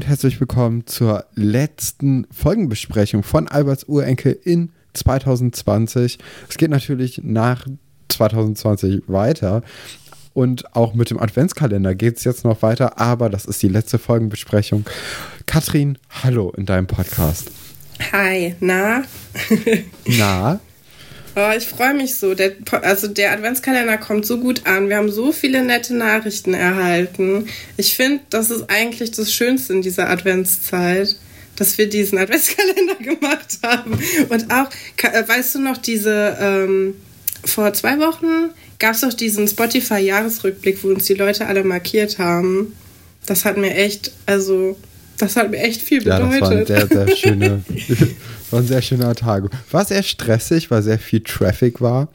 und 0.00 0.08
herzlich 0.08 0.40
willkommen 0.40 0.86
zur 0.86 1.26
letzten 1.34 2.26
Folgenbesprechung 2.32 3.22
von 3.22 3.48
Alberts 3.48 3.84
Urenkel 3.84 4.32
in 4.32 4.72
2020. 4.94 6.18
Es 6.48 6.56
geht 6.56 6.70
natürlich 6.70 7.20
nach 7.22 7.66
2020 8.08 9.02
weiter 9.08 9.62
und 10.32 10.74
auch 10.74 10.94
mit 10.94 11.10
dem 11.10 11.20
Adventskalender 11.20 11.94
geht 11.94 12.16
es 12.16 12.24
jetzt 12.24 12.46
noch 12.46 12.62
weiter, 12.62 12.98
aber 12.98 13.28
das 13.28 13.44
ist 13.44 13.62
die 13.62 13.68
letzte 13.68 13.98
Folgenbesprechung. 13.98 14.86
Katrin, 15.44 15.98
hallo 16.08 16.50
in 16.56 16.64
deinem 16.64 16.86
Podcast. 16.86 17.50
Hi, 18.10 18.54
na? 18.58 19.02
na? 20.06 20.60
Oh, 21.36 21.50
ich 21.56 21.66
freue 21.66 21.94
mich 21.94 22.16
so. 22.16 22.34
Der, 22.34 22.52
also 22.82 23.06
der 23.06 23.32
Adventskalender 23.32 23.98
kommt 23.98 24.26
so 24.26 24.38
gut 24.38 24.66
an. 24.66 24.88
Wir 24.88 24.96
haben 24.96 25.10
so 25.10 25.30
viele 25.32 25.62
nette 25.62 25.94
Nachrichten 25.94 26.54
erhalten. 26.54 27.46
Ich 27.76 27.94
finde, 27.94 28.20
das 28.30 28.50
ist 28.50 28.68
eigentlich 28.68 29.12
das 29.12 29.32
Schönste 29.32 29.74
in 29.74 29.82
dieser 29.82 30.10
Adventszeit, 30.10 31.16
dass 31.56 31.78
wir 31.78 31.88
diesen 31.88 32.18
Adventskalender 32.18 32.96
gemacht 32.96 33.58
haben. 33.62 33.98
Und 34.28 34.52
auch, 34.52 34.68
äh, 35.02 35.28
weißt 35.28 35.54
du 35.54 35.58
noch, 35.60 35.78
diese 35.78 36.36
ähm, 36.40 36.94
vor 37.44 37.72
zwei 37.74 37.98
Wochen 38.00 38.50
gab 38.78 38.94
es 38.94 39.02
doch 39.02 39.12
diesen 39.12 39.46
Spotify-Jahresrückblick, 39.46 40.82
wo 40.82 40.88
uns 40.88 41.04
die 41.04 41.14
Leute 41.14 41.46
alle 41.46 41.62
markiert 41.62 42.18
haben. 42.18 42.76
Das 43.26 43.44
hat 43.44 43.56
mir 43.56 43.74
echt, 43.74 44.12
also 44.26 44.76
das 45.22 45.36
hat 45.36 45.50
mir 45.50 45.58
echt 45.58 45.82
viel 45.82 46.02
bedeutet. 46.02 46.30
Ja, 46.32 46.40
das 46.40 46.40
war 46.40 46.50
ein 46.50 46.66
sehr, 46.66 46.86
sehr 47.06 47.16
schöne, 47.16 47.62
war 48.50 48.60
ein 48.60 48.66
sehr 48.66 48.82
schöner 48.82 49.14
Tag. 49.14 49.44
War 49.70 49.84
sehr 49.84 50.02
stressig, 50.02 50.70
weil 50.70 50.82
sehr 50.82 50.98
viel 50.98 51.20
Traffic 51.20 51.80
war, 51.80 52.08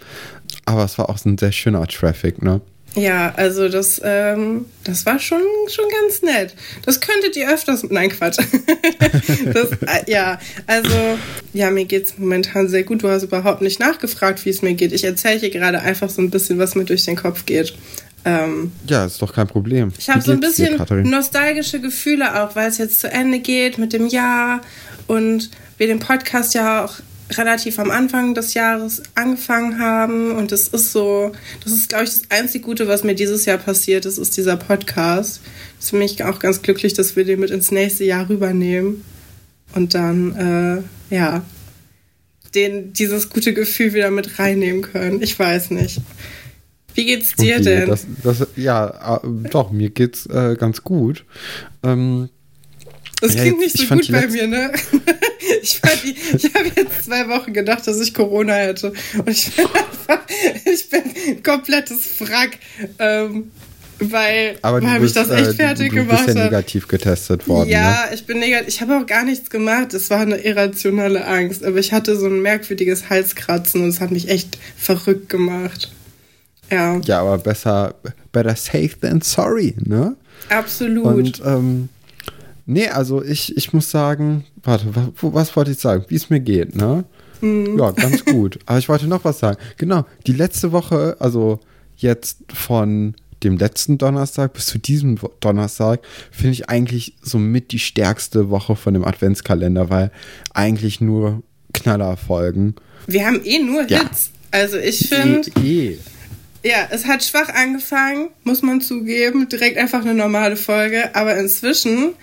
aber 0.65 0.83
es 0.83 0.97
war 0.97 1.09
auch 1.09 1.23
ein 1.25 1.37
sehr 1.37 1.51
schöner 1.51 1.85
Traffic, 1.87 2.41
ne? 2.41 2.61
Ja, 2.95 3.33
also 3.35 3.67
das, 3.67 3.99
ähm, 4.03 4.65
das 4.85 5.05
war 5.05 5.19
schon, 5.19 5.41
schon 5.67 5.85
ganz 5.89 6.21
nett. 6.21 6.55
Das 6.85 7.01
könntet 7.01 7.35
ihr 7.35 7.51
öfters. 7.53 7.83
Nein, 7.89 8.09
Quatsch. 8.09 8.37
das, 9.53 9.71
äh, 9.71 10.09
ja, 10.09 10.39
also, 10.65 10.95
ja, 11.53 11.71
mir 11.71 11.85
geht 11.85 12.05
es 12.05 12.17
momentan 12.17 12.69
sehr 12.69 12.83
gut. 12.83 13.03
Du 13.03 13.09
hast 13.09 13.23
überhaupt 13.23 13.61
nicht 13.61 13.81
nachgefragt, 13.81 14.45
wie 14.45 14.49
es 14.49 14.61
mir 14.61 14.75
geht. 14.75 14.93
Ich 14.93 15.03
erzähle 15.03 15.39
hier 15.39 15.49
gerade 15.49 15.81
einfach 15.81 16.09
so 16.09 16.21
ein 16.21 16.29
bisschen, 16.29 16.57
was 16.57 16.75
mir 16.75 16.85
durch 16.85 17.03
den 17.03 17.17
Kopf 17.17 17.45
geht. 17.45 17.75
Ähm, 18.25 18.71
ja, 18.87 19.05
ist 19.05 19.21
doch 19.21 19.33
kein 19.33 19.47
Problem. 19.47 19.93
Ich 19.99 20.09
habe 20.09 20.21
so 20.21 20.31
ein 20.31 20.39
bisschen 20.39 20.77
dir, 20.77 21.03
nostalgische 21.03 21.79
Gefühle 21.79 22.43
auch, 22.43 22.55
weil 22.55 22.69
es 22.69 22.79
jetzt 22.79 22.99
zu 22.99 23.11
Ende 23.11 23.39
geht 23.39 23.77
mit 23.77 23.93
dem 23.93 24.07
Jahr 24.07 24.61
und 25.05 25.51
wir 25.77 25.85
den 25.85 25.99
Podcast 25.99 26.55
ja 26.55 26.83
auch 26.83 26.95
relativ 27.33 27.77
am 27.79 27.91
Anfang 27.91 28.33
des 28.33 28.55
Jahres 28.55 29.03
angefangen 29.13 29.79
haben 29.79 30.31
und 30.31 30.51
das 30.51 30.67
ist 30.67 30.91
so, 30.91 31.31
das 31.63 31.73
ist 31.73 31.89
glaube 31.89 32.05
ich 32.05 32.11
das 32.11 32.21
einzig 32.29 32.63
Gute, 32.63 32.87
was 32.87 33.03
mir 33.03 33.15
dieses 33.15 33.45
Jahr 33.45 33.57
passiert 33.57 34.05
ist, 34.05 34.17
ist 34.17 34.37
dieser 34.37 34.57
Podcast. 34.57 35.41
Das 35.75 35.85
ist 35.85 35.89
für 35.91 35.97
mich 35.97 36.23
auch 36.23 36.39
ganz 36.39 36.61
glücklich, 36.63 36.93
dass 36.93 37.15
wir 37.15 37.25
den 37.25 37.39
mit 37.39 37.51
ins 37.51 37.71
nächste 37.71 38.05
Jahr 38.05 38.27
rübernehmen 38.27 39.03
und 39.73 39.93
dann 39.93 40.83
äh, 41.11 41.15
ja 41.15 41.43
den 42.55 42.93
dieses 42.93 43.29
gute 43.29 43.53
Gefühl 43.53 43.93
wieder 43.93 44.09
mit 44.09 44.39
reinnehmen 44.39 44.81
können. 44.81 45.21
Ich 45.21 45.37
weiß 45.37 45.71
nicht. 45.71 46.01
Wie 46.95 47.05
geht's 47.05 47.33
dir 47.35 47.55
okay, 47.55 47.63
denn? 47.63 47.89
Das, 47.89 48.05
das, 48.23 48.47
ja, 48.55 49.17
äh, 49.17 49.49
doch, 49.49 49.71
mir 49.71 49.89
geht's 49.89 50.25
äh, 50.27 50.55
ganz 50.57 50.83
gut. 50.83 51.25
Ähm, 51.83 52.29
das 53.21 53.33
ja, 53.35 53.41
klingt 53.41 53.61
jetzt, 53.61 53.77
nicht 53.77 53.89
so 53.89 53.95
gut 53.95 54.11
bei 54.11 54.27
mir, 54.27 54.47
ne? 54.47 54.71
ich 55.61 55.81
ich 56.33 56.53
habe 56.53 56.71
jetzt 56.75 57.05
zwei 57.05 57.27
Wochen 57.29 57.53
gedacht, 57.53 57.87
dass 57.87 57.99
ich 57.99 58.13
Corona 58.13 58.53
hätte. 58.53 58.93
Und 59.17 59.29
ich 59.29 59.55
bin 59.55 59.65
einfach, 59.73 60.25
ich 60.65 60.89
bin 60.89 61.43
komplettes 61.43 62.05
Frack. 62.05 62.57
Ähm, 62.99 63.51
weil, 63.99 64.57
Aber 64.61 64.81
weil 64.81 64.99
mich 64.99 65.13
das 65.13 65.29
echt 65.29 65.51
äh, 65.51 65.53
fertig 65.53 65.89
du, 65.89 65.95
du 65.95 66.05
gemacht 66.05 66.25
bist 66.25 66.37
ja 66.37 66.43
negativ 66.43 66.87
getestet 66.87 67.47
worden. 67.47 67.69
Ja, 67.69 68.07
ne? 68.09 68.13
ich 68.13 68.25
bin 68.25 68.39
negativ. 68.39 68.67
Ich 68.67 68.81
habe 68.81 68.97
auch 68.97 69.05
gar 69.05 69.23
nichts 69.23 69.49
gemacht. 69.49 69.93
Es 69.93 70.09
war 70.09 70.19
eine 70.19 70.37
irrationale 70.37 71.25
Angst. 71.25 71.63
Aber 71.63 71.77
ich 71.77 71.93
hatte 71.93 72.17
so 72.17 72.25
ein 72.25 72.41
merkwürdiges 72.41 73.09
Halskratzen 73.09 73.83
und 73.83 73.89
es 73.89 74.01
hat 74.01 74.11
mich 74.11 74.27
echt 74.27 74.57
verrückt 74.75 75.29
gemacht. 75.29 75.94
Ja. 76.71 76.99
Ja, 77.05 77.21
aber 77.21 77.37
besser, 77.37 77.95
better 78.31 78.55
safe 78.55 78.91
than 78.99 79.21
sorry, 79.21 79.75
ne? 79.85 80.15
Absolut. 80.49 81.05
Und, 81.05 81.41
ähm, 81.45 81.89
nee, 82.65 82.87
also 82.87 83.23
ich, 83.23 83.55
ich 83.57 83.73
muss 83.73 83.89
sagen, 83.89 84.45
warte, 84.63 84.87
was, 84.95 85.05
was 85.21 85.55
wollte 85.55 85.71
ich 85.71 85.79
sagen? 85.79 86.05
Wie 86.07 86.15
es 86.15 86.29
mir 86.29 86.39
geht, 86.39 86.75
ne? 86.75 87.05
Mhm. 87.41 87.77
Ja, 87.77 87.91
ganz 87.91 88.25
gut. 88.25 88.59
aber 88.65 88.79
ich 88.79 88.89
wollte 88.89 89.07
noch 89.07 89.23
was 89.23 89.39
sagen. 89.39 89.57
Genau, 89.77 90.05
die 90.27 90.33
letzte 90.33 90.71
Woche, 90.71 91.15
also 91.19 91.59
jetzt 91.97 92.39
von 92.53 93.15
dem 93.43 93.57
letzten 93.57 93.97
Donnerstag 93.97 94.53
bis 94.53 94.65
zu 94.65 94.79
diesem 94.79 95.19
Donnerstag, 95.39 96.01
finde 96.31 96.53
ich 96.53 96.69
eigentlich 96.69 97.15
somit 97.21 97.71
die 97.71 97.79
stärkste 97.79 98.49
Woche 98.49 98.75
von 98.75 98.93
dem 98.93 99.05
Adventskalender, 99.05 99.89
weil 99.89 100.11
eigentlich 100.53 101.01
nur 101.01 101.43
Knaller 101.73 102.17
folgen. 102.17 102.75
Wir 103.07 103.25
haben 103.25 103.41
eh 103.43 103.59
nur 103.59 103.81
Hits. 103.81 103.91
Ja. 103.91 104.01
Also 104.51 104.77
ich 104.77 105.09
finde. 105.09 105.49
Eh, 105.61 105.89
eh. 105.89 105.97
Ja, 106.65 106.87
es 106.89 107.05
hat 107.05 107.23
schwach 107.23 107.49
angefangen, 107.49 108.29
muss 108.43 108.63
man 108.63 108.81
zugeben. 108.81 109.47
Direkt 109.47 109.77
einfach 109.77 110.01
eine 110.01 110.15
normale 110.15 110.55
Folge. 110.55 111.13
Aber 111.13 111.37
inzwischen 111.37 112.13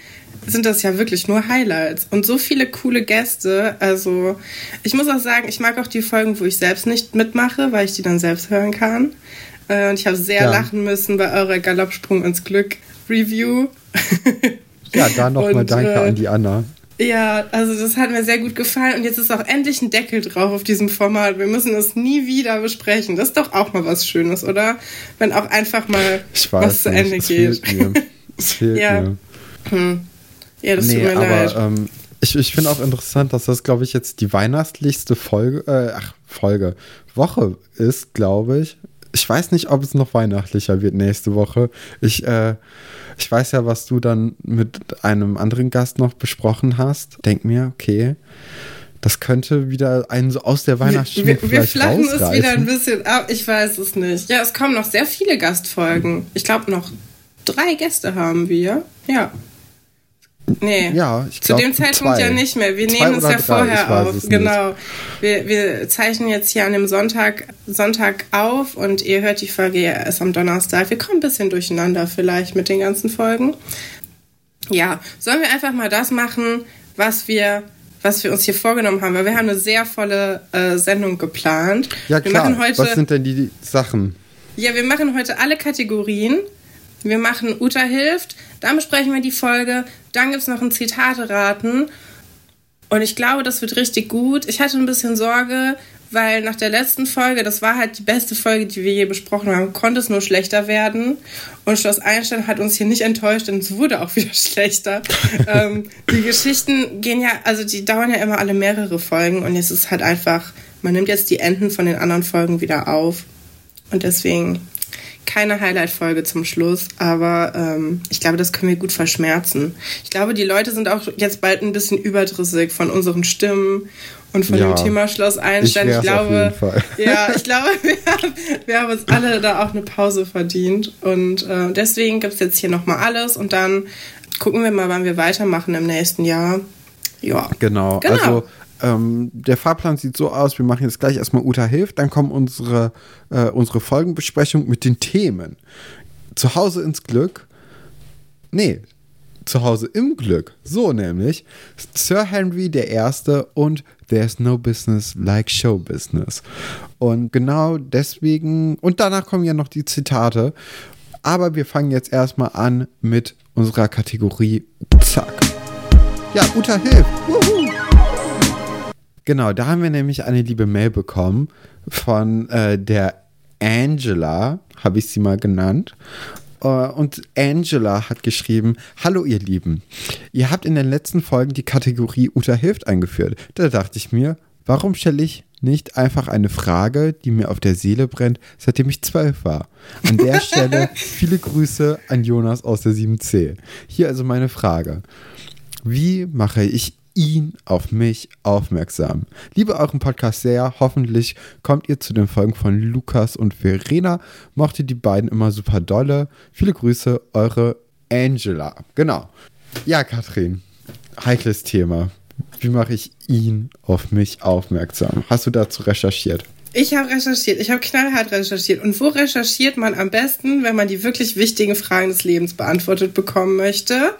sind 0.44 0.66
das 0.66 0.82
ja 0.82 0.98
wirklich 0.98 1.28
nur 1.28 1.46
Highlights 1.46 2.08
und 2.10 2.26
so 2.26 2.38
viele 2.38 2.66
coole 2.66 3.02
Gäste. 3.02 3.76
Also 3.78 4.36
ich 4.82 4.94
muss 4.94 5.08
auch 5.08 5.20
sagen, 5.20 5.46
ich 5.48 5.60
mag 5.60 5.78
auch 5.78 5.86
die 5.86 6.02
Folgen, 6.02 6.40
wo 6.40 6.44
ich 6.44 6.56
selbst 6.56 6.88
nicht 6.88 7.14
mitmache, 7.14 7.70
weil 7.70 7.84
ich 7.84 7.92
die 7.92 8.02
dann 8.02 8.18
selbst 8.18 8.50
hören 8.50 8.72
kann. 8.72 9.12
Äh, 9.68 9.90
und 9.90 10.00
ich 10.00 10.08
habe 10.08 10.16
sehr 10.16 10.42
ja. 10.42 10.50
lachen 10.50 10.82
müssen 10.82 11.18
bei 11.18 11.32
eurer 11.32 11.60
Galoppsprung 11.60 12.24
ins 12.24 12.42
Glück 12.42 12.78
Review. 13.08 13.68
Ja, 14.92 15.08
da 15.08 15.30
nochmal 15.30 15.64
Danke 15.66 15.92
äh, 15.92 16.08
an 16.08 16.14
die 16.16 16.26
Anna. 16.26 16.64
Ja, 17.08 17.46
also 17.52 17.74
das 17.74 17.96
hat 17.96 18.10
mir 18.10 18.24
sehr 18.24 18.38
gut 18.38 18.54
gefallen 18.54 18.96
und 18.96 19.04
jetzt 19.04 19.18
ist 19.18 19.30
auch 19.30 19.44
endlich 19.46 19.82
ein 19.82 19.90
Deckel 19.90 20.20
drauf 20.20 20.52
auf 20.52 20.64
diesem 20.64 20.88
Format. 20.88 21.38
Wir 21.38 21.46
müssen 21.46 21.74
es 21.74 21.96
nie 21.96 22.26
wieder 22.26 22.60
besprechen. 22.60 23.16
Das 23.16 23.28
ist 23.28 23.36
doch 23.36 23.52
auch 23.52 23.72
mal 23.72 23.84
was 23.84 24.06
Schönes, 24.06 24.44
oder? 24.44 24.78
Wenn 25.18 25.32
auch 25.32 25.46
einfach 25.50 25.88
mal 25.88 26.24
was 26.50 26.82
zu 26.82 26.90
nicht. 26.90 26.98
Ende 26.98 27.16
es 27.16 27.28
geht. 27.28 27.66
Fehlt 27.66 27.94
mir. 27.94 28.02
Es 28.36 28.52
fehlt 28.52 28.78
ja. 28.78 29.00
mir. 29.00 29.16
Hm. 29.70 30.00
Ja, 30.62 30.76
das 30.76 30.86
nee, 30.86 30.94
tut 30.94 31.02
mir 31.02 31.16
aber, 31.16 31.28
leid. 31.28 31.54
Ähm, 31.56 31.88
ich, 32.20 32.36
ich 32.36 32.54
finde 32.54 32.70
auch 32.70 32.80
interessant, 32.80 33.32
dass 33.32 33.46
das, 33.46 33.62
glaube 33.64 33.84
ich, 33.84 33.92
jetzt 33.92 34.20
die 34.20 34.32
weihnachtlichste 34.32 35.16
Folge, 35.16 35.64
äh, 35.66 35.92
ach, 35.94 36.14
Folge, 36.26 36.76
Woche 37.14 37.56
ist, 37.76 38.14
glaube 38.14 38.60
ich. 38.60 38.78
Ich 39.12 39.28
weiß 39.28 39.50
nicht, 39.52 39.70
ob 39.70 39.82
es 39.82 39.94
noch 39.94 40.14
weihnachtlicher 40.14 40.80
wird 40.80 40.94
nächste 40.94 41.34
Woche. 41.34 41.68
Ich, 42.00 42.26
äh, 42.26 42.54
ich 43.18 43.30
weiß 43.30 43.52
ja, 43.52 43.66
was 43.66 43.86
du 43.86 44.00
dann 44.00 44.34
mit 44.42 45.04
einem 45.04 45.36
anderen 45.36 45.70
Gast 45.70 45.98
noch 45.98 46.14
besprochen 46.14 46.78
hast. 46.78 47.18
Denk 47.24 47.44
mir, 47.44 47.72
okay, 47.74 48.16
das 49.00 49.20
könnte 49.20 49.70
wieder 49.70 50.10
einen 50.10 50.30
so 50.30 50.42
aus 50.42 50.64
der 50.64 50.78
Weihnachtsstimmung 50.78 51.42
wir, 51.42 51.42
wir, 51.42 51.50
wir 51.50 51.62
flachen 51.64 52.04
rausreißen. 52.04 52.26
es 52.26 52.38
wieder 52.38 52.50
ein 52.52 52.66
bisschen 52.66 53.06
ab. 53.06 53.26
Ich 53.30 53.46
weiß 53.46 53.78
es 53.78 53.96
nicht. 53.96 54.28
Ja, 54.30 54.40
es 54.42 54.54
kommen 54.54 54.74
noch 54.74 54.84
sehr 54.84 55.06
viele 55.06 55.38
Gastfolgen. 55.38 56.26
Ich 56.34 56.44
glaube, 56.44 56.70
noch 56.70 56.90
drei 57.44 57.74
Gäste 57.74 58.14
haben 58.14 58.48
wir. 58.48 58.84
Ja. 59.08 59.32
Nee, 60.60 60.90
ja, 60.92 61.26
ich 61.30 61.40
zu 61.40 61.54
dem 61.54 61.72
Zeitpunkt 61.72 62.16
zwei. 62.16 62.20
ja 62.20 62.30
nicht 62.30 62.56
mehr. 62.56 62.76
Wir 62.76 62.88
zwei 62.88 63.04
nehmen 63.04 63.18
es 63.18 63.24
ja 63.24 63.30
drei, 63.30 63.38
vorher 63.38 63.90
auf. 63.90 64.28
Genau. 64.28 64.74
Wir, 65.20 65.48
wir 65.48 65.88
zeichnen 65.88 66.28
jetzt 66.28 66.50
hier 66.50 66.66
an 66.66 66.72
dem 66.72 66.88
Sonntag, 66.88 67.48
Sonntag 67.66 68.24
auf 68.32 68.74
und 68.74 69.02
ihr 69.02 69.22
hört 69.22 69.40
die 69.40 69.48
Folge 69.48 69.80
ja 69.80 69.92
erst 69.92 70.20
am 70.20 70.32
Donnerstag. 70.32 70.90
Wir 70.90 70.98
kommen 70.98 71.18
ein 71.18 71.20
bisschen 71.20 71.48
durcheinander 71.50 72.06
vielleicht 72.06 72.54
mit 72.54 72.68
den 72.68 72.80
ganzen 72.80 73.08
Folgen. 73.08 73.54
Ja, 74.68 75.00
sollen 75.18 75.40
wir 75.40 75.50
einfach 75.50 75.72
mal 75.72 75.88
das 75.88 76.10
machen, 76.10 76.64
was 76.96 77.28
wir 77.28 77.62
was 78.02 78.24
wir 78.24 78.32
uns 78.32 78.42
hier 78.42 78.54
vorgenommen 78.54 79.00
haben, 79.00 79.14
weil 79.14 79.24
wir 79.24 79.36
haben 79.36 79.48
eine 79.48 79.56
sehr 79.56 79.86
volle 79.86 80.40
äh, 80.50 80.76
Sendung 80.76 81.18
geplant. 81.18 81.88
Ja 82.08 82.20
klar, 82.20 82.58
heute, 82.58 82.78
was 82.78 82.94
sind 82.94 83.10
denn 83.10 83.22
die 83.22 83.50
Sachen? 83.62 84.16
Ja, 84.56 84.74
wir 84.74 84.82
machen 84.82 85.16
heute 85.16 85.38
alle 85.38 85.56
Kategorien. 85.56 86.40
Wir 87.04 87.18
machen 87.18 87.56
Uta 87.60 87.80
hilft, 87.80 88.36
dann 88.60 88.76
besprechen 88.76 89.12
wir 89.12 89.20
die 89.20 89.32
Folge, 89.32 89.84
dann 90.12 90.30
gibt 90.30 90.42
es 90.42 90.48
noch 90.48 90.62
ein 90.62 90.70
Zitate-Raten. 90.70 91.90
Und 92.88 93.00
ich 93.00 93.16
glaube, 93.16 93.42
das 93.42 93.62
wird 93.62 93.76
richtig 93.76 94.08
gut. 94.08 94.46
Ich 94.46 94.60
hatte 94.60 94.76
ein 94.76 94.84
bisschen 94.84 95.16
Sorge, 95.16 95.76
weil 96.10 96.42
nach 96.42 96.56
der 96.56 96.68
letzten 96.68 97.06
Folge, 97.06 97.42
das 97.42 97.62
war 97.62 97.78
halt 97.78 97.98
die 97.98 98.02
beste 98.02 98.34
Folge, 98.34 98.66
die 98.66 98.84
wir 98.84 98.92
je 98.92 99.06
besprochen 99.06 99.54
haben, 99.56 99.72
konnte 99.72 99.98
es 99.98 100.10
nur 100.10 100.20
schlechter 100.20 100.66
werden. 100.66 101.16
Und 101.64 101.78
Schloss 101.78 102.00
Einstein 102.00 102.46
hat 102.46 102.60
uns 102.60 102.76
hier 102.76 102.86
nicht 102.86 103.00
enttäuscht, 103.00 103.48
denn 103.48 103.58
es 103.58 103.76
wurde 103.76 104.02
auch 104.02 104.14
wieder 104.16 104.34
schlechter. 104.34 105.00
ähm, 105.46 105.84
die 106.10 106.22
Geschichten 106.22 107.00
gehen 107.00 107.22
ja, 107.22 107.30
also 107.44 107.64
die 107.64 107.84
dauern 107.84 108.10
ja 108.10 108.16
immer 108.16 108.38
alle 108.38 108.52
mehrere 108.52 108.98
Folgen 108.98 109.42
und 109.42 109.56
es 109.56 109.70
ist 109.70 109.90
halt 109.90 110.02
einfach, 110.02 110.52
man 110.82 110.92
nimmt 110.92 111.08
jetzt 111.08 111.30
die 111.30 111.38
Enden 111.38 111.70
von 111.70 111.86
den 111.86 111.96
anderen 111.96 112.22
Folgen 112.22 112.60
wieder 112.60 112.88
auf. 112.88 113.24
Und 113.90 114.02
deswegen 114.02 114.60
keine 115.26 115.60
Highlight-Folge 115.60 116.24
zum 116.24 116.44
Schluss, 116.44 116.88
aber 116.98 117.52
ähm, 117.54 118.02
ich 118.10 118.20
glaube, 118.20 118.36
das 118.36 118.52
können 118.52 118.70
wir 118.70 118.76
gut 118.76 118.92
verschmerzen. 118.92 119.74
Ich 120.04 120.10
glaube, 120.10 120.34
die 120.34 120.44
Leute 120.44 120.72
sind 120.72 120.88
auch 120.88 121.08
jetzt 121.16 121.40
bald 121.40 121.62
ein 121.62 121.72
bisschen 121.72 121.98
überdrüssig 121.98 122.72
von 122.72 122.90
unseren 122.90 123.24
Stimmen 123.24 123.88
und 124.32 124.44
von 124.46 124.58
ja, 124.58 124.72
dem 124.72 124.76
Thema 124.76 125.08
Schloss 125.08 125.38
Einstein. 125.38 125.88
Ich, 125.88 125.96
ich 125.96 126.02
glaube, 126.02 126.52
ja, 126.98 127.28
ich 127.34 127.44
glaube, 127.44 127.68
wir 127.82 127.96
haben, 128.12 128.34
wir 128.66 128.80
haben 128.80 128.92
uns 128.92 129.08
alle 129.08 129.40
da 129.40 129.64
auch 129.64 129.72
eine 129.72 129.82
Pause 129.82 130.26
verdient 130.26 130.92
und 131.00 131.48
äh, 131.48 131.72
deswegen 131.72 132.20
gibt 132.20 132.34
es 132.34 132.40
jetzt 132.40 132.58
hier 132.58 132.70
nochmal 132.70 132.98
alles 132.98 133.36
und 133.36 133.52
dann 133.52 133.84
gucken 134.38 134.62
wir 134.62 134.70
mal, 134.70 134.88
wann 134.88 135.04
wir 135.04 135.16
weitermachen 135.16 135.74
im 135.74 135.86
nächsten 135.86 136.24
Jahr. 136.24 136.60
Ja. 137.20 137.48
Genau. 137.58 138.00
Genau. 138.00 138.14
Also 138.14 138.44
ähm, 138.82 139.30
der 139.32 139.56
Fahrplan 139.56 139.96
sieht 139.96 140.16
so 140.16 140.30
aus, 140.30 140.58
wir 140.58 140.64
machen 140.64 140.82
jetzt 140.82 141.00
gleich 141.00 141.16
erstmal 141.16 141.42
Uta 141.42 141.64
hilft, 141.64 141.98
dann 141.98 142.10
kommen 142.10 142.30
unsere, 142.30 142.92
äh, 143.30 143.48
unsere 143.50 143.80
Folgenbesprechung 143.80 144.68
mit 144.68 144.84
den 144.84 145.00
Themen. 145.00 145.56
Zu 146.34 146.54
Hause 146.54 146.82
ins 146.82 147.02
Glück. 147.02 147.46
Nee, 148.50 148.82
zu 149.44 149.62
Hause 149.62 149.88
im 149.92 150.16
Glück. 150.16 150.54
So 150.64 150.92
nämlich 150.92 151.44
Sir 151.94 152.24
Henry 152.24 152.70
der 152.70 152.88
Erste 152.88 153.46
und 153.54 153.84
There's 154.08 154.38
no 154.38 154.58
business 154.58 155.14
like 155.14 155.48
show 155.48 155.78
business. 155.78 156.42
Und 156.98 157.32
genau 157.32 157.78
deswegen, 157.78 158.76
und 158.76 159.00
danach 159.00 159.24
kommen 159.24 159.44
ja 159.44 159.54
noch 159.54 159.68
die 159.68 159.86
Zitate. 159.86 160.52
Aber 161.22 161.54
wir 161.54 161.64
fangen 161.64 161.90
jetzt 161.90 162.12
erstmal 162.12 162.50
an 162.52 162.88
mit 163.00 163.36
unserer 163.54 163.88
Kategorie 163.88 164.64
Zack. 165.00 165.32
Ja, 166.34 166.44
Uta 166.54 166.76
hilft. 166.76 167.08
Wuhu. 167.26 167.91
Genau, 169.24 169.52
da 169.52 169.66
haben 169.66 169.82
wir 169.82 169.90
nämlich 169.90 170.24
eine 170.24 170.42
liebe 170.42 170.66
Mail 170.66 170.90
bekommen 170.90 171.48
von 171.88 172.48
äh, 172.50 172.78
der 172.78 173.22
Angela, 173.60 174.58
habe 174.82 174.98
ich 174.98 175.08
sie 175.08 175.20
mal 175.20 175.36
genannt. 175.36 175.94
Äh, 176.62 176.66
Und 176.66 177.22
Angela 177.36 178.08
hat 178.08 178.22
geschrieben: 178.22 178.76
Hallo, 179.02 179.24
ihr 179.24 179.38
Lieben. 179.38 179.82
Ihr 180.32 180.50
habt 180.50 180.64
in 180.64 180.74
den 180.74 180.90
letzten 180.90 181.22
Folgen 181.22 181.52
die 181.54 181.62
Kategorie 181.62 182.30
Uta 182.34 182.54
hilft 182.54 182.86
eingeführt. 182.86 183.36
Da 183.54 183.68
dachte 183.68 183.98
ich 183.98 184.10
mir, 184.12 184.36
warum 184.66 184.94
stelle 184.94 185.22
ich 185.22 185.44
nicht 185.60 185.96
einfach 185.96 186.26
eine 186.26 186.48
Frage, 186.48 187.12
die 187.12 187.30
mir 187.30 187.48
auf 187.48 187.60
der 187.60 187.76
Seele 187.76 188.08
brennt, 188.08 188.40
seitdem 188.58 188.88
ich 188.88 189.02
zwölf 189.02 189.44
war? 189.44 189.68
An 190.08 190.16
der 190.16 190.40
Stelle 190.40 190.90
viele 190.94 191.38
Grüße 191.38 192.00
an 192.08 192.24
Jonas 192.24 192.64
aus 192.64 192.80
der 192.80 192.92
7C. 192.92 193.56
Hier 193.86 194.08
also 194.08 194.24
meine 194.24 194.48
Frage. 194.48 195.02
Wie 195.84 196.26
mache 196.26 196.64
ich 196.64 196.94
ihn 197.14 197.54
auf 197.64 197.92
mich 197.92 198.28
aufmerksam? 198.42 199.22
Liebe 199.54 199.78
euren 199.78 199.98
Podcast 199.98 200.42
sehr. 200.42 200.74
Hoffentlich 200.80 201.36
kommt 201.62 201.88
ihr 201.88 202.00
zu 202.00 202.12
den 202.12 202.28
Folgen 202.28 202.54
von 202.54 202.78
Lukas 202.80 203.36
und 203.36 203.54
Verena. 203.54 204.20
Mochte 204.54 204.84
die 204.84 204.94
beiden 204.94 205.28
immer 205.28 205.50
super 205.50 205.80
dolle. 205.80 206.28
Viele 206.52 206.72
Grüße, 206.72 207.20
eure 207.32 207.76
Angela. 208.10 208.76
Genau. 208.94 209.28
Ja, 209.86 210.04
Katrin. 210.04 210.62
Heikles 211.24 211.62
Thema. 211.62 212.10
Wie 212.60 212.68
mache 212.68 212.94
ich 212.94 213.12
ihn 213.26 213.70
auf 213.82 214.12
mich 214.12 214.42
aufmerksam? 214.42 215.24
Hast 215.28 215.46
du 215.46 215.50
dazu 215.50 215.82
recherchiert? 215.82 216.44
Ich 216.74 216.94
habe 216.94 217.10
recherchiert, 217.10 217.60
ich 217.60 217.70
habe 217.70 217.80
knallhart 217.80 218.32
recherchiert. 218.32 218.82
Und 218.82 218.98
wo 218.98 219.08
recherchiert 219.08 219.76
man 219.76 219.94
am 219.94 220.10
besten, 220.10 220.62
wenn 220.62 220.74
man 220.74 220.88
die 220.88 221.02
wirklich 221.02 221.36
wichtigen 221.36 221.74
Fragen 221.74 222.08
des 222.08 222.24
Lebens 222.24 222.54
beantwortet 222.54 223.12
bekommen 223.12 223.56
möchte? 223.56 224.14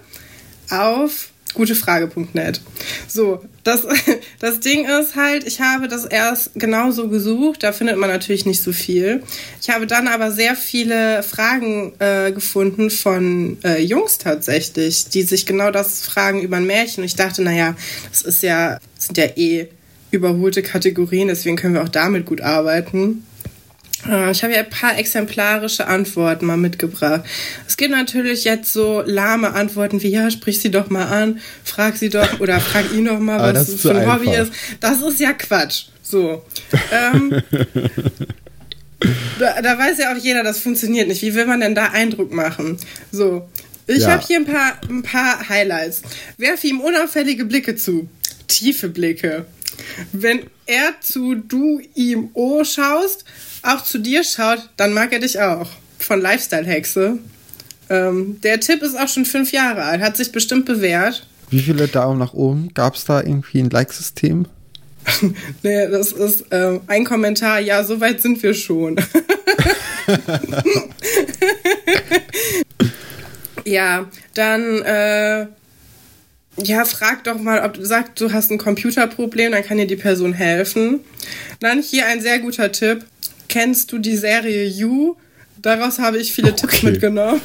Auf 0.70 1.31
gutefrage.net. 1.54 2.60
So, 3.08 3.42
das, 3.64 3.86
das 4.40 4.60
Ding 4.60 4.86
ist 4.86 5.16
halt, 5.16 5.44
ich 5.46 5.60
habe 5.60 5.88
das 5.88 6.04
erst 6.04 6.50
genauso 6.54 7.08
gesucht, 7.08 7.62
da 7.62 7.72
findet 7.72 7.96
man 7.96 8.10
natürlich 8.10 8.46
nicht 8.46 8.62
so 8.62 8.72
viel. 8.72 9.22
Ich 9.60 9.70
habe 9.70 9.86
dann 9.86 10.08
aber 10.08 10.30
sehr 10.30 10.56
viele 10.56 11.22
Fragen 11.22 11.92
äh, 11.98 12.32
gefunden 12.32 12.90
von 12.90 13.58
äh, 13.64 13.82
Jungs 13.82 14.18
tatsächlich, 14.18 15.08
die 15.08 15.22
sich 15.22 15.46
genau 15.46 15.70
das 15.70 16.02
fragen 16.02 16.40
über 16.42 16.56
ein 16.56 16.66
Märchen. 16.66 17.02
Und 17.02 17.06
ich 17.06 17.16
dachte, 17.16 17.42
naja, 17.42 17.76
das 18.10 18.22
ist 18.22 18.42
ja, 18.42 18.78
das 18.96 19.06
sind 19.06 19.18
ja 19.18 19.26
eh 19.36 19.68
überholte 20.10 20.62
Kategorien, 20.62 21.28
deswegen 21.28 21.56
können 21.56 21.74
wir 21.74 21.82
auch 21.82 21.88
damit 21.88 22.26
gut 22.26 22.42
arbeiten. 22.42 23.24
Äh, 24.08 24.30
Ich 24.32 24.42
habe 24.42 24.52
ja 24.54 24.60
ein 24.60 24.70
paar 24.70 24.98
exemplarische 24.98 25.86
Antworten 25.86 26.46
mal 26.46 26.56
mitgebracht. 26.56 27.22
Es 27.66 27.76
gibt 27.76 27.90
natürlich 27.92 28.44
jetzt 28.44 28.72
so 28.72 29.02
lahme 29.06 29.52
Antworten 29.54 30.02
wie, 30.02 30.08
ja, 30.08 30.30
sprich 30.30 30.60
sie 30.60 30.70
doch 30.70 30.90
mal 30.90 31.06
an, 31.06 31.40
frag 31.64 31.96
sie 31.96 32.08
doch 32.08 32.40
oder 32.40 32.60
frag 32.60 32.92
ihn 32.92 33.04
doch 33.04 33.18
mal, 33.20 33.38
was 33.54 33.66
das 33.70 33.80
für 33.80 33.94
ein 33.94 34.10
Hobby 34.12 34.28
einfach. 34.30 34.42
ist. 34.42 34.52
Das 34.80 35.00
ist 35.02 35.20
ja 35.20 35.32
Quatsch. 35.32 35.84
So. 36.02 36.42
Ähm, 36.92 37.42
da, 39.38 39.60
da 39.62 39.78
weiß 39.78 39.98
ja 39.98 40.12
auch 40.12 40.18
jeder, 40.18 40.42
das 40.42 40.58
funktioniert 40.58 41.08
nicht. 41.08 41.22
Wie 41.22 41.34
will 41.34 41.46
man 41.46 41.60
denn 41.60 41.74
da 41.74 41.86
Eindruck 41.90 42.32
machen? 42.32 42.76
So. 43.10 43.48
Ich 43.86 44.02
Ja. 44.02 44.12
habe 44.12 44.24
hier 44.26 44.38
ein 44.38 44.44
paar, 44.46 44.78
ein 44.88 45.02
paar 45.02 45.48
Highlights. 45.48 46.02
Werf 46.38 46.62
ihm 46.64 46.80
unauffällige 46.80 47.44
Blicke 47.44 47.74
zu. 47.76 48.08
Tiefe 48.46 48.88
Blicke. 48.88 49.46
Wenn 50.12 50.40
er 50.66 50.94
zu 51.00 51.34
du 51.34 51.80
ihm 51.94 52.30
O 52.34 52.64
schaust, 52.64 53.24
auch 53.62 53.82
zu 53.82 53.98
dir 53.98 54.24
schaut, 54.24 54.68
dann 54.76 54.92
mag 54.92 55.12
er 55.12 55.20
dich 55.20 55.40
auch. 55.40 55.68
Von 55.98 56.20
Lifestyle 56.20 56.66
Hexe. 56.66 57.18
Ähm, 57.90 58.40
der 58.42 58.60
Tipp 58.60 58.82
ist 58.82 58.98
auch 58.98 59.08
schon 59.08 59.24
fünf 59.24 59.52
Jahre 59.52 59.84
alt, 59.84 60.00
hat 60.00 60.16
sich 60.16 60.32
bestimmt 60.32 60.66
bewährt. 60.66 61.26
Wie 61.50 61.60
viele 61.60 61.88
Daumen 61.88 62.18
nach 62.18 62.32
oben? 62.32 62.72
Gab 62.74 62.94
es 62.94 63.04
da 63.04 63.20
irgendwie 63.20 63.60
ein 63.60 63.70
Like-System? 63.70 64.46
Nee, 65.64 65.88
das 65.88 66.12
ist 66.12 66.44
ähm, 66.52 66.80
ein 66.86 67.04
Kommentar, 67.04 67.58
ja, 67.58 67.82
so 67.82 68.00
weit 68.00 68.22
sind 68.22 68.40
wir 68.42 68.54
schon. 68.54 68.96
ja, 73.64 74.06
dann, 74.34 74.82
äh, 74.82 75.46
ja, 76.56 76.84
frag 76.84 77.24
doch 77.24 77.38
mal, 77.38 77.64
ob 77.64 77.74
du 77.74 77.84
sagst, 77.84 78.20
du 78.20 78.32
hast 78.32 78.50
ein 78.50 78.58
Computerproblem, 78.58 79.52
dann 79.52 79.64
kann 79.64 79.78
dir 79.78 79.86
die 79.86 79.96
Person 79.96 80.32
helfen. 80.32 81.00
Dann 81.60 81.80
hier 81.82 82.06
ein 82.06 82.20
sehr 82.20 82.38
guter 82.40 82.70
Tipp. 82.72 83.04
Kennst 83.48 83.92
du 83.92 83.98
die 83.98 84.16
Serie 84.16 84.64
You? 84.64 85.16
Daraus 85.60 85.98
habe 85.98 86.18
ich 86.18 86.32
viele 86.32 86.54
Tipps 86.54 86.74
Okay. 86.78 86.90
mitgenommen. 86.90 87.40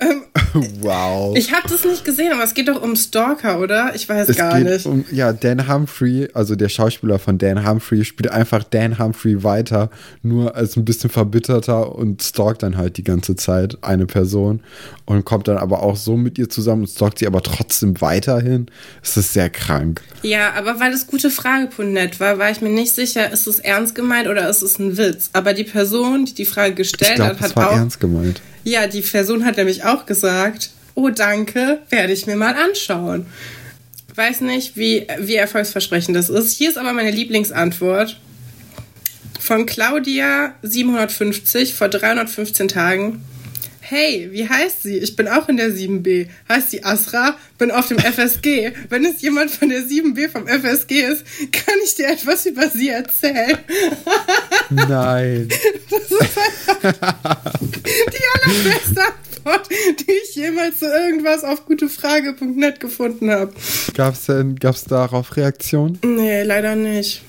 Ähm, 0.00 0.22
Wow. 0.80 1.36
ich 1.36 1.52
habe 1.52 1.66
das 1.68 1.84
nicht 1.84 2.04
gesehen, 2.04 2.32
aber 2.32 2.44
es 2.44 2.52
geht 2.54 2.68
doch 2.68 2.82
um 2.82 2.94
Stalker, 2.96 3.58
oder? 3.60 3.92
Ich 3.94 4.08
weiß 4.08 4.28
es 4.28 4.36
gar 4.36 4.58
nicht. 4.58 4.84
um, 4.86 5.04
ja, 5.10 5.32
Dan 5.32 5.66
Humphrey, 5.72 6.28
also 6.34 6.56
der 6.56 6.68
Schauspieler 6.68 7.18
von 7.18 7.38
Dan 7.38 7.66
Humphrey, 7.66 8.04
spielt 8.04 8.30
einfach 8.30 8.62
Dan 8.64 8.98
Humphrey 8.98 9.42
weiter, 9.42 9.90
nur 10.22 10.54
als 10.54 10.76
ein 10.76 10.84
bisschen 10.84 11.08
verbitterter 11.10 11.94
und 11.94 12.22
stalkt 12.22 12.62
dann 12.62 12.76
halt 12.76 12.96
die 12.98 13.04
ganze 13.04 13.34
Zeit 13.36 13.78
eine 13.82 14.06
Person 14.06 14.60
und 15.06 15.24
kommt 15.24 15.48
dann 15.48 15.56
aber 15.56 15.82
auch 15.82 15.96
so 15.96 16.16
mit 16.16 16.38
ihr 16.38 16.50
zusammen 16.50 16.82
und 16.82 16.88
stalkt 16.88 17.18
sie 17.20 17.26
aber 17.26 17.42
trotzdem 17.42 18.00
weiterhin. 18.00 18.66
Es 19.02 19.16
ist 19.16 19.32
sehr 19.32 19.48
krank. 19.48 20.02
Ja, 20.22 20.52
aber 20.52 20.80
weil 20.80 20.92
es 20.92 21.06
gute 21.06 21.30
Frage.net 21.30 22.20
war, 22.20 22.38
war 22.38 22.50
ich 22.50 22.60
mir 22.60 22.68
nicht 22.70 22.94
sicher, 22.94 23.30
ist 23.32 23.46
es 23.46 23.58
ernst 23.58 23.94
gemeint 23.94 24.28
oder 24.28 24.48
ist 24.48 24.62
es 24.62 24.78
ein 24.78 24.96
Witz. 24.98 25.30
Aber 25.32 25.54
die 25.54 25.64
Person, 25.64 26.26
die 26.26 26.34
die 26.34 26.44
Frage 26.44 26.74
gestellt 26.74 27.16
glaube, 27.16 27.30
hat, 27.32 27.40
hat 27.40 27.56
war 27.56 27.70
auch. 27.70 27.76
ernst 27.76 28.00
gemeint. 28.00 28.40
Ja, 28.64 28.86
die 28.86 29.00
Person 29.00 29.44
hat 29.44 29.56
nämlich 29.62 29.84
auch 29.84 30.06
gesagt, 30.06 30.70
oh 30.94 31.08
danke, 31.08 31.78
werde 31.88 32.12
ich 32.12 32.26
mir 32.26 32.36
mal 32.36 32.54
anschauen. 32.54 33.26
Weiß 34.14 34.42
nicht, 34.42 34.76
wie, 34.76 35.06
wie 35.20 35.36
erfolgsversprechend 35.36 36.16
das 36.16 36.28
ist. 36.28 36.52
Hier 36.52 36.68
ist 36.68 36.76
aber 36.76 36.92
meine 36.92 37.10
Lieblingsantwort. 37.10 38.20
Von 39.40 39.66
Claudia 39.66 40.54
750 40.62 41.74
vor 41.74 41.88
315 41.88 42.68
Tagen. 42.68 43.24
Hey, 43.80 44.28
wie 44.30 44.48
heißt 44.48 44.82
sie? 44.82 44.98
Ich 44.98 45.16
bin 45.16 45.28
auch 45.28 45.48
in 45.48 45.56
der 45.56 45.70
7b. 45.70 46.28
Heißt 46.48 46.70
sie 46.70 46.84
Asra? 46.84 47.36
Bin 47.58 47.70
auf 47.70 47.88
dem 47.88 47.98
FSG. 47.98 48.72
Wenn 48.88 49.04
es 49.04 49.20
jemand 49.22 49.50
von 49.50 49.68
der 49.68 49.80
7b 49.80 50.28
vom 50.28 50.46
FSG 50.46 51.02
ist, 51.02 51.24
kann 51.52 51.74
ich 51.84 51.96
dir 51.96 52.08
etwas 52.08 52.46
über 52.46 52.68
sie 52.68 52.90
erzählen. 52.90 53.58
Nein. 54.70 55.48
Die 56.82 58.24
allerbeste 58.34 59.02
Antwort, 59.44 59.68
die 59.70 60.12
ich 60.24 60.34
jemals 60.36 60.78
zu 60.78 60.86
irgendwas 60.86 61.44
auf 61.44 61.66
gutefrage.net 61.66 62.80
gefunden 62.80 63.30
habe. 63.30 63.52
Gab's 63.94 64.26
denn, 64.26 64.56
gab's 64.56 64.84
darauf 64.84 65.36
Reaktionen? 65.36 65.98
Nee, 66.04 66.42
leider 66.42 66.76
nicht. 66.76 67.22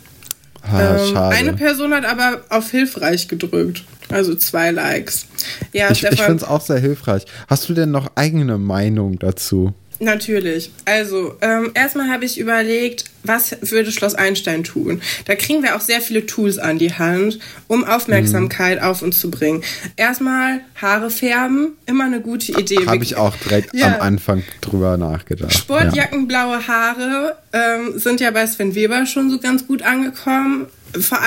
Ah, 0.62 0.96
Ähm, 0.98 1.13
schade. 1.13 1.36
eine 1.36 1.53
Person 1.53 1.93
hat 1.93 2.05
aber 2.05 2.43
auf 2.50 2.72
hilfreich 2.72 3.27
gedrückt. 3.27 3.84
Also 4.10 4.36
zwei 4.36 4.72
Likes. 4.72 5.25
Ja, 5.72 5.91
ich 5.91 6.03
ich 6.03 6.22
finde 6.22 6.38
es 6.38 6.43
auch 6.43 6.62
sehr 6.62 6.79
hilfreich. 6.79 7.25
Hast 7.48 7.67
du 7.67 7.74
denn 7.74 7.91
noch 7.91 8.12
eigene 8.15 8.58
Meinung 8.58 9.17
dazu? 9.20 9.74
Natürlich. 10.00 10.72
Also, 10.86 11.36
ähm, 11.42 11.72
erstmal 11.74 12.10
habe 12.10 12.26
ich 12.26 12.40
überlegt, 12.40 13.06
was 13.24 13.56
würde 13.62 13.92
Schloss 13.92 14.16
Einstein 14.16 14.64
tun? 14.64 15.02
Da 15.26 15.36
kriegen 15.36 15.64
wir 15.64 15.76
auch 15.76 15.82
sehr 15.82 16.02
viele 16.02 16.26
Tools 16.26 16.58
an 16.58 16.78
die 16.78 16.94
Hand, 16.94 17.40
um 17.68 17.84
Aufmerksamkeit 17.86 18.82
auf 18.82 19.02
uns 19.02 19.20
zu 19.20 19.32
bringen. 19.32 19.64
Erstmal 19.96 20.60
Haare 20.82 21.10
färben, 21.10 21.74
immer 21.86 22.06
eine 22.06 22.20
gute 22.22 22.52
Idee. 22.60 22.86
Habe 22.86 23.04
ich 23.04 23.16
auch 23.16 23.36
direkt 23.38 23.74
Ja. 23.74 23.96
am 23.96 24.02
Anfang 24.02 24.44
drüber 24.62 24.98
nachgedacht. 24.98 25.54
Sportjacken, 25.54 26.28
blaue 26.28 26.68
Haare 26.68 27.38
ähm, 27.54 27.98
sind 27.98 28.20
ja 28.20 28.32
bei 28.32 28.46
Sven 28.46 28.76
Weber 28.76 29.06
schon 29.06 29.30
so 29.30 29.40
ganz 29.40 29.66
gut 29.68 29.84
angekommen. 29.84 30.68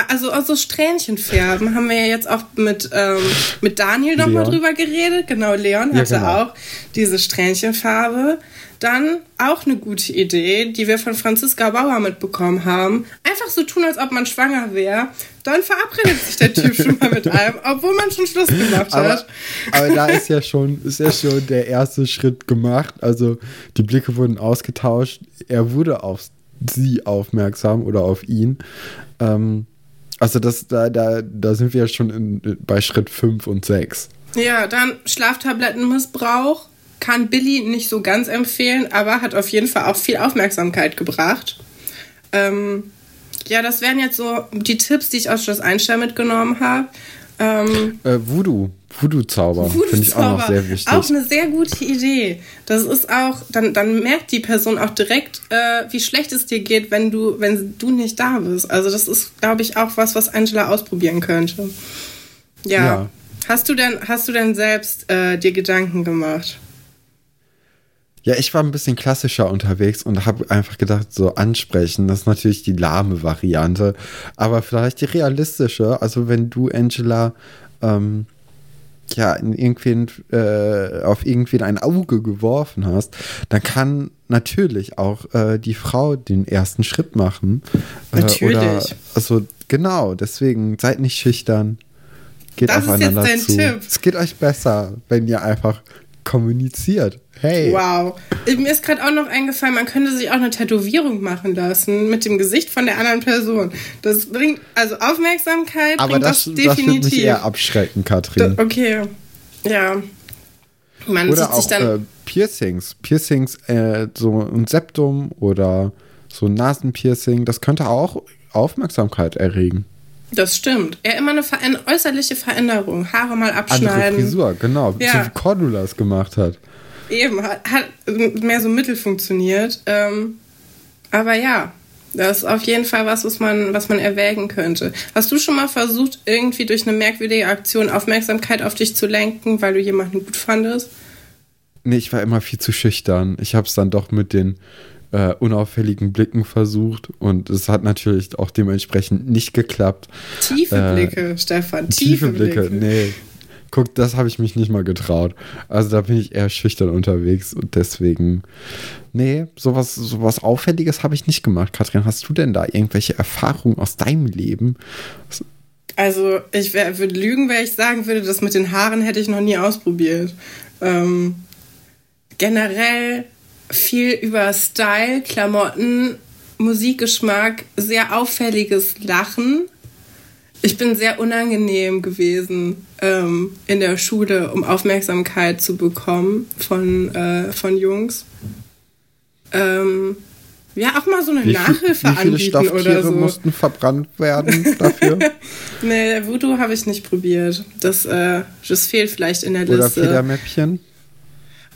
Also 0.07 0.31
auch 0.31 0.45
so 0.45 0.55
Strähnchenfärben 0.55 1.75
haben 1.75 1.89
wir 1.89 1.97
ja 1.97 2.07
jetzt 2.07 2.29
auch 2.29 2.43
mit, 2.55 2.89
ähm, 2.93 3.17
mit 3.61 3.79
Daniel 3.79 4.15
nochmal 4.15 4.45
drüber 4.45 4.73
geredet. 4.73 5.27
Genau, 5.27 5.55
Leon 5.55 5.91
Ja, 5.93 5.99
hatte 5.99 6.15
genau. 6.15 6.41
auch 6.43 6.53
diese 6.95 7.19
Strähnchenfarbe. 7.19 8.39
Dann 8.79 9.21
auch 9.39 9.65
eine 9.65 9.77
gute 9.77 10.13
Idee, 10.13 10.71
die 10.71 10.87
wir 10.87 10.99
von 10.99 11.15
Franziska 11.15 11.71
Bauer 11.71 11.99
mitbekommen 11.99 12.63
haben. 12.63 13.05
Einfach 13.23 13.47
so 13.47 13.63
tun, 13.63 13.83
als 13.83 13.97
ob 13.97 14.11
man 14.11 14.25
schwanger 14.25 14.73
wäre. 14.73 15.07
Dann 15.43 15.63
verabredet 15.63 16.21
sich 16.21 16.35
der 16.35 16.53
Typ 16.53 16.75
schon 16.75 16.97
mal 16.99 17.09
mit 17.09 17.27
einem, 17.27 17.55
obwohl 17.63 17.95
man 17.95 18.11
schon 18.11 18.27
Schluss 18.27 18.47
gemacht 18.47 18.93
aber, 18.93 19.09
hat. 19.09 19.27
Aber 19.71 19.89
da 19.89 20.05
ist 20.07 20.29
ja 20.29 20.41
schon, 20.41 20.79
ist 20.83 20.99
ja 20.99 21.11
schon 21.11 21.45
der 21.47 21.67
erste 21.67 22.05
Schritt 22.05 22.47
gemacht. 22.47 22.95
Also 23.01 23.37
die 23.77 23.83
Blicke 23.83 24.15
wurden 24.15 24.37
ausgetauscht. 24.37 25.21
Er 25.47 25.71
wurde 25.71 26.03
auf 26.03 26.29
sie 26.69 27.05
aufmerksam 27.05 27.83
oder 27.83 28.01
auf 28.01 28.27
ihn. 28.27 28.57
Ähm, 29.19 29.65
also 30.19 30.39
das, 30.39 30.67
da, 30.67 30.89
da, 30.89 31.21
da 31.21 31.55
sind 31.55 31.73
wir 31.73 31.81
ja 31.81 31.87
schon 31.87 32.09
in, 32.09 32.57
bei 32.65 32.81
Schritt 32.81 33.09
5 33.09 33.47
und 33.47 33.65
6. 33.65 34.09
Ja, 34.35 34.67
dann 34.67 34.97
Schlaftablettenmissbrauch 35.05 36.67
kann 36.99 37.29
Billy 37.29 37.61
nicht 37.61 37.89
so 37.89 38.01
ganz 38.01 38.27
empfehlen, 38.27 38.91
aber 38.91 39.21
hat 39.21 39.35
auf 39.35 39.47
jeden 39.49 39.67
Fall 39.67 39.85
auch 39.85 39.95
viel 39.95 40.17
Aufmerksamkeit 40.17 40.97
gebracht. 40.97 41.59
Ähm, 42.31 42.91
ja, 43.47 43.61
das 43.61 43.81
wären 43.81 43.99
jetzt 43.99 44.17
so 44.17 44.45
die 44.51 44.77
Tipps, 44.77 45.09
die 45.09 45.17
ich 45.17 45.29
aus 45.29 45.43
Schloss 45.43 45.59
Einstein 45.59 45.99
mitgenommen 45.99 46.59
habe. 46.59 46.87
Ähm, 47.39 47.99
äh, 48.03 48.17
Voodoo. 48.19 48.69
Voodoo-Zauber 48.99 49.73
Voodoo 49.73 49.87
finde 49.89 50.07
ich 50.07 50.15
auch 50.15 50.37
noch 50.37 50.47
sehr 50.47 50.69
wichtig. 50.69 50.91
Auch 50.91 51.09
eine 51.09 51.23
sehr 51.23 51.47
gute 51.47 51.83
Idee. 51.83 52.41
Das 52.65 52.83
ist 52.83 53.09
auch, 53.09 53.41
dann, 53.49 53.73
dann 53.73 53.99
merkt 53.99 54.31
die 54.31 54.39
Person 54.39 54.77
auch 54.77 54.91
direkt, 54.91 55.41
äh, 55.49 55.91
wie 55.91 55.99
schlecht 55.99 56.31
es 56.31 56.45
dir 56.45 56.59
geht, 56.59 56.91
wenn 56.91 57.11
du, 57.11 57.39
wenn 57.39 57.77
du 57.77 57.91
nicht 57.91 58.19
da 58.19 58.39
bist. 58.39 58.69
Also 58.71 58.89
das 58.89 59.07
ist, 59.07 59.39
glaube 59.39 59.61
ich, 59.61 59.77
auch 59.77 59.95
was, 59.95 60.15
was 60.15 60.29
Angela 60.33 60.69
ausprobieren 60.69 61.19
könnte. 61.19 61.69
Ja. 62.65 62.85
ja. 62.85 63.09
Hast 63.47 63.69
du 63.69 63.75
denn, 63.75 63.99
hast 64.07 64.27
du 64.27 64.31
denn 64.31 64.55
selbst 64.55 65.09
äh, 65.09 65.37
dir 65.37 65.51
Gedanken 65.51 66.03
gemacht? 66.03 66.59
Ja, 68.23 68.35
ich 68.35 68.53
war 68.53 68.61
ein 68.61 68.71
bisschen 68.71 68.97
klassischer 68.97 69.49
unterwegs 69.49 70.03
und 70.03 70.25
habe 70.25 70.51
einfach 70.51 70.77
gedacht, 70.77 71.13
so 71.13 71.35
ansprechen, 71.35 72.09
das 72.09 72.19
ist 72.19 72.25
natürlich 72.25 72.61
die 72.61 72.73
lahme 72.73 73.23
Variante, 73.23 73.93
aber 74.35 74.61
vielleicht 74.61 74.99
die 74.99 75.05
realistische. 75.05 76.01
Also 76.01 76.27
wenn 76.27 76.49
du, 76.49 76.67
Angela, 76.67 77.33
ähm, 77.81 78.25
ja, 79.15 79.33
in 79.33 79.53
irgendwen, 79.53 80.07
äh, 80.31 81.03
auf 81.03 81.25
irgendwen 81.25 81.63
ein 81.63 81.77
Auge 81.77 82.21
geworfen 82.21 82.85
hast, 82.85 83.15
dann 83.49 83.63
kann 83.63 84.11
natürlich 84.27 84.97
auch 84.97 85.33
äh, 85.33 85.57
die 85.57 85.73
Frau 85.73 86.15
den 86.15 86.47
ersten 86.47 86.83
Schritt 86.83 87.15
machen. 87.15 87.61
Äh, 88.11 88.21
natürlich. 88.21 88.57
Oder, 88.57 88.81
also 89.15 89.47
genau, 89.67 90.15
deswegen 90.15 90.77
seid 90.79 90.99
nicht 90.99 91.17
schüchtern. 91.17 91.77
Geht 92.55 92.69
das 92.69 92.87
aufeinander 92.87 93.23
ist 93.23 93.29
jetzt 93.29 93.49
dein 93.49 93.55
zu. 93.55 93.79
Tipp. 93.79 93.87
Es 93.87 94.01
geht 94.01 94.15
euch 94.15 94.35
besser, 94.35 94.93
wenn 95.09 95.27
ihr 95.27 95.41
einfach 95.41 95.81
kommuniziert. 96.27 97.19
Hey. 97.39 97.71
Wow. 97.71 98.19
Mir 98.45 98.71
ist 98.71 98.83
gerade 98.83 99.03
auch 99.03 99.11
noch 99.11 99.27
eingefallen, 99.27 99.73
man 99.73 99.85
könnte 99.85 100.15
sich 100.15 100.29
auch 100.29 100.35
eine 100.35 100.49
Tätowierung 100.49 101.21
machen 101.21 101.55
lassen 101.55 102.09
mit 102.09 102.25
dem 102.25 102.37
Gesicht 102.37 102.69
von 102.69 102.85
der 102.85 102.97
anderen 102.97 103.21
Person. 103.21 103.71
Das 104.01 104.25
bringt 104.25 104.59
also 104.75 104.95
Aufmerksamkeit. 104.97 105.99
Aber 105.99 106.19
das, 106.19 106.43
das 106.43 106.53
definitiv. 106.53 106.85
Das 106.85 106.87
wird 106.87 107.03
mich 107.05 107.23
eher 107.23 107.43
abschrecken, 107.45 108.03
Katrin. 108.03 108.55
Da, 108.57 108.63
okay. 108.63 109.03
Ja. 109.63 110.03
Man 111.07 111.29
oder 111.29 111.53
auch 111.53 111.71
äh, 111.71 111.99
Piercings. 112.25 112.95
Piercings, 113.01 113.55
äh, 113.67 114.07
so 114.17 114.41
ein 114.41 114.67
Septum 114.67 115.31
oder 115.39 115.93
so 116.27 116.47
ein 116.47 116.55
Nasenpiercing, 116.55 117.45
das 117.45 117.61
könnte 117.61 117.87
auch 117.87 118.21
Aufmerksamkeit 118.51 119.37
erregen. 119.37 119.85
Das 120.31 120.57
stimmt. 120.57 120.97
Ja, 121.05 121.13
immer 121.13 121.31
eine 121.31 121.79
äußerliche 121.87 122.35
Veränderung. 122.35 123.11
Haare 123.11 123.35
mal 123.35 123.51
abschneiden. 123.51 123.89
Andere 123.89 124.13
Frisur, 124.13 124.55
genau. 124.59 124.95
Ja. 124.99 125.25
Wie 125.25 125.29
Cordula 125.29 125.83
es 125.83 125.95
gemacht 125.95 126.37
hat. 126.37 126.57
Eben, 127.09 127.41
hat, 127.41 127.61
hat 127.69 127.85
mehr 128.43 128.59
so 128.59 128.67
mittel 128.67 128.95
funktioniert. 128.95 129.81
Ähm, 129.85 130.37
aber 131.11 131.33
ja, 131.35 131.71
das 132.13 132.39
ist 132.39 132.43
auf 132.45 132.63
jeden 132.63 132.85
Fall 132.85 133.05
was, 133.05 133.23
was 133.23 133.39
man, 133.39 133.73
was 133.73 133.89
man 133.89 133.99
erwägen 133.99 134.47
könnte. 134.47 134.91
Hast 135.15 135.31
du 135.31 135.37
schon 135.37 135.55
mal 135.55 135.69
versucht, 135.69 136.19
irgendwie 136.25 136.65
durch 136.65 136.87
eine 136.87 136.97
merkwürdige 136.97 137.47
Aktion 137.47 137.89
Aufmerksamkeit 137.89 138.61
auf 138.61 138.75
dich 138.75 138.95
zu 138.95 139.07
lenken, 139.07 139.61
weil 139.61 139.73
du 139.73 139.79
jemanden 139.79 140.25
gut 140.25 140.35
fandest? 140.35 140.89
Nee, 141.83 141.97
ich 141.97 142.11
war 142.11 142.21
immer 142.21 142.41
viel 142.41 142.59
zu 142.59 142.73
schüchtern. 142.73 143.37
Ich 143.39 143.55
habe 143.55 143.67
es 143.67 143.73
dann 143.73 143.89
doch 143.89 144.11
mit 144.11 144.33
den 144.33 144.57
äh, 145.11 145.33
unauffälligen 145.33 146.11
Blicken 146.11 146.43
versucht 146.43 147.09
und 147.19 147.49
es 147.49 147.69
hat 147.69 147.83
natürlich 147.83 148.37
auch 148.37 148.51
dementsprechend 148.51 149.29
nicht 149.29 149.53
geklappt. 149.53 150.07
Tiefe 150.41 150.75
äh, 150.75 150.93
Blicke, 150.93 151.37
Stefan, 151.37 151.89
tiefe, 151.89 152.09
tiefe 152.09 152.27
Blicke. 152.29 152.61
Blicke. 152.69 152.75
Nee, 152.75 153.13
guck, 153.71 153.93
das 153.95 154.15
habe 154.15 154.27
ich 154.27 154.39
mich 154.39 154.55
nicht 154.55 154.69
mal 154.69 154.83
getraut. 154.83 155.35
Also 155.69 155.89
da 155.89 156.01
bin 156.01 156.17
ich 156.17 156.35
eher 156.35 156.49
schüchtern 156.49 156.89
unterwegs 156.89 157.53
und 157.53 157.75
deswegen, 157.75 158.43
nee, 159.13 159.45
sowas, 159.55 159.95
sowas 159.95 160.43
Auffälliges 160.43 161.03
habe 161.03 161.15
ich 161.15 161.27
nicht 161.27 161.43
gemacht. 161.43 161.73
Katrin, 161.73 162.05
hast 162.05 162.27
du 162.27 162.33
denn 162.33 162.53
da 162.53 162.65
irgendwelche 162.65 163.17
Erfahrungen 163.17 163.77
aus 163.77 163.95
deinem 163.97 164.25
Leben? 164.25 164.75
Also 165.95 166.39
ich 166.51 166.73
wär, 166.73 166.97
würde 166.97 167.19
lügen, 167.19 167.49
wenn 167.49 167.63
ich 167.63 167.73
sagen 167.73 168.05
würde, 168.05 168.21
das 168.21 168.41
mit 168.41 168.53
den 168.53 168.71
Haaren 168.71 169.01
hätte 169.01 169.19
ich 169.19 169.27
noch 169.27 169.41
nie 169.41 169.57
ausprobiert. 169.57 170.33
Ähm, 170.81 171.35
generell 172.37 173.25
viel 173.69 174.11
über 174.11 174.53
Style, 174.53 175.21
Klamotten, 175.21 176.15
Musikgeschmack, 176.57 177.65
sehr 177.75 178.17
auffälliges 178.17 178.95
Lachen. 178.99 179.67
Ich 180.61 180.77
bin 180.77 180.95
sehr 180.95 181.19
unangenehm 181.19 182.01
gewesen 182.01 182.87
ähm, 183.01 183.51
in 183.67 183.79
der 183.79 183.97
Schule, 183.97 184.51
um 184.51 184.63
Aufmerksamkeit 184.63 185.61
zu 185.61 185.77
bekommen 185.77 186.47
von, 186.57 187.13
äh, 187.13 187.51
von 187.51 187.77
Jungs. 187.77 188.25
Ähm, 189.51 190.17
ja, 190.77 190.99
auch 190.99 191.05
mal 191.07 191.23
so 191.23 191.31
eine 191.31 191.43
wie 191.43 191.53
Nachhilfe 191.53 191.95
viel, 191.95 192.11
wie 192.11 192.15
viele 192.15 192.39
Stofftiere 192.39 193.03
so. 193.03 193.11
mussten 193.11 193.51
verbrannt 193.51 194.07
werden 194.17 194.75
dafür? 194.79 195.17
nee, 195.81 196.21
Voodoo 196.25 196.57
habe 196.57 196.73
ich 196.73 196.85
nicht 196.85 197.07
probiert. 197.07 197.63
Das, 197.79 198.05
äh, 198.05 198.41
das 198.67 198.87
fehlt 198.87 199.09
vielleicht 199.09 199.43
in 199.43 199.53
der 199.53 199.65
Liste. 199.65 199.75
Oder 199.75 199.89
Federmäppchen? 199.89 200.79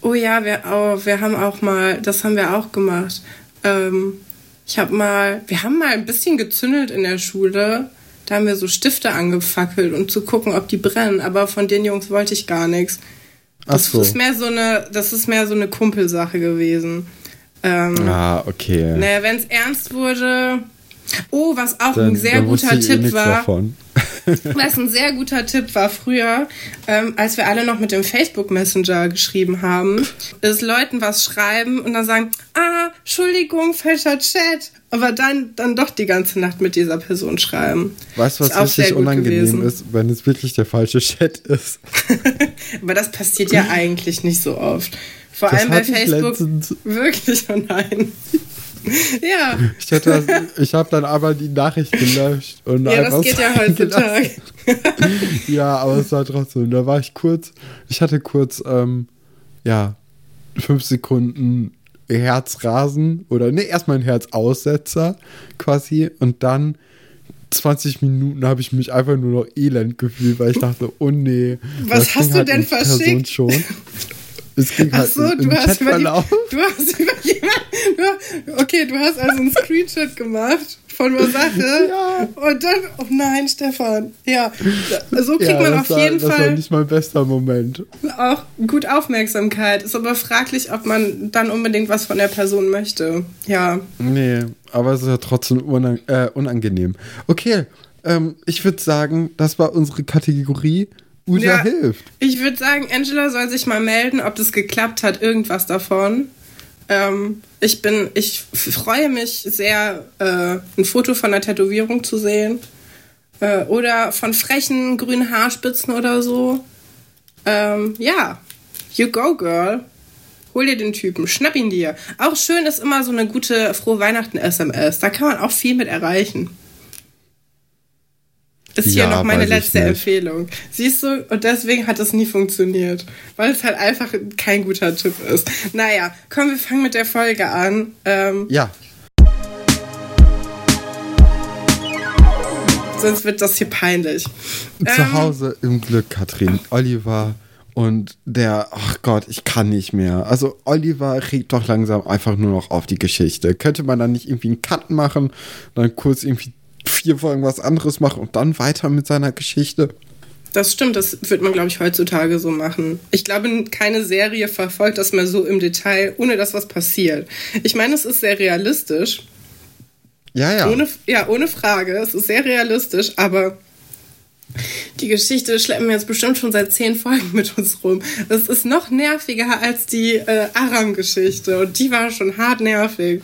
Oh 0.01 0.13
ja, 0.13 0.43
wir, 0.43 0.63
oh, 0.65 0.99
wir 1.03 1.21
haben 1.21 1.35
auch 1.35 1.61
mal, 1.61 2.01
das 2.01 2.23
haben 2.23 2.35
wir 2.35 2.55
auch 2.55 2.71
gemacht. 2.71 3.21
Ähm, 3.63 4.13
ich 4.65 4.79
habe 4.79 4.93
mal, 4.93 5.41
wir 5.47 5.63
haben 5.63 5.77
mal 5.77 5.93
ein 5.93 6.05
bisschen 6.05 6.37
gezündelt 6.37 6.91
in 6.91 7.03
der 7.03 7.17
Schule. 7.17 7.89
Da 8.25 8.35
haben 8.35 8.47
wir 8.47 8.55
so 8.55 8.67
Stifte 8.67 9.11
angefackelt, 9.11 9.93
um 9.93 10.07
zu 10.07 10.21
gucken, 10.21 10.53
ob 10.53 10.67
die 10.67 10.77
brennen. 10.77 11.21
Aber 11.21 11.47
von 11.47 11.67
den 11.67 11.85
Jungs 11.85 12.09
wollte 12.09 12.33
ich 12.33 12.47
gar 12.47 12.67
nichts. 12.67 12.99
Das 13.65 13.91
so. 13.91 14.01
ist 14.01 14.15
mehr 14.15 14.33
so 14.33 14.45
eine, 14.45 14.87
das 14.91 15.13
ist 15.13 15.27
mehr 15.27 15.45
so 15.47 15.53
eine 15.53 15.67
Kumpelsache 15.67 16.39
gewesen. 16.39 17.07
Ähm, 17.63 18.07
ah, 18.07 18.43
okay. 18.47 18.95
Naja, 18.97 19.21
wenn 19.21 19.35
es 19.35 19.45
ernst 19.45 19.93
wurde. 19.93 20.59
Oh, 21.29 21.55
was 21.55 21.79
auch 21.79 21.95
dann, 21.95 22.09
ein 22.11 22.15
sehr 22.15 22.41
guter 22.41 22.79
Tipp 22.79 23.03
eh 23.03 23.11
war. 23.11 23.25
Davon. 23.25 23.75
Was 24.43 24.77
ein 24.77 24.89
sehr 24.89 25.13
guter 25.13 25.45
Tipp 25.45 25.73
war 25.75 25.89
früher, 25.89 26.47
ähm, 26.87 27.13
als 27.17 27.37
wir 27.37 27.47
alle 27.47 27.65
noch 27.65 27.79
mit 27.79 27.91
dem 27.91 28.03
Facebook 28.03 28.51
Messenger 28.51 29.09
geschrieben 29.09 29.61
haben, 29.61 30.07
ist 30.41 30.61
Leuten 30.61 31.01
was 31.01 31.23
schreiben 31.23 31.79
und 31.79 31.93
dann 31.93 32.05
sagen, 32.05 32.31
ah, 32.53 32.91
Entschuldigung, 32.99 33.73
falscher 33.73 34.19
Chat. 34.19 34.71
Aber 34.89 35.11
dann, 35.11 35.55
dann 35.55 35.75
doch 35.75 35.89
die 35.89 36.05
ganze 36.05 36.39
Nacht 36.39 36.61
mit 36.61 36.75
dieser 36.75 36.97
Person 36.97 37.37
schreiben. 37.37 37.95
Weißt 38.15 38.39
du, 38.39 38.43
was 38.43 38.77
richtig 38.77 38.93
unangenehm 38.93 39.45
gewesen. 39.45 39.63
ist, 39.63 39.85
wenn 39.91 40.09
es 40.09 40.25
wirklich 40.25 40.53
der 40.53 40.65
falsche 40.65 40.99
Chat 40.99 41.39
ist? 41.39 41.79
Aber 42.81 42.93
das 42.93 43.11
passiert 43.11 43.51
ja 43.51 43.67
eigentlich 43.69 44.23
nicht 44.23 44.41
so 44.41 44.57
oft. 44.57 44.97
Vor 45.31 45.49
das 45.49 45.61
allem 45.61 45.69
bei 45.69 45.83
Facebook. 45.83 46.37
Wirklich, 46.83 47.45
oh 47.49 47.55
nein. 47.67 48.11
Ja. 49.21 49.57
Ich, 49.79 49.91
ich 50.57 50.73
habe 50.73 50.89
dann 50.89 51.05
aber 51.05 51.33
die 51.33 51.49
Nachricht 51.49 51.91
gelöscht. 51.91 52.61
Und 52.65 52.85
ja, 52.85 53.09
das 53.09 53.21
geht 53.21 53.37
ja 53.37 53.55
heutzutage. 53.57 54.31
ja, 55.47 55.77
aber 55.77 55.97
es 55.97 56.11
war 56.11 56.25
trotzdem. 56.25 56.71
Da 56.71 56.85
war 56.85 56.99
ich 56.99 57.13
kurz, 57.13 57.51
ich 57.89 58.01
hatte 58.01 58.19
kurz, 58.19 58.63
ähm, 58.65 59.07
ja, 59.63 59.95
fünf 60.57 60.83
Sekunden 60.83 61.73
Herzrasen 62.09 63.25
oder 63.29 63.51
ne, 63.51 63.61
erstmal 63.61 63.97
ein 63.97 64.03
Herzaussetzer 64.03 65.15
quasi 65.57 66.09
und 66.19 66.43
dann 66.43 66.77
20 67.51 68.01
Minuten 68.01 68.45
habe 68.45 68.61
ich 68.61 68.71
mich 68.71 68.93
einfach 68.93 69.17
nur 69.17 69.43
noch 69.43 69.47
elend 69.55 69.97
gefühlt, 69.97 70.39
weil 70.39 70.51
ich 70.51 70.59
dachte, 70.59 70.91
oh 70.99 71.11
nee. 71.11 71.57
Was 71.87 72.15
hast 72.15 72.33
du 72.33 72.45
denn 72.45 72.63
verschickt? 72.63 73.29
Schon. 73.29 73.51
Es 74.55 74.75
ging 74.75 74.91
halt 74.91 75.11
so, 75.11 75.21
du 75.35 75.51
hast, 75.51 75.81
über 75.81 75.97
die, 75.97 76.03
du 76.03 76.11
hast 76.11 76.99
über 76.99 77.13
jemanden. 77.23 78.61
Okay, 78.61 78.85
du 78.85 78.95
hast 78.95 79.17
also 79.19 79.37
einen 79.37 79.51
Screenshot 79.51 80.15
gemacht 80.15 80.77
von 81.01 81.13
der 81.13 81.27
Sache. 81.27 81.89
ja. 81.89 82.27
Und 82.35 82.63
dann, 82.63 82.75
oh 82.97 83.05
nein, 83.09 83.47
Stefan. 83.47 84.13
Ja, 84.25 84.51
so 85.11 85.37
kriegt 85.37 85.51
ja, 85.51 85.61
man 85.61 85.79
auf 85.79 85.89
war, 85.89 85.99
jeden 85.99 86.19
das 86.19 86.29
Fall. 86.29 86.37
Das 86.37 86.47
war 86.47 86.55
nicht 86.55 86.71
mein 86.71 86.87
bester 86.87 87.25
Moment. 87.25 87.83
Auch 88.17 88.43
gut 88.67 88.87
Aufmerksamkeit. 88.87 89.83
Ist 89.83 89.95
aber 89.95 90.15
fraglich, 90.15 90.71
ob 90.71 90.85
man 90.85 91.31
dann 91.31 91.49
unbedingt 91.49 91.89
was 91.89 92.05
von 92.05 92.17
der 92.17 92.27
Person 92.27 92.69
möchte. 92.69 93.25
Ja. 93.47 93.79
Nee, 93.97 94.45
aber 94.71 94.93
es 94.93 95.01
ist 95.01 95.07
ja 95.07 95.17
trotzdem 95.17 95.61
unang 95.61 95.99
äh, 96.07 96.29
unangenehm. 96.33 96.93
Okay, 97.27 97.65
ähm, 98.03 98.35
ich 98.45 98.63
würde 98.63 98.81
sagen, 98.81 99.31
das 99.37 99.59
war 99.59 99.73
unsere 99.73 100.03
Kategorie 100.03 100.87
Uta 101.27 101.43
ja, 101.43 101.63
hilft. 101.63 102.05
Ich 102.19 102.39
würde 102.39 102.57
sagen, 102.57 102.87
Angela 102.91 103.29
soll 103.29 103.49
sich 103.49 103.65
mal 103.67 103.79
melden, 103.79 104.21
ob 104.21 104.35
das 104.35 104.51
geklappt 104.51 105.03
hat, 105.03 105.21
irgendwas 105.21 105.65
davon. 105.67 106.29
Ähm, 106.89 107.41
ich 107.59 107.81
bin, 107.81 108.09
ich 108.15 108.43
freue 108.53 109.09
mich 109.09 109.43
sehr, 109.43 110.05
äh, 110.19 110.57
ein 110.77 110.85
Foto 110.85 111.13
von 111.13 111.33
einer 111.33 111.41
Tätowierung 111.41 112.03
zu 112.03 112.17
sehen. 112.17 112.59
Äh, 113.39 113.63
oder 113.65 114.11
von 114.11 114.33
frechen 114.33 114.97
grünen 114.97 115.31
Haarspitzen 115.31 115.93
oder 115.93 116.21
so. 116.21 116.63
Ähm, 117.45 117.95
ja, 117.97 118.39
you 118.95 119.07
go, 119.09 119.35
girl. 119.35 119.83
Hol 120.53 120.65
dir 120.65 120.77
den 120.77 120.93
Typen, 120.93 121.27
schnapp 121.27 121.55
ihn 121.55 121.69
dir. 121.69 121.95
Auch 122.17 122.35
schön 122.35 122.65
ist 122.65 122.79
immer 122.79 123.03
so 123.03 123.11
eine 123.11 123.25
gute 123.25 123.73
Frohe 123.73 123.99
Weihnachten 123.99 124.37
SMS. 124.37 124.99
Da 124.99 125.09
kann 125.09 125.29
man 125.29 125.37
auch 125.37 125.51
viel 125.51 125.75
mit 125.75 125.87
erreichen. 125.87 126.49
Ist 128.75 128.85
hier 128.85 129.03
ja, 129.03 129.09
noch 129.09 129.23
meine 129.23 129.45
letzte 129.45 129.79
Empfehlung. 129.79 130.47
Siehst 130.71 131.03
du, 131.03 131.25
und 131.29 131.43
deswegen 131.43 131.87
hat 131.87 131.99
es 131.99 132.13
nie 132.13 132.25
funktioniert. 132.25 133.05
Weil 133.35 133.51
es 133.51 133.63
halt 133.63 133.77
einfach 133.77 134.13
kein 134.37 134.63
guter 134.63 134.95
Tipp 134.95 135.13
ist. 135.27 135.49
Naja, 135.73 136.13
komm, 136.29 136.51
wir 136.51 136.57
fangen 136.57 136.83
mit 136.83 136.93
der 136.93 137.05
Folge 137.05 137.49
an. 137.49 137.91
Ähm, 138.05 138.47
ja. 138.49 138.71
Sonst 142.99 143.25
wird 143.25 143.41
das 143.41 143.57
hier 143.57 143.67
peinlich. 143.67 144.23
Zu 144.23 145.01
ähm, 145.01 145.13
Hause 145.13 145.57
im 145.61 145.81
Glück, 145.81 146.09
Katrin. 146.09 146.59
Oliver 146.69 147.35
und 147.73 148.17
der, 148.25 148.67
ach 148.71 149.01
Gott, 149.01 149.25
ich 149.27 149.43
kann 149.43 149.69
nicht 149.69 149.93
mehr. 149.93 150.27
Also 150.27 150.57
Oliver 150.65 151.19
regt 151.31 151.53
doch 151.53 151.67
langsam 151.67 152.05
einfach 152.05 152.35
nur 152.37 152.51
noch 152.51 152.69
auf 152.69 152.85
die 152.85 152.99
Geschichte. 152.99 153.55
Könnte 153.55 153.83
man 153.83 153.99
dann 153.99 154.11
nicht 154.11 154.27
irgendwie 154.27 154.49
einen 154.49 154.61
Cut 154.61 154.89
machen, 154.89 155.31
dann 155.73 155.95
kurz 155.95 156.23
irgendwie 156.23 156.53
vier 156.85 157.17
Folgen 157.17 157.43
was 157.43 157.59
anderes 157.59 157.99
machen 157.99 158.21
und 158.21 158.35
dann 158.35 158.57
weiter 158.59 158.89
mit 158.89 159.07
seiner 159.07 159.31
Geschichte? 159.31 159.89
Das 160.53 160.73
stimmt, 160.73 160.97
das 160.97 161.17
wird 161.29 161.41
man, 161.41 161.53
glaube 161.53 161.69
ich, 161.69 161.79
heutzutage 161.79 162.37
so 162.37 162.51
machen. 162.51 162.99
Ich 163.11 163.23
glaube, 163.23 163.63
keine 163.71 164.03
Serie 164.03 164.49
verfolgt 164.49 164.97
das 164.97 165.13
mehr 165.13 165.25
so 165.25 165.45
im 165.45 165.59
Detail, 165.59 166.13
ohne 166.17 166.35
dass 166.35 166.53
was 166.53 166.67
passiert. 166.67 167.27
Ich 167.63 167.73
meine, 167.73 167.93
es 167.93 168.03
ist 168.03 168.19
sehr 168.19 168.37
realistisch. 168.37 169.23
Ja, 170.33 170.53
ja. 170.53 170.69
Ohne, 170.69 170.87
ja, 171.07 171.27
ohne 171.27 171.47
Frage. 171.47 171.97
Es 171.97 172.13
ist 172.13 172.27
sehr 172.27 172.43
realistisch, 172.43 173.13
aber 173.15 173.57
die 174.99 175.07
Geschichte 175.07 175.57
schleppen 175.59 175.87
wir 175.87 175.93
jetzt 175.93 176.07
bestimmt 176.07 176.37
schon 176.37 176.51
seit 176.51 176.73
zehn 176.73 176.95
Folgen 176.95 177.29
mit 177.33 177.57
uns 177.57 177.83
rum. 177.83 178.01
Das 178.27 178.47
ist 178.47 178.65
noch 178.65 178.89
nerviger 178.89 179.61
als 179.61 179.85
die 179.85 180.15
äh, 180.15 180.47
Aram-Geschichte 180.53 181.59
und 181.59 181.79
die 181.79 181.91
war 181.91 182.11
schon 182.11 182.37
hart 182.37 182.59
nervig. 182.59 183.21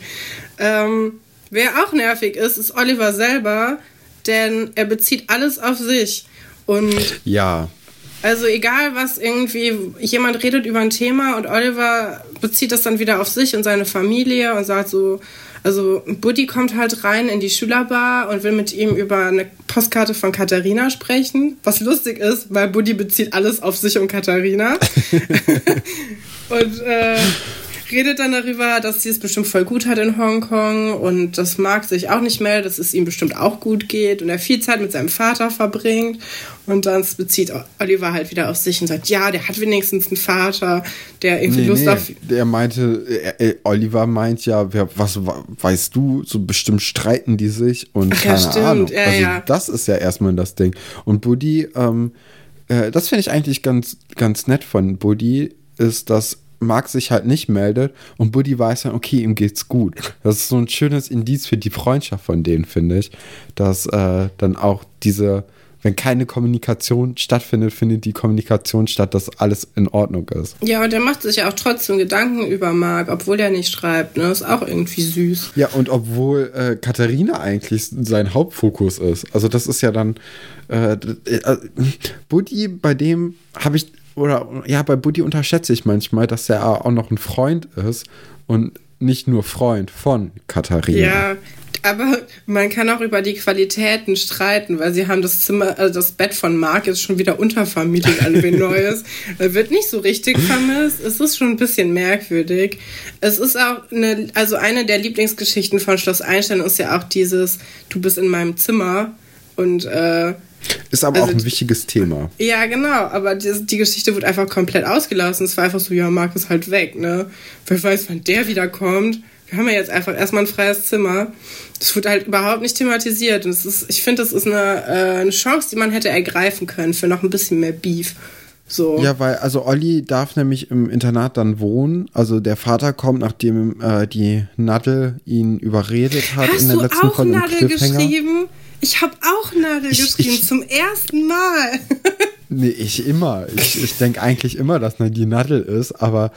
Ähm, 0.58 1.20
wer 1.50 1.82
auch 1.82 1.92
nervig 1.92 2.36
ist, 2.36 2.58
ist 2.58 2.76
Oliver 2.76 3.12
selber, 3.12 3.78
denn 4.26 4.70
er 4.74 4.84
bezieht 4.84 5.24
alles 5.28 5.58
auf 5.58 5.78
sich. 5.78 6.26
Und 6.66 7.20
ja. 7.24 7.68
Also 8.20 8.46
egal 8.46 8.94
was 8.94 9.16
irgendwie, 9.16 9.72
jemand 10.00 10.42
redet 10.42 10.66
über 10.66 10.80
ein 10.80 10.90
Thema 10.90 11.36
und 11.36 11.46
Oliver 11.46 12.24
bezieht 12.40 12.72
das 12.72 12.82
dann 12.82 12.98
wieder 12.98 13.20
auf 13.20 13.28
sich 13.28 13.54
und 13.54 13.62
seine 13.62 13.84
Familie 13.84 14.54
und 14.54 14.64
sagt 14.64 14.88
so, 14.88 15.20
also 15.62 16.02
Buddy 16.06 16.46
kommt 16.46 16.76
halt 16.76 17.04
rein 17.04 17.28
in 17.28 17.40
die 17.40 17.50
Schülerbar 17.50 18.28
und 18.28 18.42
will 18.42 18.52
mit 18.52 18.72
ihm 18.72 18.96
über 18.96 19.26
eine 19.26 19.46
Postkarte 19.66 20.14
von 20.14 20.32
Katharina 20.32 20.90
sprechen, 20.90 21.58
was 21.62 21.80
lustig 21.80 22.18
ist, 22.18 22.46
weil 22.50 22.68
Buddy 22.68 22.94
bezieht 22.94 23.34
alles 23.34 23.62
auf 23.62 23.76
sich 23.76 23.98
und 23.98 24.08
Katharina. 24.08 24.78
und 26.48 26.80
äh, 26.80 27.18
redet 27.90 28.18
dann 28.18 28.32
darüber, 28.32 28.80
dass 28.80 29.02
sie 29.02 29.08
es 29.08 29.18
bestimmt 29.18 29.46
voll 29.46 29.64
gut 29.64 29.86
hat 29.86 29.98
in 29.98 30.16
Hongkong 30.18 30.94
und 30.94 31.38
dass 31.38 31.58
Mark 31.58 31.84
sich 31.84 32.10
auch 32.10 32.20
nicht 32.20 32.40
meldet, 32.40 32.66
dass 32.66 32.78
es 32.78 32.94
ihm 32.94 33.04
bestimmt 33.04 33.36
auch 33.36 33.60
gut 33.60 33.88
geht 33.88 34.22
und 34.22 34.28
er 34.28 34.38
viel 34.38 34.60
Zeit 34.60 34.80
mit 34.80 34.92
seinem 34.92 35.08
Vater 35.08 35.50
verbringt. 35.50 36.18
Und 36.66 36.84
dann 36.84 37.04
bezieht 37.16 37.50
Oliver 37.78 38.12
halt 38.12 38.30
wieder 38.30 38.50
auf 38.50 38.56
sich 38.56 38.80
und 38.80 38.88
sagt, 38.88 39.08
ja, 39.08 39.30
der 39.30 39.48
hat 39.48 39.58
wenigstens 39.58 40.08
einen 40.08 40.16
Vater, 40.16 40.84
der 41.22 41.42
irgendwie 41.42 41.62
nee, 41.62 41.66
Lust 41.68 41.84
nee, 41.84 41.88
auf. 41.88 42.12
Der 42.28 42.44
meinte, 42.44 43.04
äh, 43.38 43.54
Oliver 43.64 44.06
meint 44.06 44.44
ja, 44.44 44.72
wer, 44.72 44.88
was 44.96 45.18
weißt 45.22 45.96
du, 45.96 46.24
so 46.24 46.40
bestimmt 46.40 46.82
streiten 46.82 47.36
die 47.36 47.48
sich 47.48 47.94
und 47.94 48.12
Ach, 48.14 48.22
keine 48.22 48.40
ja, 48.40 48.70
Ahnung. 48.70 48.88
Ja, 48.88 49.02
also 49.02 49.22
ja. 49.22 49.40
das 49.40 49.68
ist 49.68 49.88
ja 49.88 49.96
erstmal 49.96 50.34
das 50.34 50.54
Ding. 50.54 50.74
Und 51.04 51.22
Buddy, 51.22 51.68
ähm, 51.74 52.12
äh, 52.68 52.90
das 52.90 53.08
finde 53.08 53.20
ich 53.20 53.30
eigentlich 53.30 53.62
ganz, 53.62 53.96
ganz 54.14 54.46
nett 54.46 54.64
von 54.64 54.98
Buddy, 54.98 55.54
ist, 55.78 56.10
dass 56.10 56.38
Mark 56.60 56.88
sich 56.88 57.10
halt 57.10 57.26
nicht 57.26 57.48
meldet 57.48 57.94
und 58.16 58.32
Buddy 58.32 58.58
weiß 58.58 58.82
dann, 58.82 58.94
okay, 58.94 59.22
ihm 59.22 59.34
geht's 59.34 59.68
gut. 59.68 60.14
Das 60.22 60.36
ist 60.36 60.48
so 60.48 60.56
ein 60.56 60.68
schönes 60.68 61.08
Indiz 61.08 61.46
für 61.46 61.56
die 61.56 61.70
Freundschaft 61.70 62.24
von 62.24 62.42
denen, 62.42 62.64
finde 62.64 62.98
ich. 62.98 63.10
Dass 63.54 63.86
äh, 63.86 64.28
dann 64.38 64.56
auch 64.56 64.84
diese, 65.02 65.44
wenn 65.82 65.94
keine 65.94 66.26
Kommunikation 66.26 67.16
stattfindet, 67.16 67.72
findet 67.72 68.04
die 68.04 68.12
Kommunikation 68.12 68.88
statt, 68.88 69.14
dass 69.14 69.28
alles 69.38 69.68
in 69.76 69.86
Ordnung 69.88 70.28
ist. 70.30 70.56
Ja, 70.60 70.82
und 70.82 70.92
er 70.92 71.00
macht 71.00 71.22
sich 71.22 71.36
ja 71.36 71.48
auch 71.48 71.52
trotzdem 71.52 71.98
Gedanken 71.98 72.46
über 72.46 72.72
Mark, 72.72 73.08
obwohl 73.08 73.38
er 73.38 73.50
nicht 73.50 73.72
schreibt. 73.72 74.16
Ne? 74.16 74.24
Ist 74.24 74.42
auch 74.42 74.62
irgendwie 74.62 75.02
süß. 75.02 75.52
Ja, 75.54 75.68
und 75.68 75.88
obwohl 75.88 76.52
äh, 76.54 76.76
Katharina 76.76 77.40
eigentlich 77.40 77.86
sein 77.88 78.34
Hauptfokus 78.34 78.98
ist. 78.98 79.32
Also 79.32 79.46
das 79.46 79.68
ist 79.68 79.80
ja 79.80 79.92
dann 79.92 80.16
äh, 80.68 80.92
äh 80.92 81.56
Buddy, 82.28 82.66
bei 82.66 82.94
dem 82.94 83.36
habe 83.56 83.76
ich 83.76 83.92
oder 84.18 84.48
ja, 84.66 84.82
bei 84.82 84.96
Buddy 84.96 85.22
unterschätze 85.22 85.72
ich 85.72 85.84
manchmal, 85.84 86.26
dass 86.26 86.48
er 86.48 86.84
auch 86.84 86.90
noch 86.90 87.10
ein 87.10 87.18
Freund 87.18 87.68
ist 87.76 88.06
und 88.46 88.78
nicht 88.98 89.28
nur 89.28 89.44
Freund 89.44 89.90
von 89.90 90.32
Katharina. 90.48 90.98
Ja, 90.98 91.36
aber 91.82 92.18
man 92.46 92.70
kann 92.70 92.90
auch 92.90 93.00
über 93.00 93.22
die 93.22 93.34
Qualitäten 93.34 94.16
streiten, 94.16 94.78
weil 94.78 94.92
sie 94.92 95.06
haben 95.06 95.22
das 95.22 95.40
Zimmer, 95.40 95.78
also 95.78 95.94
das 95.94 96.12
Bett 96.12 96.34
von 96.34 96.56
Mark 96.56 96.86
jetzt 96.86 97.00
schon 97.00 97.18
wieder 97.18 97.38
untervermietet 97.38 98.24
an 98.24 98.42
wen 98.42 98.58
Neues. 98.58 99.04
Er 99.38 99.54
wird 99.54 99.70
nicht 99.70 99.88
so 99.88 100.00
richtig 100.00 100.38
vermisst. 100.38 101.00
Es 101.00 101.20
ist 101.20 101.38
schon 101.38 101.50
ein 101.50 101.56
bisschen 101.56 101.92
merkwürdig. 101.92 102.78
Es 103.20 103.38
ist 103.38 103.56
auch 103.56 103.90
eine, 103.92 104.28
also 104.34 104.56
eine 104.56 104.86
der 104.86 104.98
Lieblingsgeschichten 104.98 105.78
von 105.78 105.98
Schloss 105.98 106.20
Einstein 106.20 106.60
ist 106.60 106.78
ja 106.78 106.98
auch 106.98 107.04
dieses, 107.04 107.58
du 107.90 108.00
bist 108.00 108.18
in 108.18 108.28
meinem 108.28 108.56
Zimmer 108.56 109.12
und 109.56 109.84
äh, 109.84 110.34
ist 110.90 111.04
aber 111.04 111.20
also, 111.20 111.28
auch 111.28 111.34
ein 111.34 111.44
wichtiges 111.44 111.86
Thema. 111.86 112.30
Ja, 112.38 112.66
genau. 112.66 112.88
Aber 112.88 113.34
die, 113.34 113.52
die, 113.64 113.76
Geschichte 113.76 114.14
wird 114.14 114.24
einfach 114.24 114.48
komplett 114.48 114.84
ausgelassen. 114.84 115.46
Es 115.46 115.56
war 115.56 115.64
einfach 115.64 115.80
so, 115.80 115.94
ja, 115.94 116.10
Marc 116.10 116.34
ist 116.36 116.48
halt 116.48 116.70
weg, 116.70 116.96
ne? 116.96 117.30
Wer 117.66 117.82
weiß, 117.82 118.06
wann 118.08 118.24
der 118.24 118.48
wiederkommt. 118.48 119.20
Wir 119.48 119.58
haben 119.58 119.66
ja 119.66 119.74
jetzt 119.74 119.90
einfach 119.90 120.16
erstmal 120.16 120.44
ein 120.44 120.48
freies 120.48 120.86
Zimmer. 120.86 121.32
Das 121.78 121.94
wird 121.94 122.06
halt 122.06 122.26
überhaupt 122.26 122.60
nicht 122.60 122.76
thematisiert. 122.76 123.46
Und 123.46 123.52
es 123.52 123.64
ist, 123.64 123.86
ich 123.88 124.02
finde, 124.02 124.22
das 124.22 124.32
ist 124.32 124.46
eine, 124.46 124.84
äh, 124.86 125.20
eine 125.20 125.30
Chance, 125.30 125.68
die 125.70 125.76
man 125.76 125.90
hätte 125.90 126.10
ergreifen 126.10 126.66
können 126.66 126.92
für 126.92 127.06
noch 127.06 127.22
ein 127.22 127.30
bisschen 127.30 127.60
mehr 127.60 127.72
Beef. 127.72 128.14
So. 128.66 129.00
Ja, 129.02 129.18
weil, 129.18 129.36
also 129.36 129.64
Olli 129.64 130.04
darf 130.04 130.36
nämlich 130.36 130.70
im 130.70 130.90
Internat 130.90 131.38
dann 131.38 131.58
wohnen. 131.58 132.10
Also 132.12 132.38
der 132.40 132.56
Vater 132.56 132.92
kommt, 132.92 133.20
nachdem 133.20 133.80
äh, 133.80 134.06
die 134.06 134.44
Nadel 134.56 135.16
ihn 135.24 135.58
überredet 135.58 136.36
hat 136.36 136.50
Hast 136.52 136.62
in 136.62 136.68
der 136.68 136.76
letzten 136.76 137.10
Folge. 137.10 137.38
Hast 137.40 137.52
du 137.52 137.56
auch 137.56 137.60
Nadel 137.60 137.68
geschrieben? 137.68 138.48
Ich 138.80 139.02
habe 139.02 139.12
auch 139.22 139.52
Nadel 139.54 139.90
ich, 139.90 139.98
geschrieben, 139.98 140.34
ich, 140.34 140.46
zum 140.46 140.62
ersten 140.62 141.26
Mal. 141.26 141.80
nee, 142.48 142.68
ich 142.68 143.06
immer. 143.06 143.46
Ich, 143.56 143.82
ich 143.82 143.98
denke 143.98 144.22
eigentlich 144.22 144.56
immer, 144.56 144.78
dass 144.78 144.98
Nadine 144.98 145.26
Nadel 145.26 145.60
ist, 145.62 145.92
aber 145.92 146.30